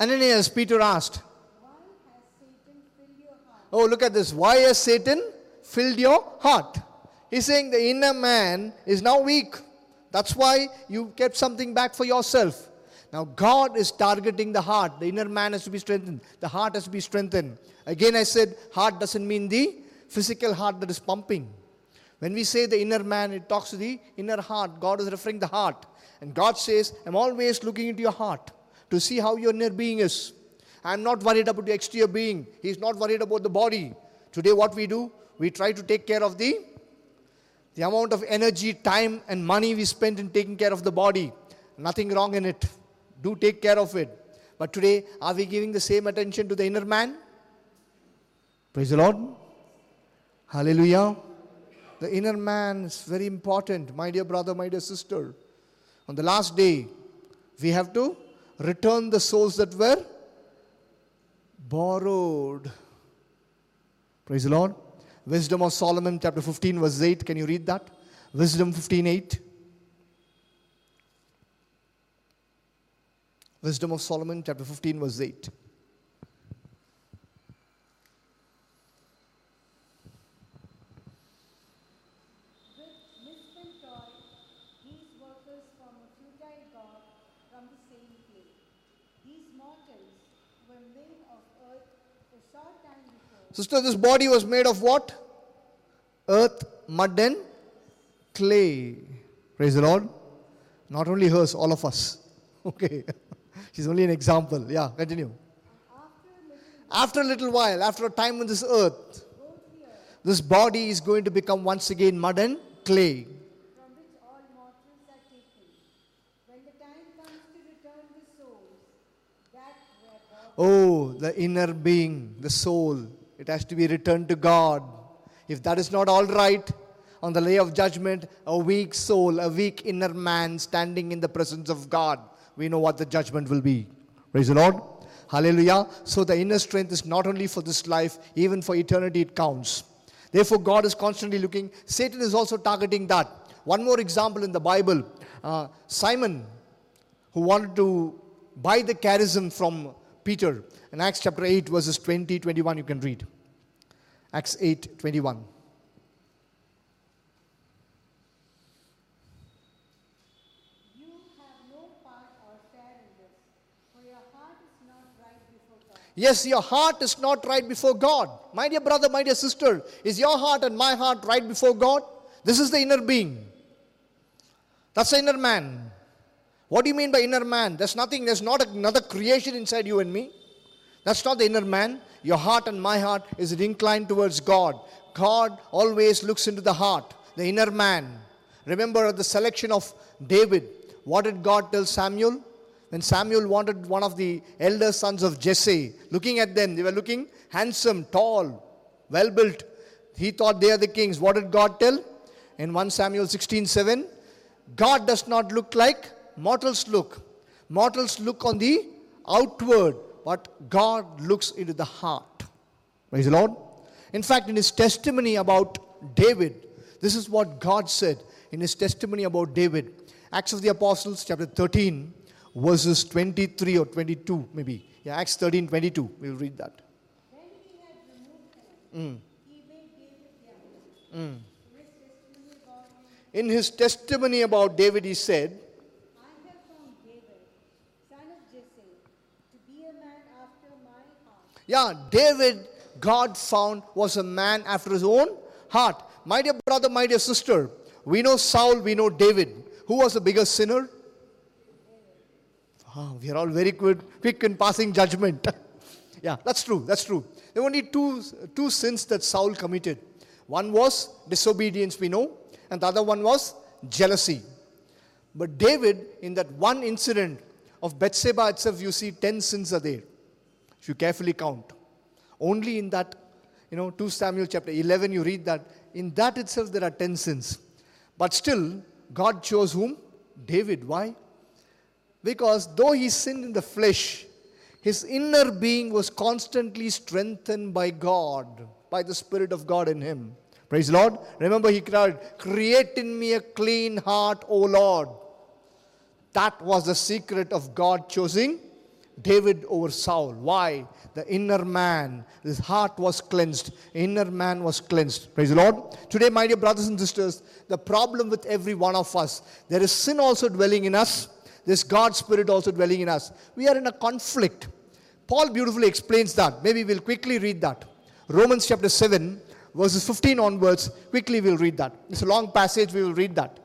Ananias, 0.00 0.48
Peter 0.48 0.80
asked? 0.80 1.22
Oh, 3.72 3.84
look 3.84 4.02
at 4.02 4.14
this. 4.14 4.32
Why 4.32 4.56
has 4.56 4.78
Satan 4.78 5.22
filled 5.62 5.98
your 5.98 6.24
heart? 6.38 6.78
He's 7.30 7.46
saying 7.46 7.70
the 7.70 7.90
inner 7.90 8.14
man 8.14 8.72
is 8.86 9.02
now 9.02 9.20
weak. 9.20 9.56
That's 10.10 10.34
why 10.34 10.68
you 10.88 11.12
kept 11.16 11.36
something 11.36 11.74
back 11.74 11.94
for 11.94 12.06
yourself. 12.06 12.68
Now, 13.12 13.24
God 13.24 13.76
is 13.76 13.90
targeting 13.90 14.52
the 14.52 14.60
heart. 14.60 15.00
The 15.00 15.08
inner 15.08 15.26
man 15.26 15.52
has 15.52 15.64
to 15.64 15.70
be 15.70 15.78
strengthened. 15.78 16.20
The 16.40 16.48
heart 16.48 16.74
has 16.74 16.84
to 16.84 16.90
be 16.90 17.00
strengthened. 17.00 17.58
Again, 17.84 18.16
I 18.16 18.22
said, 18.22 18.56
heart 18.72 19.00
doesn't 19.00 19.26
mean 19.26 19.48
the 19.48 19.76
physical 20.08 20.54
heart 20.54 20.80
that 20.80 20.90
is 20.90 20.98
pumping. 20.98 21.52
When 22.18 22.32
we 22.32 22.44
say 22.44 22.66
the 22.66 22.80
inner 22.80 23.04
man, 23.04 23.32
it 23.32 23.48
talks 23.48 23.70
to 23.70 23.76
the 23.76 24.00
inner 24.16 24.40
heart. 24.40 24.80
God 24.80 25.00
is 25.00 25.10
referring 25.10 25.38
the 25.38 25.46
heart. 25.46 25.86
And 26.20 26.34
God 26.34 26.58
says, 26.58 26.92
I'm 27.06 27.14
always 27.14 27.62
looking 27.62 27.88
into 27.88 28.02
your 28.02 28.12
heart 28.12 28.50
to 28.90 28.98
see 28.98 29.18
how 29.18 29.36
your 29.36 29.52
inner 29.52 29.70
being 29.70 30.00
is. 30.00 30.32
I'm 30.84 31.02
not 31.02 31.22
worried 31.22 31.48
about 31.48 31.66
the 31.66 31.72
exterior 31.72 32.08
being. 32.08 32.46
He's 32.62 32.78
not 32.78 32.96
worried 32.96 33.22
about 33.22 33.42
the 33.42 33.50
body. 33.50 33.94
Today, 34.32 34.52
what 34.52 34.74
we 34.74 34.86
do, 34.86 35.12
we 35.38 35.50
try 35.50 35.72
to 35.72 35.82
take 35.82 36.06
care 36.06 36.22
of 36.22 36.38
the 36.38 36.58
the 37.74 37.86
amount 37.86 38.12
of 38.12 38.24
energy, 38.26 38.74
time, 38.74 39.22
and 39.28 39.46
money 39.46 39.72
we 39.72 39.84
spend 39.84 40.18
in 40.18 40.30
taking 40.30 40.56
care 40.56 40.72
of 40.72 40.82
the 40.82 40.90
body. 40.90 41.32
Nothing 41.76 42.08
wrong 42.08 42.34
in 42.34 42.44
it. 42.44 42.66
Do 43.22 43.36
take 43.36 43.62
care 43.62 43.78
of 43.78 43.94
it. 43.94 44.10
But 44.58 44.72
today, 44.72 45.04
are 45.22 45.32
we 45.32 45.46
giving 45.46 45.70
the 45.70 45.78
same 45.78 46.08
attention 46.08 46.48
to 46.48 46.56
the 46.56 46.66
inner 46.66 46.84
man? 46.84 47.18
Praise 48.72 48.90
the 48.90 48.96
Lord. 48.96 49.16
Hallelujah. 50.48 51.16
The 52.00 52.14
inner 52.14 52.36
man 52.36 52.84
is 52.84 53.02
very 53.02 53.26
important, 53.26 53.94
my 53.94 54.10
dear 54.10 54.24
brother, 54.24 54.54
my 54.54 54.68
dear 54.68 54.80
sister. 54.80 55.34
On 56.08 56.14
the 56.14 56.22
last 56.22 56.56
day, 56.56 56.88
we 57.60 57.70
have 57.70 57.92
to 57.92 58.16
return 58.58 59.10
the 59.10 59.20
souls 59.20 59.56
that 59.56 59.74
were 59.74 60.04
borrowed. 61.68 62.70
Praise 64.24 64.44
the 64.44 64.50
Lord. 64.50 64.74
Wisdom 65.26 65.62
of 65.62 65.72
Solomon, 65.72 66.18
chapter 66.18 66.40
15, 66.40 66.80
verse 66.80 67.02
8. 67.02 67.24
Can 67.26 67.36
you 67.36 67.46
read 67.46 67.66
that? 67.66 67.88
Wisdom 68.32 68.72
15, 68.72 69.06
8. 69.06 69.40
Wisdom 73.60 73.92
of 73.92 74.00
Solomon, 74.00 74.42
chapter 74.42 74.64
15, 74.64 75.00
verse 75.00 75.20
8. 75.20 75.48
With 82.76 82.88
misspent 83.24 83.82
toil, 83.82 84.12
these 84.84 85.10
workers 85.20 85.64
form 85.76 85.96
a 86.00 86.08
futile 86.16 86.64
god 86.72 87.02
from 87.50 87.66
the 87.68 87.80
same 87.90 88.14
clay. 88.30 88.52
These 89.26 89.50
mortals 89.58 90.22
were 90.68 90.84
made 90.94 91.26
of 91.34 91.42
earth 91.68 91.90
a 92.32 92.40
short 92.52 92.80
time 92.86 93.02
before. 93.10 93.47
Sister, 93.58 93.80
this 93.80 93.96
body 93.96 94.28
was 94.28 94.44
made 94.44 94.68
of 94.68 94.80
what? 94.80 95.12
Earth, 96.28 96.62
mud, 96.86 97.18
and 97.18 97.38
clay. 98.32 98.98
Praise 99.56 99.74
the 99.74 99.82
Lord. 99.82 100.08
Not 100.88 101.08
only 101.08 101.26
hers, 101.26 101.54
all 101.56 101.72
of 101.72 101.84
us. 101.84 102.00
Okay. 102.70 103.02
She's 103.72 103.88
only 103.88 104.04
an 104.04 104.10
example. 104.10 104.64
Yeah, 104.70 104.90
continue. 104.96 105.32
After 106.90 107.20
a 107.20 107.24
little 107.24 107.50
while, 107.50 107.82
after 107.82 108.06
a 108.06 108.10
time 108.10 108.38
on 108.40 108.46
this 108.46 108.62
earth, 108.62 109.24
this 110.24 110.40
body 110.40 110.90
is 110.90 111.00
going 111.00 111.24
to 111.24 111.30
become 111.32 111.64
once 111.64 111.90
again 111.90 112.16
mud 112.16 112.38
and 112.38 112.58
clay. 112.84 113.24
from 113.24 113.90
which 113.98 114.14
all 114.22 114.42
mortals 114.54 115.02
are 115.14 115.22
taken. 115.34 115.66
When 116.46 116.60
the 116.64 116.74
time 116.78 117.06
comes 117.18 117.42
to 117.54 117.60
return 117.74 118.04
the 118.14 118.24
souls 118.38 118.78
that 119.52 119.74
were 120.02 120.20
bought, 120.30 120.52
Oh, 120.58 121.12
the 121.24 121.32
inner 121.40 121.72
being, 121.72 122.36
the 122.38 122.50
soul, 122.50 123.08
it 123.38 123.48
has 123.48 123.64
to 123.66 123.76
be 123.76 123.86
returned 123.86 124.28
to 124.28 124.36
God. 124.36 124.82
If 125.48 125.62
that 125.62 125.78
is 125.78 125.90
not 125.90 126.08
all 126.08 126.26
right, 126.26 126.70
on 127.22 127.32
the 127.32 127.40
day 127.40 127.58
of 127.58 127.74
judgment, 127.74 128.28
a 128.46 128.56
weak 128.56 128.94
soul, 128.94 129.40
a 129.40 129.48
weak 129.48 129.82
inner 129.84 130.12
man 130.12 130.58
standing 130.58 131.12
in 131.12 131.20
the 131.20 131.28
presence 131.28 131.68
of 131.68 131.88
God, 131.88 132.20
we 132.56 132.68
know 132.68 132.78
what 132.78 132.96
the 132.96 133.06
judgment 133.06 133.48
will 133.48 133.60
be. 133.60 133.86
Praise 134.32 134.48
the 134.48 134.54
Lord. 134.54 134.76
Hallelujah. 135.30 135.86
So 136.04 136.24
the 136.24 136.38
inner 136.38 136.58
strength 136.58 136.92
is 136.92 137.04
not 137.04 137.26
only 137.26 137.46
for 137.46 137.60
this 137.60 137.86
life, 137.86 138.18
even 138.34 138.62
for 138.62 138.74
eternity 138.74 139.20
it 139.22 139.34
counts. 139.34 139.84
Therefore, 140.30 140.58
God 140.58 140.84
is 140.84 140.94
constantly 140.94 141.38
looking. 141.38 141.70
Satan 141.86 142.20
is 142.20 142.34
also 142.34 142.56
targeting 142.56 143.06
that. 143.08 143.26
One 143.64 143.84
more 143.84 144.00
example 144.00 144.44
in 144.44 144.52
the 144.52 144.60
Bible 144.60 145.04
uh, 145.42 145.68
Simon, 145.86 146.44
who 147.32 147.40
wanted 147.40 147.76
to 147.76 148.18
buy 148.56 148.82
the 148.82 148.94
charism 148.94 149.52
from 149.52 149.94
Peter. 150.24 150.64
In 150.90 151.00
Acts 151.02 151.20
chapter 151.20 151.44
8, 151.44 151.68
verses 151.68 151.98
20, 151.98 152.38
21, 152.38 152.78
you 152.78 152.84
can 152.84 153.00
read. 153.00 153.26
Acts 154.32 154.56
8, 154.58 154.98
21. 154.98 155.44
You 160.96 161.04
have 161.36 161.48
no 161.70 161.88
part 162.02 162.32
or 162.46 162.56
share 162.72 162.96
in 163.00 163.10
this, 163.20 163.36
for 163.92 164.00
your 164.02 164.16
heart 164.32 164.56
is 164.64 164.86
not 164.86 165.04
right 165.20 165.40
before 165.52 165.76
God. 165.88 166.00
Yes, 166.14 166.46
your 166.46 166.62
heart 166.62 167.02
is 167.02 167.18
not 167.18 167.44
right 167.44 167.68
before 167.68 167.94
God. 167.94 168.30
My 168.54 168.68
dear 168.68 168.80
brother, 168.80 169.10
my 169.10 169.22
dear 169.22 169.34
sister, 169.34 169.82
is 170.04 170.18
your 170.18 170.38
heart 170.38 170.64
and 170.64 170.74
my 170.76 170.94
heart 170.94 171.22
right 171.26 171.46
before 171.46 171.74
God? 171.74 172.02
This 172.44 172.58
is 172.58 172.70
the 172.70 172.78
inner 172.78 173.02
being. 173.02 173.44
That's 174.94 175.10
the 175.10 175.18
inner 175.18 175.36
man. 175.36 175.90
What 176.68 176.84
do 176.84 176.88
you 176.88 176.94
mean 176.94 177.12
by 177.12 177.20
inner 177.20 177.44
man? 177.44 177.76
There's 177.76 177.94
nothing, 177.94 178.24
there's 178.24 178.42
not 178.42 178.66
another 178.66 179.02
creation 179.02 179.54
inside 179.54 179.86
you 179.86 180.00
and 180.00 180.10
me. 180.10 180.30
That's 181.08 181.24
not 181.24 181.38
the 181.38 181.46
inner 181.46 181.62
man. 181.62 182.02
Your 182.22 182.36
heart 182.36 182.66
and 182.68 182.82
my 182.82 182.98
heart 182.98 183.22
is 183.38 183.52
inclined 183.52 184.10
towards 184.10 184.40
God. 184.40 184.78
God 185.14 185.58
always 185.70 186.22
looks 186.22 186.46
into 186.48 186.60
the 186.60 186.74
heart, 186.74 187.14
the 187.34 187.46
inner 187.46 187.70
man. 187.70 188.20
Remember 188.66 189.10
the 189.10 189.24
selection 189.24 189.72
of 189.72 189.90
David, 190.26 190.68
what 191.04 191.24
did 191.24 191.42
God 191.42 191.72
tell 191.72 191.86
Samuel? 191.86 192.44
When 192.90 193.00
Samuel 193.00 193.48
wanted 193.48 193.86
one 193.86 194.02
of 194.02 194.18
the 194.18 194.42
elder 194.60 194.92
sons 194.92 195.22
of 195.22 195.40
Jesse, 195.40 195.94
looking 196.10 196.40
at 196.40 196.54
them, 196.54 196.76
they 196.76 196.82
were 196.82 196.92
looking 196.92 197.28
handsome, 197.48 198.04
tall, 198.12 198.62
well 199.08 199.30
built. 199.30 199.62
He 200.14 200.30
thought 200.30 200.60
they 200.60 200.72
are 200.72 200.76
the 200.76 200.88
kings. 200.88 201.18
What 201.18 201.36
did 201.36 201.50
God 201.50 201.80
tell? 201.80 202.04
In 202.58 202.74
1 202.74 202.90
Samuel 202.90 203.28
16 203.28 203.64
7, 203.64 204.06
God 204.76 205.06
does 205.06 205.26
not 205.26 205.52
look 205.52 205.74
like 205.74 206.10
mortals 206.36 206.86
look. 206.86 207.22
Mortals 207.70 208.20
look 208.20 208.44
on 208.44 208.58
the 208.58 208.84
outward, 209.26 209.96
but 210.28 210.68
God 210.68 211.22
looks 211.22 211.52
into 211.52 211.72
the 211.72 211.86
heart. 211.86 212.42
Praise 213.10 213.24
the 213.24 213.30
Lord. 213.30 213.52
In 214.12 214.22
fact, 214.22 214.50
in 214.50 214.56
his 214.56 214.70
testimony 214.70 215.36
about 215.36 215.78
David, 216.14 216.66
this 217.00 217.14
is 217.14 217.30
what 217.30 217.58
God 217.60 217.88
said 217.88 218.18
in 218.52 218.60
his 218.60 218.74
testimony 218.74 219.24
about 219.24 219.54
David. 219.54 220.12
Acts 220.30 220.52
of 220.52 220.60
the 220.60 220.68
Apostles, 220.68 221.24
chapter 221.24 221.46
13, 221.46 222.12
verses 222.54 223.04
23 223.04 223.78
or 223.78 223.86
22, 223.86 224.48
maybe. 224.52 224.90
Yeah, 225.02 225.16
Acts 225.16 225.36
13, 225.36 225.66
22. 225.66 226.10
We'll 226.20 226.34
read 226.34 226.58
that. 226.58 226.82
When 227.30 227.44
he 227.62 227.78
had 227.80 227.96
removed 228.12 228.52
them, 228.92 229.22
he 229.46 229.62
made 229.66 229.88
In 231.22 231.38
his 231.88 232.00
testimony 232.10 232.52
about 232.62 232.88
In 233.32 233.48
his 233.48 233.70
testimony 233.70 234.42
about 234.42 234.70
him, 234.70 234.76
David, 234.76 235.04
he 235.06 235.14
said, 235.14 235.58
I 236.18 236.48
have 236.48 236.60
found 236.68 236.92
David, 237.04 237.40
son 238.10 238.26
of 238.36 238.44
Jesse, 238.52 238.98
to 239.52 239.58
be 239.66 239.84
a 239.84 239.92
man 239.92 240.22
after 240.42 240.70
my 240.84 241.00
heart. 241.24 241.57
Yeah, 241.68 241.92
David, 242.10 242.66
God 242.98 243.36
found, 243.36 243.82
was 243.94 244.16
a 244.16 244.22
man 244.22 244.64
after 244.66 244.90
his 244.90 245.04
own 245.04 245.36
heart. 245.68 246.02
My 246.24 246.40
dear 246.40 246.54
brother, 246.64 246.88
my 246.88 247.06
dear 247.06 247.18
sister, 247.18 247.70
we 248.06 248.22
know 248.22 248.38
Saul, 248.38 248.80
we 248.80 248.94
know 248.94 249.10
David. 249.10 249.64
Who 249.86 249.98
was 249.98 250.14
the 250.14 250.20
biggest 250.20 250.54
sinner? 250.54 250.88
Ah, 252.96 253.12
we 253.20 253.30
are 253.30 253.36
all 253.36 253.48
very 253.48 253.70
good, 253.70 254.02
quick 254.22 254.42
in 254.44 254.56
passing 254.56 254.94
judgment. 254.94 255.46
yeah, 256.22 256.36
that's 256.42 256.64
true, 256.64 256.84
that's 256.86 257.04
true. 257.04 257.22
There 257.52 257.62
were 257.62 257.66
only 257.66 257.82
two, 257.82 258.22
two 258.56 258.70
sins 258.70 259.04
that 259.04 259.22
Saul 259.22 259.54
committed. 259.54 259.98
One 260.46 260.72
was 260.72 261.10
disobedience, 261.28 262.00
we 262.00 262.08
know, 262.08 262.32
and 262.70 262.80
the 262.80 262.86
other 262.86 263.02
one 263.02 263.22
was 263.22 263.54
jealousy. 263.90 264.40
But 265.34 265.58
David, 265.58 266.06
in 266.22 266.32
that 266.34 266.50
one 266.52 266.82
incident 266.82 267.40
of 267.82 267.98
Bathsheba 267.98 268.48
itself, 268.48 268.80
you 268.80 268.90
see 268.90 269.10
10 269.10 269.42
sins 269.42 269.74
are 269.74 269.80
there. 269.80 270.00
If 270.80 270.88
you 270.88 270.94
carefully 270.94 271.32
count. 271.32 271.72
Only 272.40 272.78
in 272.78 272.90
that, 272.90 273.14
you 273.70 273.76
know, 273.76 273.90
2 273.90 274.08
Samuel 274.10 274.46
chapter 274.46 274.70
11, 274.70 275.12
you 275.12 275.22
read 275.22 275.44
that. 275.44 275.66
In 275.94 276.10
that 276.14 276.38
itself, 276.38 276.70
there 276.70 276.84
are 276.84 276.90
10 276.90 277.16
sins. 277.16 277.58
But 278.16 278.34
still, 278.34 278.82
God 279.12 279.42
chose 279.42 279.72
whom? 279.72 279.96
David. 280.46 280.86
Why? 280.86 281.14
Because 282.22 282.74
though 282.74 282.92
he 282.92 283.08
sinned 283.08 283.44
in 283.44 283.52
the 283.52 283.62
flesh, 283.62 284.26
his 284.80 285.04
inner 285.04 285.50
being 285.50 285.92
was 285.92 286.10
constantly 286.10 286.90
strengthened 286.90 287.74
by 287.74 287.90
God, 287.90 288.68
by 288.90 289.02
the 289.02 289.14
Spirit 289.14 289.52
of 289.52 289.66
God 289.66 289.88
in 289.88 290.00
him. 290.00 290.36
Praise 290.68 290.90
Lord. 290.90 291.18
Remember, 291.38 291.70
he 291.70 291.80
cried, 291.80 292.18
Create 292.38 292.92
in 292.96 293.18
me 293.18 293.34
a 293.34 293.40
clean 293.40 293.96
heart, 293.98 294.44
O 294.48 294.58
Lord. 294.58 295.08
That 296.34 296.60
was 296.62 296.86
the 296.86 296.94
secret 296.94 297.52
of 297.52 297.74
God 297.74 298.08
choosing 298.08 298.60
David 299.22 299.64
over 299.68 299.90
Saul. 299.90 300.32
Why? 300.32 300.86
The 301.14 301.26
inner 301.32 301.64
man, 301.64 302.24
his 302.42 302.58
heart 302.58 302.98
was 302.98 303.20
cleansed. 303.20 303.74
Inner 303.94 304.26
man 304.26 304.62
was 304.62 304.80
cleansed. 304.80 305.34
Praise 305.34 305.50
the 305.50 305.56
Lord. 305.56 305.96
Today, 306.10 306.28
my 306.28 306.46
dear 306.46 306.56
brothers 306.56 306.86
and 306.86 306.98
sisters, 306.98 307.42
the 307.68 307.78
problem 307.78 308.30
with 308.30 308.46
every 308.46 308.74
one 308.74 308.94
of 308.94 309.14
us, 309.16 309.42
there 309.68 309.82
is 309.82 309.92
sin 309.92 310.20
also 310.20 310.48
dwelling 310.48 310.84
in 310.84 310.94
us. 310.94 311.28
There's 311.64 311.82
God's 311.82 312.18
Spirit 312.18 312.48
also 312.48 312.70
dwelling 312.70 313.00
in 313.00 313.08
us. 313.08 313.32
We 313.54 313.68
are 313.68 313.76
in 313.76 313.86
a 313.88 313.92
conflict. 313.92 314.68
Paul 315.26 315.50
beautifully 315.50 315.86
explains 315.86 316.32
that. 316.34 316.62
Maybe 316.64 316.84
we'll 316.84 317.00
quickly 317.00 317.38
read 317.38 317.60
that. 317.60 317.84
Romans 318.28 318.66
chapter 318.66 318.88
7, 318.88 319.40
verses 319.74 320.06
15 320.06 320.40
onwards. 320.40 320.88
Quickly 321.10 321.40
we'll 321.42 321.58
read 321.58 321.76
that. 321.76 321.94
It's 322.08 322.22
a 322.22 322.26
long 322.26 322.50
passage, 322.50 322.92
we 322.94 323.02
will 323.02 323.12
read 323.12 323.34
that. 323.34 323.58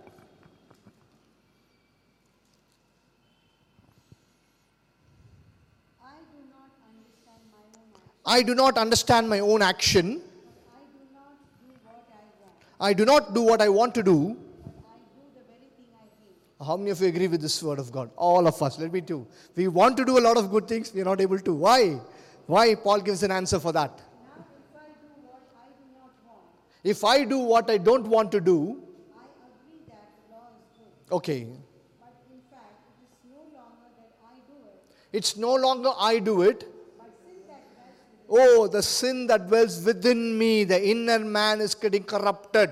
I 6.01 6.15
do 6.31 6.39
not 6.49 6.71
understand 6.89 7.41
my 7.51 7.63
own 7.79 7.87
act. 7.95 8.12
I 8.25 8.41
do 8.41 8.55
not 8.55 8.77
understand 8.77 9.29
my 9.29 9.39
own 9.39 9.61
action. 9.61 10.21
I 12.79 12.93
do 12.93 13.05
not 13.05 13.33
do 13.33 13.41
what 13.41 13.61
I 13.61 13.69
want. 13.69 13.93
To 13.95 14.03
do. 14.03 14.37
How 16.65 16.77
many 16.77 16.91
of 16.91 17.01
you 17.01 17.07
agree 17.07 17.27
with 17.27 17.41
this 17.41 17.61
word 17.61 17.79
of 17.79 17.91
God? 17.91 18.09
All 18.15 18.47
of 18.47 18.61
us. 18.61 18.79
Let 18.79 18.93
me 18.93 19.01
too. 19.01 19.27
We 19.55 19.67
want 19.67 19.97
to 19.97 20.05
do 20.05 20.17
a 20.17 20.21
lot 20.21 20.37
of 20.37 20.49
good 20.49 20.67
things, 20.67 20.93
we 20.93 21.01
are 21.01 21.05
not 21.05 21.19
able 21.21 21.39
to. 21.39 21.53
Why? 21.53 21.99
Why? 22.47 22.75
Paul 22.75 23.01
gives 23.01 23.23
an 23.23 23.31
answer 23.31 23.59
for 23.59 23.71
that. 23.73 24.01
If 26.83 27.03
I 27.05 27.23
do 27.23 27.37
what 27.37 27.69
I 27.69 27.77
don't 27.77 28.05
want 28.07 28.31
to 28.33 28.41
do, 28.41 28.83
okay. 31.11 31.47
But 31.99 32.13
in 32.29 32.41
fact, 32.51 32.75
it 32.89 33.13
is 33.13 33.31
no 33.31 33.37
longer 33.55 33.87
that 33.97 34.11
I 34.25 34.35
do 34.47 34.55
it. 34.65 34.83
It's 35.13 35.37
no 35.37 35.55
longer 35.55 35.91
I 35.97 36.19
do 36.19 36.41
it. 36.41 36.72
Oh, 38.35 38.67
the 38.67 38.81
sin 38.81 39.27
that 39.27 39.47
dwells 39.47 39.83
within 39.83 40.37
me, 40.37 40.63
the 40.63 40.89
inner 40.89 41.19
man 41.19 41.61
is 41.61 41.75
getting 41.75 42.03
corrupted. 42.03 42.71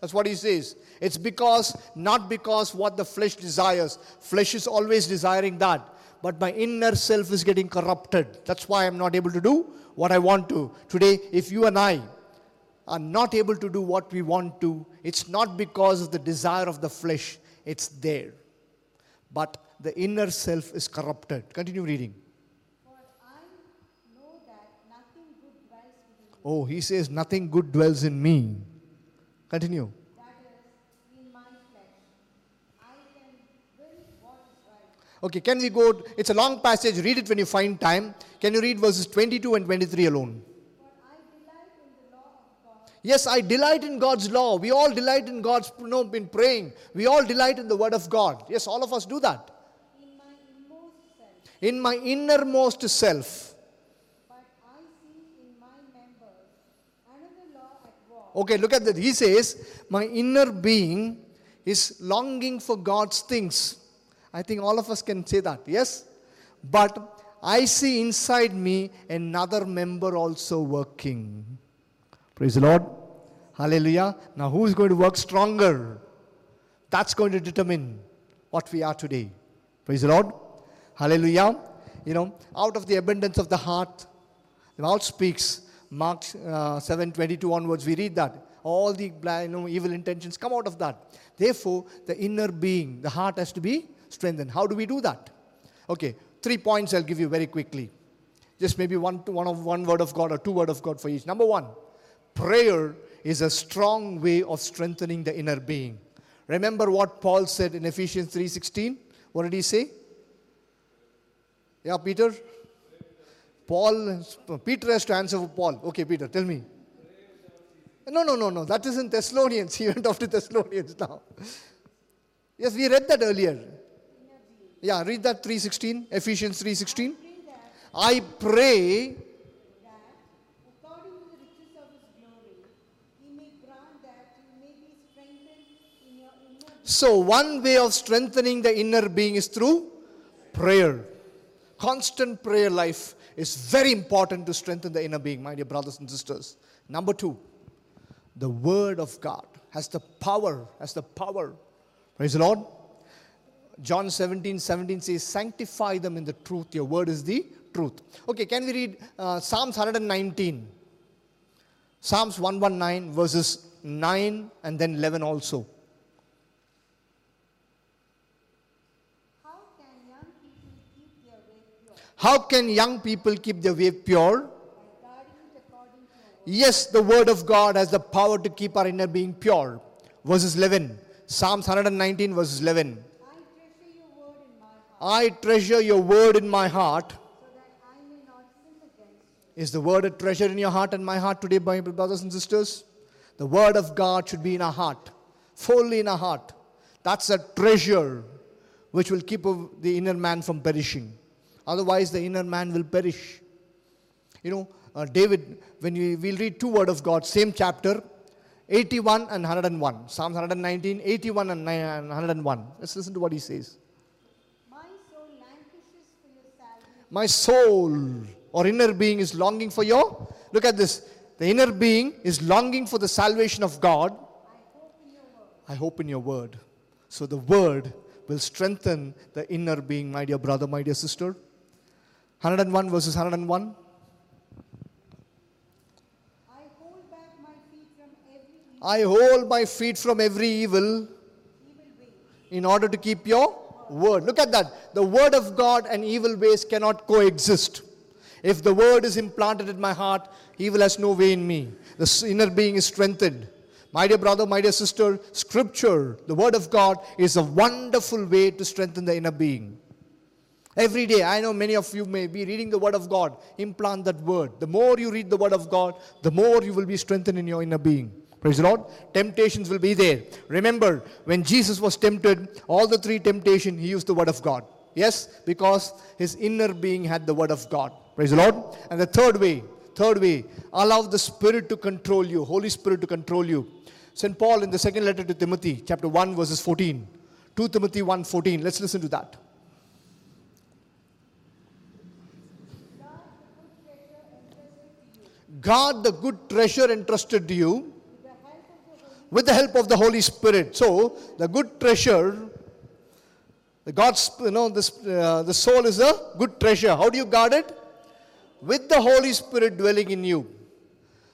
That's 0.00 0.14
what 0.14 0.26
he 0.26 0.34
says. 0.34 0.76
It's 1.00 1.18
because, 1.18 1.76
not 1.94 2.28
because 2.28 2.74
what 2.74 2.96
the 2.96 3.04
flesh 3.04 3.34
desires. 3.34 3.98
Flesh 4.20 4.54
is 4.54 4.66
always 4.66 5.06
desiring 5.06 5.58
that. 5.58 5.86
But 6.22 6.40
my 6.40 6.52
inner 6.52 6.94
self 6.94 7.30
is 7.30 7.44
getting 7.44 7.68
corrupted. 7.68 8.44
That's 8.46 8.68
why 8.68 8.86
I'm 8.86 8.96
not 8.96 9.14
able 9.14 9.30
to 9.32 9.40
do 9.40 9.66
what 9.94 10.12
I 10.12 10.18
want 10.18 10.48
to. 10.50 10.70
Today, 10.88 11.18
if 11.32 11.52
you 11.52 11.66
and 11.66 11.78
I 11.78 12.00
are 12.88 12.98
not 12.98 13.34
able 13.34 13.56
to 13.56 13.68
do 13.68 13.80
what 13.80 14.10
we 14.12 14.22
want 14.22 14.60
to, 14.60 14.86
it's 15.02 15.28
not 15.28 15.56
because 15.56 16.02
of 16.02 16.10
the 16.10 16.18
desire 16.18 16.66
of 16.66 16.80
the 16.80 16.88
flesh, 16.88 17.38
it's 17.64 17.88
there. 17.88 18.32
But 19.32 19.56
the 19.80 19.98
inner 19.98 20.30
self 20.30 20.72
is 20.72 20.88
corrupted. 20.88 21.52
Continue 21.52 21.82
reading. 21.82 22.14
For 22.84 22.96
I 23.24 23.40
know 24.14 24.40
that 24.46 24.70
nothing 24.88 25.34
good 25.40 25.56
dwells 25.68 25.94
within 26.08 26.26
me, 26.32 26.35
Oh, 26.48 26.64
he 26.64 26.80
says, 26.80 27.10
Nothing 27.10 27.50
good 27.50 27.72
dwells 27.72 28.04
in 28.04 28.22
me. 28.22 28.56
Continue. 29.48 29.90
Okay, 35.22 35.40
can 35.40 35.58
we 35.58 35.70
go? 35.70 36.02
It's 36.16 36.30
a 36.30 36.34
long 36.34 36.60
passage. 36.60 37.02
Read 37.02 37.18
it 37.18 37.28
when 37.28 37.38
you 37.38 37.46
find 37.46 37.80
time. 37.80 38.14
Can 38.40 38.54
you 38.54 38.60
read 38.60 38.78
verses 38.78 39.06
22 39.06 39.54
and 39.54 39.64
23 39.64 40.06
alone? 40.06 40.42
Yes, 43.02 43.26
I 43.26 43.40
delight 43.40 43.84
in 43.84 43.98
God's 43.98 44.30
law. 44.30 44.56
We 44.56 44.72
all 44.72 44.92
delight 44.92 45.28
in 45.28 45.40
God's, 45.40 45.72
you 45.78 45.86
know, 45.86 46.02
in 46.10 46.26
praying. 46.28 46.72
We 46.92 47.06
all 47.06 47.24
delight 47.24 47.58
in 47.58 47.68
the 47.68 47.76
word 47.76 47.94
of 47.94 48.08
God. 48.10 48.44
Yes, 48.48 48.66
all 48.66 48.82
of 48.82 48.92
us 48.92 49.06
do 49.06 49.20
that. 49.20 49.50
in 50.02 50.16
my 50.18 50.24
self, 50.68 51.62
In 51.62 51.80
my 51.80 51.94
innermost 51.96 52.88
self. 52.88 53.54
but 54.28 54.42
I 54.64 54.80
see 55.00 55.22
in 55.40 55.54
my 55.60 55.78
members 55.94 56.50
another 57.06 57.46
law 57.54 57.78
at 57.86 57.94
war, 58.10 58.25
Okay, 58.36 58.58
look 58.58 58.74
at 58.74 58.84
that. 58.84 58.96
He 58.96 59.12
says, 59.12 59.82
My 59.88 60.04
inner 60.04 60.52
being 60.52 61.24
is 61.64 61.96
longing 62.00 62.60
for 62.60 62.76
God's 62.76 63.22
things. 63.22 63.78
I 64.32 64.42
think 64.42 64.60
all 64.60 64.78
of 64.78 64.90
us 64.90 65.00
can 65.00 65.26
say 65.26 65.40
that, 65.40 65.60
yes? 65.66 66.04
But 66.62 67.22
I 67.42 67.64
see 67.64 68.02
inside 68.02 68.54
me 68.54 68.90
another 69.08 69.64
member 69.64 70.16
also 70.16 70.60
working. 70.60 71.58
Praise 72.34 72.54
the 72.56 72.60
Lord. 72.60 72.84
Hallelujah. 73.54 74.14
Now, 74.36 74.50
who 74.50 74.66
is 74.66 74.74
going 74.74 74.90
to 74.90 74.96
work 74.96 75.16
stronger? 75.16 75.98
That's 76.90 77.14
going 77.14 77.32
to 77.32 77.40
determine 77.40 77.98
what 78.50 78.70
we 78.72 78.82
are 78.82 78.94
today. 78.94 79.30
Praise 79.86 80.02
the 80.02 80.08
Lord. 80.08 80.26
Hallelujah. 80.94 81.58
You 82.04 82.14
know, 82.14 82.34
out 82.56 82.76
of 82.76 82.86
the 82.86 82.96
abundance 82.96 83.38
of 83.38 83.48
the 83.48 83.56
heart, 83.56 84.06
the 84.76 84.82
mouth 84.82 85.02
speaks. 85.02 85.62
Mark 85.90 86.24
uh, 86.46 86.80
7 86.80 87.12
22 87.12 87.52
onwards, 87.52 87.86
we 87.86 87.94
read 87.94 88.14
that. 88.16 88.42
All 88.62 88.92
the 88.92 89.04
you 89.04 89.48
know, 89.48 89.68
evil 89.68 89.92
intentions 89.92 90.36
come 90.36 90.52
out 90.52 90.66
of 90.66 90.78
that. 90.78 91.12
Therefore, 91.36 91.84
the 92.06 92.18
inner 92.18 92.50
being, 92.50 93.00
the 93.00 93.08
heart 93.08 93.38
has 93.38 93.52
to 93.52 93.60
be 93.60 93.86
strengthened. 94.08 94.50
How 94.50 94.66
do 94.66 94.74
we 94.74 94.86
do 94.86 95.00
that? 95.02 95.30
Okay, 95.88 96.16
three 96.42 96.58
points 96.58 96.92
I'll 96.92 97.02
give 97.02 97.20
you 97.20 97.28
very 97.28 97.46
quickly. 97.46 97.90
Just 98.58 98.78
maybe 98.78 98.96
one, 98.96 99.18
one, 99.26 99.46
of, 99.46 99.64
one 99.64 99.84
word 99.84 100.00
of 100.00 100.14
God 100.14 100.32
or 100.32 100.38
two 100.38 100.50
word 100.50 100.70
of 100.70 100.82
God 100.82 101.00
for 101.00 101.08
each. 101.08 101.26
Number 101.26 101.44
one, 101.44 101.66
prayer 102.34 102.96
is 103.22 103.40
a 103.40 103.50
strong 103.50 104.20
way 104.20 104.42
of 104.42 104.60
strengthening 104.60 105.22
the 105.22 105.38
inner 105.38 105.60
being. 105.60 105.98
Remember 106.48 106.90
what 106.90 107.20
Paul 107.20 107.46
said 107.46 107.74
in 107.74 107.84
Ephesians 107.84 108.34
3:16? 108.34 108.96
What 109.32 109.42
did 109.44 109.52
he 109.52 109.62
say? 109.62 109.90
Yeah, 111.84 111.98
Peter? 111.98 112.34
Paul, 113.66 114.24
Peter 114.64 114.92
has 114.92 115.04
to 115.06 115.14
answer 115.14 115.38
for 115.38 115.48
Paul. 115.48 115.80
Okay, 115.86 116.04
Peter, 116.04 116.28
tell 116.28 116.44
me. 116.44 116.62
No, 118.08 118.22
no, 118.22 118.36
no, 118.36 118.50
no. 118.50 118.64
That 118.64 118.86
is 118.86 118.98
in 118.98 119.08
Thessalonians. 119.08 119.74
He 119.78 119.86
went 119.88 120.06
off 120.06 120.18
to 120.20 120.26
Thessalonians 120.26 120.94
now. 120.98 121.22
Yes, 122.56 122.74
we 122.74 122.88
read 122.88 123.08
that 123.08 123.20
earlier. 123.22 123.58
Yeah, 124.80 125.02
read 125.02 125.22
that 125.24 125.42
3:16, 125.42 126.06
Ephesians 126.10 126.62
3:16. 126.62 127.14
I 127.94 128.20
pray 128.38 129.16
So, 136.88 137.18
one 137.18 137.64
way 137.64 137.78
of 137.78 137.92
strengthening 137.92 138.62
the 138.62 138.78
inner 138.78 139.08
being 139.08 139.34
is 139.34 139.48
through 139.48 139.90
prayer. 140.52 141.04
Constant 141.78 142.40
prayer 142.44 142.70
life 142.70 143.15
is 143.36 143.70
very 143.70 143.92
important 143.92 144.46
to 144.46 144.54
strengthen 144.54 144.92
the 144.92 145.04
inner 145.04 145.18
being, 145.18 145.42
my 145.42 145.54
dear 145.54 145.64
brothers 145.64 145.98
and 145.98 146.10
sisters. 146.10 146.56
Number 146.88 147.12
two, 147.12 147.38
the 148.36 148.48
Word 148.48 148.98
of 148.98 149.20
God 149.20 149.46
has 149.70 149.88
the 149.88 150.00
power, 150.00 150.66
has 150.80 150.94
the 150.94 151.02
power. 151.02 151.54
Praise 152.16 152.32
the 152.32 152.38
Lord. 152.38 152.60
John 153.82 154.10
17, 154.10 154.58
17 154.58 155.00
says, 155.00 155.22
Sanctify 155.22 155.98
them 155.98 156.16
in 156.16 156.24
the 156.24 156.32
truth. 156.32 156.74
Your 156.74 156.84
word 156.84 157.08
is 157.10 157.22
the 157.22 157.46
truth. 157.74 158.00
Okay, 158.28 158.46
can 158.46 158.64
we 158.64 158.72
read 158.72 158.96
uh, 159.18 159.38
Psalms 159.38 159.76
119? 159.76 160.66
Psalms 162.00 162.40
119, 162.40 163.12
verses 163.12 163.66
9 163.82 164.50
and 164.62 164.78
then 164.78 164.94
11 164.94 165.22
also. 165.22 165.66
How 169.44 169.58
can 169.76 170.08
young 170.08 170.24
people 170.42 170.70
keep 170.94 171.24
their 171.24 171.40
way 171.48 171.60
pure 171.84 171.96
How 172.16 172.38
can 172.38 172.68
young 172.68 173.00
people 173.00 173.36
keep 173.36 173.60
their 173.60 173.74
way 173.74 173.90
pure? 173.90 174.50
Yes, 176.46 176.86
the 176.86 177.02
word 177.02 177.28
of 177.28 177.44
God 177.44 177.76
has 177.76 177.90
the 177.90 178.00
power 178.00 178.38
to 178.38 178.48
keep 178.48 178.76
our 178.76 178.86
inner 178.86 179.06
being 179.06 179.34
pure. 179.34 179.80
Verses 180.24 180.56
11. 180.56 180.98
Psalms 181.26 181.66
119, 181.68 182.34
verses 182.34 182.60
11. 182.60 183.04
I 185.00 185.28
treasure 185.28 185.80
your 185.80 186.00
word 186.00 186.36
in 186.36 186.48
my 186.48 186.68
heart. 186.68 187.12
Is 189.56 189.70
the 189.72 189.80
word 189.80 190.04
a 190.04 190.10
treasure 190.10 190.46
in 190.46 190.58
your 190.58 190.70
heart 190.70 190.94
and 190.94 191.04
my 191.04 191.18
heart 191.18 191.40
today, 191.40 191.58
my 191.58 191.80
brothers 191.80 192.22
and 192.22 192.32
sisters? 192.32 192.84
The 193.36 193.46
word 193.46 193.76
of 193.76 193.94
God 193.94 194.28
should 194.28 194.42
be 194.42 194.54
in 194.54 194.62
our 194.62 194.72
heart, 194.72 195.10
fully 195.54 196.00
in 196.00 196.08
our 196.08 196.16
heart. 196.16 196.52
That's 197.02 197.28
a 197.30 197.38
treasure 197.54 198.24
which 198.92 199.10
will 199.10 199.20
keep 199.20 199.42
the 199.42 199.98
inner 199.98 200.14
man 200.14 200.42
from 200.42 200.60
perishing. 200.60 201.12
Otherwise, 201.66 202.10
the 202.10 202.22
inner 202.24 202.44
man 202.44 202.72
will 202.72 202.84
perish. 202.84 203.40
You 204.42 204.50
know, 204.50 204.68
uh, 204.94 205.04
David, 205.04 205.62
when 205.80 205.94
we, 205.94 206.16
we'll 206.16 206.36
read 206.36 206.60
two 206.60 206.68
word 206.68 206.88
of 206.88 207.02
God, 207.02 207.26
same 207.26 207.52
chapter, 207.52 208.02
81 208.68 209.22
and 209.30 209.42
101. 209.42 210.08
Psalms 210.08 210.34
119, 210.34 211.00
81 211.04 211.50
and 211.50 211.64
9 211.64 211.80
and 211.80 212.08
101. 212.08 212.66
Let's 212.78 212.96
listen 212.96 213.14
to 213.14 213.20
what 213.20 213.32
he 213.32 213.38
says. 213.38 213.78
My 214.70 214.82
soul 215.10 215.28
languishes 215.28 216.14
for 216.22 216.28
your 216.28 216.50
salvation. 216.56 217.04
My 217.10 217.26
soul 217.26 218.26
or 218.52 218.66
inner 218.66 218.92
being 218.92 219.20
is 219.20 219.34
longing 219.34 219.70
for 219.70 219.84
your. 219.84 220.26
Look 220.52 220.64
at 220.64 220.76
this. 220.76 221.08
The 221.38 221.48
inner 221.48 221.70
being 221.70 222.14
is 222.24 222.40
longing 222.42 222.86
for 222.86 222.98
the 222.98 223.08
salvation 223.08 223.62
of 223.62 223.80
God. 223.80 224.16
I 225.68 225.74
hope 225.74 226.00
in 226.00 226.08
your 226.08 226.20
word. 226.20 226.58
So 227.08 227.26
the 227.26 227.36
word 227.36 227.92
will 228.28 228.38
strengthen 228.38 229.14
the 229.32 229.50
inner 229.52 229.80
being, 229.80 230.10
my 230.10 230.24
dear 230.24 230.38
brother, 230.38 230.66
my 230.66 230.82
dear 230.82 230.94
sister. 230.94 231.36
101 232.46 232.90
verses 232.90 233.16
101. 233.16 233.74
I 236.48 236.62
hold 236.78 237.04
my 237.42 237.54
feet 237.70 237.88
from 237.98 238.10
every 238.34 238.60
evil, 238.68 238.88
I 238.94 239.00
hold 239.02 239.48
my 239.48 239.64
feet 239.64 239.98
from 239.98 240.20
every 240.20 240.48
evil 240.48 240.86
evil 240.86 241.08
way. 241.98 242.08
in 242.50 242.64
order 242.64 242.88
to 242.88 242.96
keep 242.96 243.26
your 243.26 243.46
word. 243.90 244.22
Look 244.22 244.38
at 244.38 244.52
that. 244.52 244.94
The 244.94 245.02
word 245.02 245.34
of 245.34 245.56
God 245.56 245.88
and 245.90 246.04
evil 246.04 246.36
ways 246.36 246.64
cannot 246.64 247.08
coexist. 247.08 247.82
If 248.44 248.62
the 248.62 248.72
word 248.72 249.04
is 249.04 249.16
implanted 249.16 249.68
in 249.68 249.80
my 249.80 249.92
heart, 249.92 250.28
evil 250.56 250.82
has 250.82 251.00
no 251.00 251.10
way 251.10 251.32
in 251.32 251.44
me. 251.44 251.72
The 251.98 252.26
inner 252.28 252.48
being 252.48 252.76
is 252.76 252.86
strengthened. 252.86 253.48
My 253.92 254.06
dear 254.06 254.18
brother, 254.18 254.46
my 254.46 254.60
dear 254.60 254.72
sister, 254.72 255.18
scripture, 255.32 256.16
the 256.28 256.34
word 256.34 256.54
of 256.54 256.70
God, 256.70 256.98
is 257.18 257.36
a 257.36 257.42
wonderful 257.42 258.24
way 258.24 258.52
to 258.52 258.64
strengthen 258.64 259.04
the 259.04 259.16
inner 259.16 259.32
being. 259.32 259.78
Every 260.76 261.06
day, 261.06 261.22
I 261.22 261.40
know 261.40 261.54
many 261.54 261.74
of 261.74 261.92
you 261.94 262.04
may 262.04 262.26
be 262.26 262.44
reading 262.44 262.68
the 262.68 262.78
Word 262.78 262.94
of 262.94 263.08
God. 263.08 263.36
Implant 263.56 264.04
that 264.04 264.20
Word. 264.20 264.60
The 264.60 264.66
more 264.66 264.98
you 264.98 265.10
read 265.10 265.30
the 265.30 265.36
Word 265.36 265.54
of 265.54 265.70
God, 265.70 265.94
the 266.22 266.30
more 266.30 266.62
you 266.62 266.74
will 266.74 266.84
be 266.84 266.98
strengthened 266.98 267.38
in 267.38 267.46
your 267.46 267.62
inner 267.62 267.78
being. 267.78 268.12
Praise 268.40 268.58
the 268.58 268.64
Lord. 268.64 268.82
Temptations 269.14 269.70
will 269.70 269.78
be 269.78 269.94
there. 269.94 270.22
Remember, 270.48 271.02
when 271.24 271.42
Jesus 271.42 271.80
was 271.80 271.96
tempted, 271.96 272.60
all 272.68 272.86
the 272.86 272.98
three 272.98 273.18
temptation, 273.18 273.78
he 273.78 273.88
used 273.88 274.06
the 274.06 274.14
Word 274.14 274.28
of 274.28 274.42
God. 274.42 274.64
Yes, 274.94 275.28
because 275.46 275.94
his 276.18 276.34
inner 276.34 276.74
being 276.74 277.04
had 277.04 277.26
the 277.26 277.34
Word 277.34 277.50
of 277.50 277.68
God. 277.70 277.92
Praise 278.14 278.30
the 278.30 278.36
Lord. 278.36 278.54
And 278.90 279.00
the 279.00 279.06
third 279.06 279.38
way, 279.38 279.62
third 279.94 280.18
way, 280.20 280.44
allow 280.74 281.02
the 281.02 281.18
Spirit 281.18 281.70
to 281.70 281.76
control 281.78 282.26
you, 282.26 282.44
Holy 282.44 282.68
Spirit 282.68 283.00
to 283.00 283.06
control 283.06 283.46
you. 283.46 283.66
St. 284.12 284.38
Paul 284.38 284.62
in 284.62 284.70
the 284.70 284.78
second 284.78 285.06
letter 285.06 285.24
to 285.24 285.34
Timothy, 285.34 285.82
chapter 285.86 286.08
1, 286.08 286.36
verses 286.36 286.60
14. 286.60 287.06
2 287.56 287.68
Timothy 287.68 288.02
1 288.02 288.24
14. 288.24 288.62
Let's 288.62 288.80
listen 288.80 289.00
to 289.00 289.08
that. 289.08 289.36
Guard 295.60 296.02
the 296.04 296.12
good 296.12 296.48
treasure 296.48 296.90
entrusted 296.90 297.48
to 297.48 297.54
you 297.54 297.92
with 299.30 299.46
the 299.46 299.54
help 299.54 299.74
of 299.74 299.88
the 299.88 299.96
Holy 299.96 300.20
Spirit. 300.20 300.76
So, 300.76 301.16
the 301.38 301.48
good 301.48 301.80
treasure, 301.80 302.48
the 303.84 303.92
God's, 303.92 304.30
you 304.40 304.50
know, 304.50 304.68
this, 304.68 304.90
uh, 305.06 305.42
the 305.42 305.54
soul 305.54 305.86
is 305.86 306.00
a 306.00 306.12
good 306.38 306.58
treasure. 306.60 306.94
How 306.94 307.10
do 307.10 307.18
you 307.18 307.26
guard 307.26 307.52
it? 307.52 307.76
With 308.60 308.88
the 308.88 309.00
Holy 309.00 309.32
Spirit 309.32 309.76
dwelling 309.76 310.10
in 310.10 310.24
you. 310.24 310.48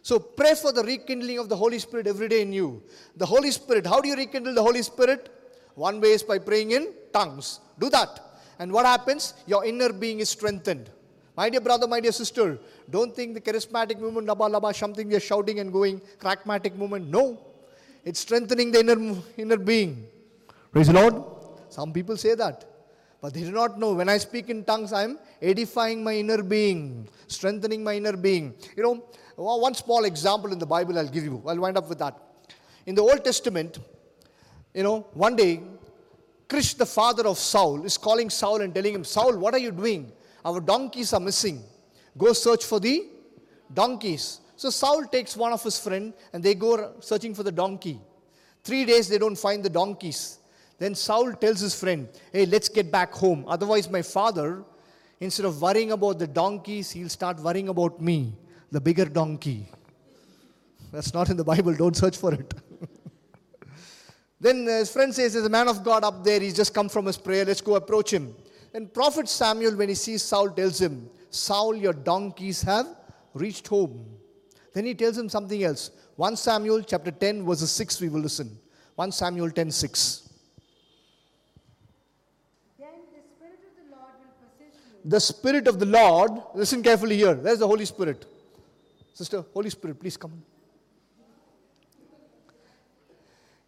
So, 0.02 0.18
pray 0.18 0.54
for 0.54 0.72
the 0.72 0.82
rekindling 0.82 1.38
of 1.38 1.48
the 1.48 1.56
Holy 1.56 1.78
Spirit 1.78 2.06
every 2.06 2.28
day 2.28 2.42
in 2.42 2.52
you. 2.52 2.82
The 3.16 3.26
Holy 3.26 3.50
Spirit, 3.50 3.86
how 3.86 4.00
do 4.00 4.08
you 4.08 4.16
rekindle 4.16 4.54
the 4.54 4.62
Holy 4.62 4.82
Spirit? 4.82 5.28
One 5.74 6.00
way 6.00 6.08
is 6.08 6.22
by 6.22 6.38
praying 6.38 6.72
in 6.72 6.92
tongues. 7.12 7.60
Do 7.78 7.88
that. 7.90 8.20
And 8.58 8.72
what 8.72 8.84
happens? 8.84 9.34
Your 9.46 9.64
inner 9.64 9.92
being 9.92 10.20
is 10.20 10.28
strengthened. 10.28 10.90
My 11.36 11.48
dear 11.48 11.60
brother, 11.60 11.86
my 11.86 12.00
dear 12.00 12.12
sister, 12.12 12.58
don't 12.90 13.14
think 13.14 13.34
the 13.34 13.40
charismatic 13.40 13.98
movement, 13.98 14.28
laba 14.28 14.50
laba, 14.50 14.74
something 14.74 15.08
they're 15.08 15.20
shouting 15.20 15.60
and 15.60 15.72
going, 15.72 16.00
crackmatic 16.18 16.76
movement. 16.76 17.08
No. 17.08 17.38
It's 18.04 18.20
strengthening 18.20 18.70
the 18.72 18.80
inner, 18.80 19.16
inner 19.36 19.56
being. 19.56 20.06
Praise 20.70 20.88
the 20.88 20.94
Lord. 20.94 21.14
Some 21.70 21.92
people 21.92 22.16
say 22.16 22.34
that. 22.34 22.64
But 23.20 23.32
they 23.32 23.42
do 23.42 23.52
not 23.52 23.78
know. 23.78 23.94
When 23.94 24.08
I 24.08 24.18
speak 24.18 24.50
in 24.50 24.64
tongues, 24.64 24.92
I 24.92 25.04
am 25.04 25.18
edifying 25.40 26.02
my 26.02 26.14
inner 26.14 26.42
being, 26.42 27.08
strengthening 27.28 27.84
my 27.84 27.94
inner 27.94 28.16
being. 28.16 28.54
You 28.76 28.82
know, 28.82 29.04
one 29.36 29.74
small 29.74 30.04
example 30.04 30.52
in 30.52 30.58
the 30.58 30.66
Bible 30.66 30.98
I'll 30.98 31.08
give 31.08 31.24
you. 31.24 31.42
I'll 31.46 31.58
wind 31.58 31.78
up 31.78 31.88
with 31.88 32.00
that. 32.00 32.18
In 32.84 32.96
the 32.96 33.02
Old 33.02 33.24
Testament, 33.24 33.78
you 34.74 34.82
know, 34.82 35.06
one 35.14 35.36
day, 35.36 35.62
Kish, 36.48 36.74
the 36.74 36.84
father 36.84 37.26
of 37.26 37.38
Saul, 37.38 37.84
is 37.84 37.96
calling 37.96 38.28
Saul 38.28 38.60
and 38.60 38.74
telling 38.74 38.94
him, 38.94 39.04
Saul, 39.04 39.38
what 39.38 39.54
are 39.54 39.58
you 39.58 39.70
doing? 39.70 40.12
Our 40.44 40.60
donkeys 40.60 41.12
are 41.12 41.20
missing. 41.20 41.62
Go 42.16 42.32
search 42.32 42.64
for 42.64 42.80
the 42.80 43.06
donkeys. 43.72 44.40
So 44.56 44.70
Saul 44.70 45.04
takes 45.04 45.36
one 45.36 45.52
of 45.52 45.62
his 45.62 45.78
friend 45.78 46.12
and 46.32 46.42
they 46.42 46.54
go 46.54 46.94
searching 47.00 47.34
for 47.34 47.42
the 47.42 47.52
donkey. 47.52 48.00
Three 48.62 48.84
days 48.84 49.08
they 49.08 49.18
don't 49.18 49.36
find 49.36 49.62
the 49.62 49.70
donkeys. 49.70 50.38
Then 50.78 50.94
Saul 50.94 51.32
tells 51.32 51.60
his 51.60 51.78
friend, 51.78 52.08
Hey, 52.32 52.46
let's 52.46 52.68
get 52.68 52.90
back 52.90 53.12
home. 53.12 53.44
Otherwise, 53.48 53.90
my 53.90 54.02
father, 54.02 54.64
instead 55.20 55.46
of 55.46 55.60
worrying 55.60 55.92
about 55.92 56.18
the 56.18 56.26
donkeys, 56.26 56.90
he'll 56.90 57.08
start 57.08 57.40
worrying 57.40 57.68
about 57.68 58.00
me, 58.00 58.34
the 58.70 58.80
bigger 58.80 59.04
donkey. 59.04 59.68
That's 60.92 61.14
not 61.14 61.30
in 61.30 61.36
the 61.36 61.44
Bible. 61.44 61.74
Don't 61.74 61.96
search 61.96 62.16
for 62.16 62.34
it. 62.34 62.54
then 64.40 64.66
his 64.66 64.92
friend 64.92 65.14
says, 65.14 65.32
There's 65.32 65.46
a 65.46 65.50
man 65.50 65.68
of 65.68 65.82
God 65.82 66.04
up 66.04 66.22
there. 66.22 66.40
He's 66.40 66.54
just 66.54 66.74
come 66.74 66.88
from 66.88 67.06
his 67.06 67.16
prayer. 67.16 67.44
Let's 67.44 67.60
go 67.60 67.76
approach 67.76 68.12
him. 68.12 68.34
Then 68.72 68.88
Prophet 68.88 69.28
Samuel, 69.28 69.76
when 69.76 69.90
he 69.90 69.94
sees 69.94 70.22
Saul, 70.22 70.50
tells 70.50 70.80
him, 70.80 71.10
Saul, 71.30 71.76
your 71.76 71.92
donkeys 71.92 72.62
have 72.62 72.86
reached 73.34 73.68
home. 73.68 74.06
Then 74.72 74.86
he 74.86 74.94
tells 74.94 75.18
him 75.18 75.28
something 75.28 75.62
else. 75.62 75.90
1 76.16 76.36
Samuel 76.36 76.82
chapter 76.82 77.10
10, 77.10 77.44
verses 77.44 77.70
6, 77.70 78.00
we 78.00 78.08
will 78.08 78.20
listen. 78.20 78.58
1 78.94 79.12
Samuel 79.12 79.50
10, 79.50 79.70
6. 79.70 80.28
Then 82.78 82.88
the 83.12 83.20
Spirit 83.20 83.58
of 83.68 83.76
the 83.76 83.96
Lord 83.96 84.12
will 84.18 84.32
possess 84.40 84.74
you, 85.04 85.10
The 85.10 85.20
Spirit 85.20 85.68
of 85.68 85.78
the 85.78 85.86
Lord, 85.86 86.30
listen 86.54 86.82
carefully 86.82 87.16
here. 87.16 87.34
There's 87.34 87.58
the 87.58 87.66
Holy 87.66 87.84
Spirit. 87.84 88.24
Sister, 89.12 89.44
Holy 89.52 89.68
Spirit, 89.68 90.00
please 90.00 90.16
come. 90.16 90.42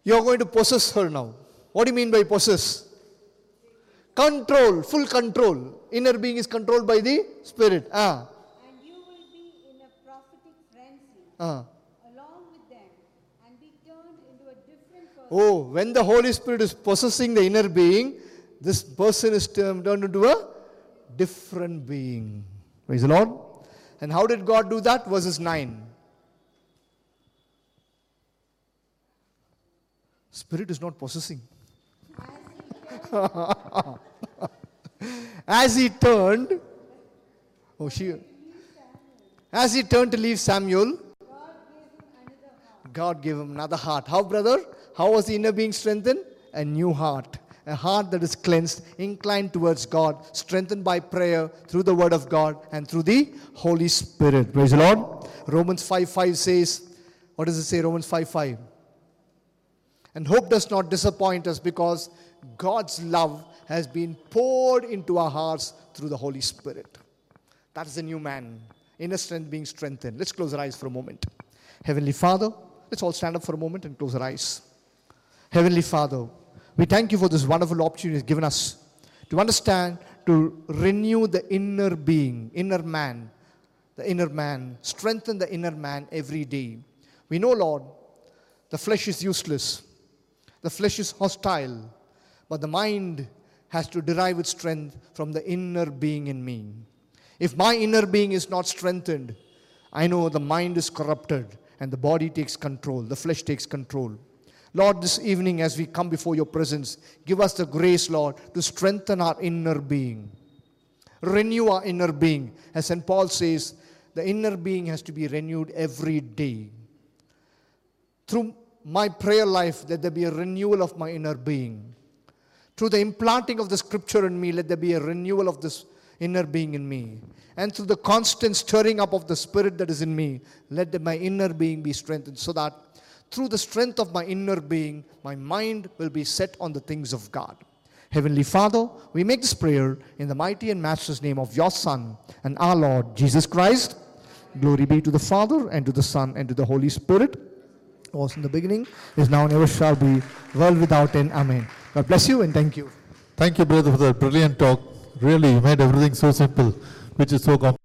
You're 0.02 0.22
going 0.22 0.38
to 0.38 0.46
possess 0.46 0.92
her 0.92 1.08
now. 1.10 1.34
What 1.72 1.86
do 1.86 1.90
you 1.90 1.96
mean 1.96 2.10
by 2.10 2.22
possess? 2.24 2.83
Control, 4.14 4.82
full 4.82 5.06
control. 5.06 5.82
Inner 5.90 6.16
being 6.18 6.36
is 6.36 6.46
controlled 6.46 6.86
by 6.86 7.00
the 7.00 7.26
Spirit. 7.42 7.88
Ah, 7.92 8.28
and 8.66 8.78
you 8.86 8.94
will 8.94 9.26
be 9.32 9.44
in 9.70 9.80
a 9.80 9.90
prophetic 10.06 10.54
frenzy 10.72 11.34
ah. 11.40 11.64
along 12.10 12.42
with 12.52 12.68
them 12.70 12.90
and 13.46 13.60
be 13.60 13.72
turned 13.84 14.18
into 14.30 14.44
a 14.50 14.56
different 14.70 15.10
person. 15.16 15.28
Oh, 15.30 15.62
when 15.64 15.92
the 15.92 16.04
Holy 16.04 16.32
Spirit 16.32 16.62
is 16.62 16.72
possessing 16.72 17.34
the 17.34 17.44
inner 17.44 17.68
being, 17.68 18.20
this 18.60 18.82
person 18.82 19.34
is 19.34 19.48
turned 19.48 19.84
turned 19.84 20.04
into 20.04 20.24
a 20.24 20.46
different 21.16 21.86
being. 21.86 22.44
Praise 22.86 23.02
the 23.02 23.08
Lord. 23.08 23.30
And 24.00 24.12
how 24.12 24.26
did 24.26 24.46
God 24.46 24.70
do 24.70 24.80
that? 24.82 25.06
Verses 25.08 25.40
9. 25.40 25.86
Spirit 30.30 30.70
is 30.70 30.80
not 30.80 30.98
possessing. 30.98 31.40
As 35.46 35.76
he 35.76 35.90
turned, 35.90 36.60
oh, 37.78 37.88
she, 37.88 38.14
as 39.52 39.74
he 39.74 39.82
turned 39.82 40.10
to 40.12 40.18
leave 40.18 40.40
Samuel, 40.40 40.98
God 42.92 43.22
gave 43.22 43.34
him 43.34 43.50
another 43.50 43.76
heart. 43.76 44.08
How, 44.08 44.22
brother? 44.22 44.64
How 44.96 45.12
was 45.12 45.26
the 45.26 45.34
inner 45.34 45.52
being 45.52 45.72
strengthened? 45.72 46.20
A 46.54 46.64
new 46.64 46.92
heart. 46.92 47.38
A 47.66 47.74
heart 47.74 48.10
that 48.10 48.22
is 48.22 48.34
cleansed, 48.34 48.84
inclined 48.98 49.52
towards 49.52 49.86
God, 49.86 50.24
strengthened 50.36 50.84
by 50.84 51.00
prayer 51.00 51.48
through 51.66 51.82
the 51.82 51.94
Word 51.94 52.12
of 52.12 52.28
God 52.28 52.58
and 52.72 52.86
through 52.86 53.02
the 53.04 53.32
Holy 53.54 53.88
Spirit. 53.88 54.52
Praise 54.52 54.70
the 54.70 54.76
Lord. 54.78 55.28
Romans 55.46 55.86
5 55.86 56.08
5 56.08 56.38
says, 56.38 56.88
What 57.34 57.46
does 57.46 57.58
it 57.58 57.64
say? 57.64 57.80
Romans 57.80 58.06
5 58.06 58.28
5. 58.28 58.58
And 60.14 60.26
hope 60.26 60.48
does 60.48 60.70
not 60.70 60.90
disappoint 60.90 61.46
us 61.46 61.58
because 61.58 62.10
God's 62.56 63.02
love 63.02 63.44
has 63.66 63.86
been 63.86 64.14
poured 64.30 64.84
into 64.84 65.18
our 65.18 65.30
hearts 65.30 65.72
through 65.94 66.08
the 66.08 66.16
Holy 66.16 66.40
Spirit. 66.40 66.98
That 67.74 67.86
is 67.86 67.96
the 67.96 68.02
new 68.02 68.20
man. 68.20 68.60
Inner 68.98 69.16
strength 69.16 69.50
being 69.50 69.66
strengthened. 69.66 70.18
Let's 70.18 70.32
close 70.32 70.54
our 70.54 70.60
eyes 70.60 70.76
for 70.76 70.86
a 70.86 70.90
moment. 70.90 71.26
Heavenly 71.84 72.12
Father, 72.12 72.50
let's 72.90 73.02
all 73.02 73.12
stand 73.12 73.36
up 73.36 73.42
for 73.42 73.54
a 73.54 73.58
moment 73.58 73.84
and 73.84 73.98
close 73.98 74.14
our 74.14 74.22
eyes. 74.22 74.62
Heavenly 75.50 75.82
Father, 75.82 76.28
we 76.76 76.84
thank 76.84 77.12
you 77.12 77.18
for 77.18 77.28
this 77.28 77.44
wonderful 77.44 77.82
opportunity 77.82 78.18
you've 78.18 78.26
given 78.26 78.44
us 78.44 78.76
to 79.30 79.40
understand, 79.40 79.98
to 80.26 80.62
renew 80.68 81.26
the 81.26 81.48
inner 81.52 81.96
being, 81.96 82.50
inner 82.54 82.82
man, 82.82 83.30
the 83.96 84.08
inner 84.08 84.28
man, 84.28 84.78
strengthen 84.82 85.38
the 85.38 85.52
inner 85.52 85.70
man 85.70 86.08
every 86.10 86.44
day. 86.44 86.78
We 87.28 87.38
know, 87.38 87.52
Lord, 87.52 87.82
the 88.70 88.78
flesh 88.78 89.06
is 89.08 89.22
useless, 89.22 89.83
the 90.64 90.70
flesh 90.70 90.98
is 90.98 91.10
hostile, 91.10 91.78
but 92.48 92.62
the 92.62 92.66
mind 92.66 93.28
has 93.68 93.86
to 93.86 94.00
derive 94.00 94.38
its 94.38 94.48
strength 94.48 94.96
from 95.12 95.30
the 95.30 95.46
inner 95.46 95.90
being 95.90 96.28
in 96.28 96.42
me. 96.42 96.72
If 97.38 97.54
my 97.54 97.74
inner 97.74 98.06
being 98.06 98.32
is 98.32 98.48
not 98.48 98.66
strengthened, 98.66 99.36
I 99.92 100.06
know 100.06 100.30
the 100.30 100.40
mind 100.40 100.78
is 100.78 100.88
corrupted 100.88 101.58
and 101.80 101.90
the 101.90 101.98
body 101.98 102.30
takes 102.30 102.56
control, 102.56 103.02
the 103.02 103.14
flesh 103.14 103.42
takes 103.42 103.66
control. 103.66 104.16
Lord, 104.72 105.02
this 105.02 105.18
evening 105.18 105.60
as 105.60 105.76
we 105.76 105.84
come 105.84 106.08
before 106.08 106.34
your 106.34 106.46
presence, 106.46 106.96
give 107.26 107.42
us 107.42 107.52
the 107.52 107.66
grace, 107.66 108.08
Lord, 108.08 108.36
to 108.54 108.62
strengthen 108.62 109.20
our 109.20 109.36
inner 109.42 109.78
being. 109.78 110.32
Renew 111.20 111.68
our 111.68 111.84
inner 111.84 112.10
being. 112.10 112.56
As 112.74 112.86
St. 112.86 113.06
Paul 113.06 113.28
says, 113.28 113.74
the 114.14 114.26
inner 114.26 114.56
being 114.56 114.86
has 114.86 115.02
to 115.02 115.12
be 115.12 115.28
renewed 115.28 115.72
every 115.72 116.22
day. 116.22 116.70
Through 118.26 118.54
my 118.84 119.08
prayer 119.08 119.46
life, 119.46 119.84
let 119.88 120.02
there 120.02 120.10
be 120.10 120.24
a 120.24 120.30
renewal 120.30 120.82
of 120.82 120.98
my 120.98 121.10
inner 121.10 121.34
being. 121.34 121.94
Through 122.76 122.90
the 122.90 123.00
implanting 123.00 123.60
of 123.60 123.68
the 123.68 123.76
scripture 123.76 124.26
in 124.26 124.38
me, 124.40 124.52
let 124.52 124.68
there 124.68 124.76
be 124.76 124.92
a 124.94 125.00
renewal 125.00 125.48
of 125.48 125.60
this 125.60 125.86
inner 126.20 126.44
being 126.44 126.74
in 126.74 126.88
me. 126.88 127.20
And 127.56 127.74
through 127.74 127.86
the 127.86 127.96
constant 127.96 128.56
stirring 128.56 129.00
up 129.00 129.12
of 129.12 129.26
the 129.26 129.36
spirit 129.36 129.78
that 129.78 129.90
is 129.90 130.02
in 130.02 130.14
me, 130.14 130.40
let 130.70 131.00
my 131.00 131.16
inner 131.16 131.54
being 131.54 131.82
be 131.82 131.92
strengthened 131.92 132.38
so 132.38 132.52
that 132.52 132.74
through 133.30 133.48
the 133.48 133.58
strength 133.58 134.00
of 134.00 134.12
my 134.12 134.24
inner 134.24 134.60
being, 134.60 135.04
my 135.22 135.34
mind 135.34 135.88
will 135.98 136.10
be 136.10 136.24
set 136.24 136.56
on 136.60 136.72
the 136.72 136.80
things 136.80 137.12
of 137.12 137.30
God. 137.30 137.56
Heavenly 138.10 138.42
Father, 138.42 138.88
we 139.12 139.24
make 139.24 139.40
this 139.40 139.54
prayer 139.54 139.98
in 140.18 140.28
the 140.28 140.34
mighty 140.34 140.70
and 140.70 140.80
matchless 140.80 141.22
name 141.22 141.38
of 141.38 141.56
your 141.56 141.70
Son 141.70 142.16
and 142.44 142.56
our 142.58 142.76
Lord 142.76 143.16
Jesus 143.16 143.46
Christ. 143.46 143.96
Glory 144.60 144.84
be 144.84 145.00
to 145.00 145.10
the 145.10 145.18
Father, 145.18 145.68
and 145.70 145.84
to 145.86 145.90
the 145.90 146.02
Son, 146.02 146.34
and 146.36 146.48
to 146.48 146.54
the 146.54 146.64
Holy 146.64 146.88
Spirit 146.88 147.53
was 148.14 148.36
in 148.36 148.42
the 148.42 148.48
beginning, 148.48 148.86
is 149.16 149.28
now, 149.28 149.44
and 149.44 149.52
ever 149.52 149.66
shall 149.66 149.96
be, 149.96 150.22
world 150.54 150.78
without 150.78 151.14
end. 151.16 151.32
Amen. 151.32 151.66
God 151.94 152.06
bless 152.06 152.28
you 152.28 152.42
and 152.42 152.54
thank 152.54 152.76
you. 152.76 152.90
Thank 153.36 153.58
you, 153.58 153.64
brother, 153.64 153.90
for 153.92 153.98
that 153.98 154.20
brilliant 154.20 154.58
talk. 154.58 154.80
Really, 155.20 155.52
you 155.52 155.60
made 155.60 155.80
everything 155.80 156.14
so 156.14 156.30
simple, 156.32 156.70
which 157.16 157.32
is 157.32 157.42
so 157.42 157.58
complex. 157.58 157.78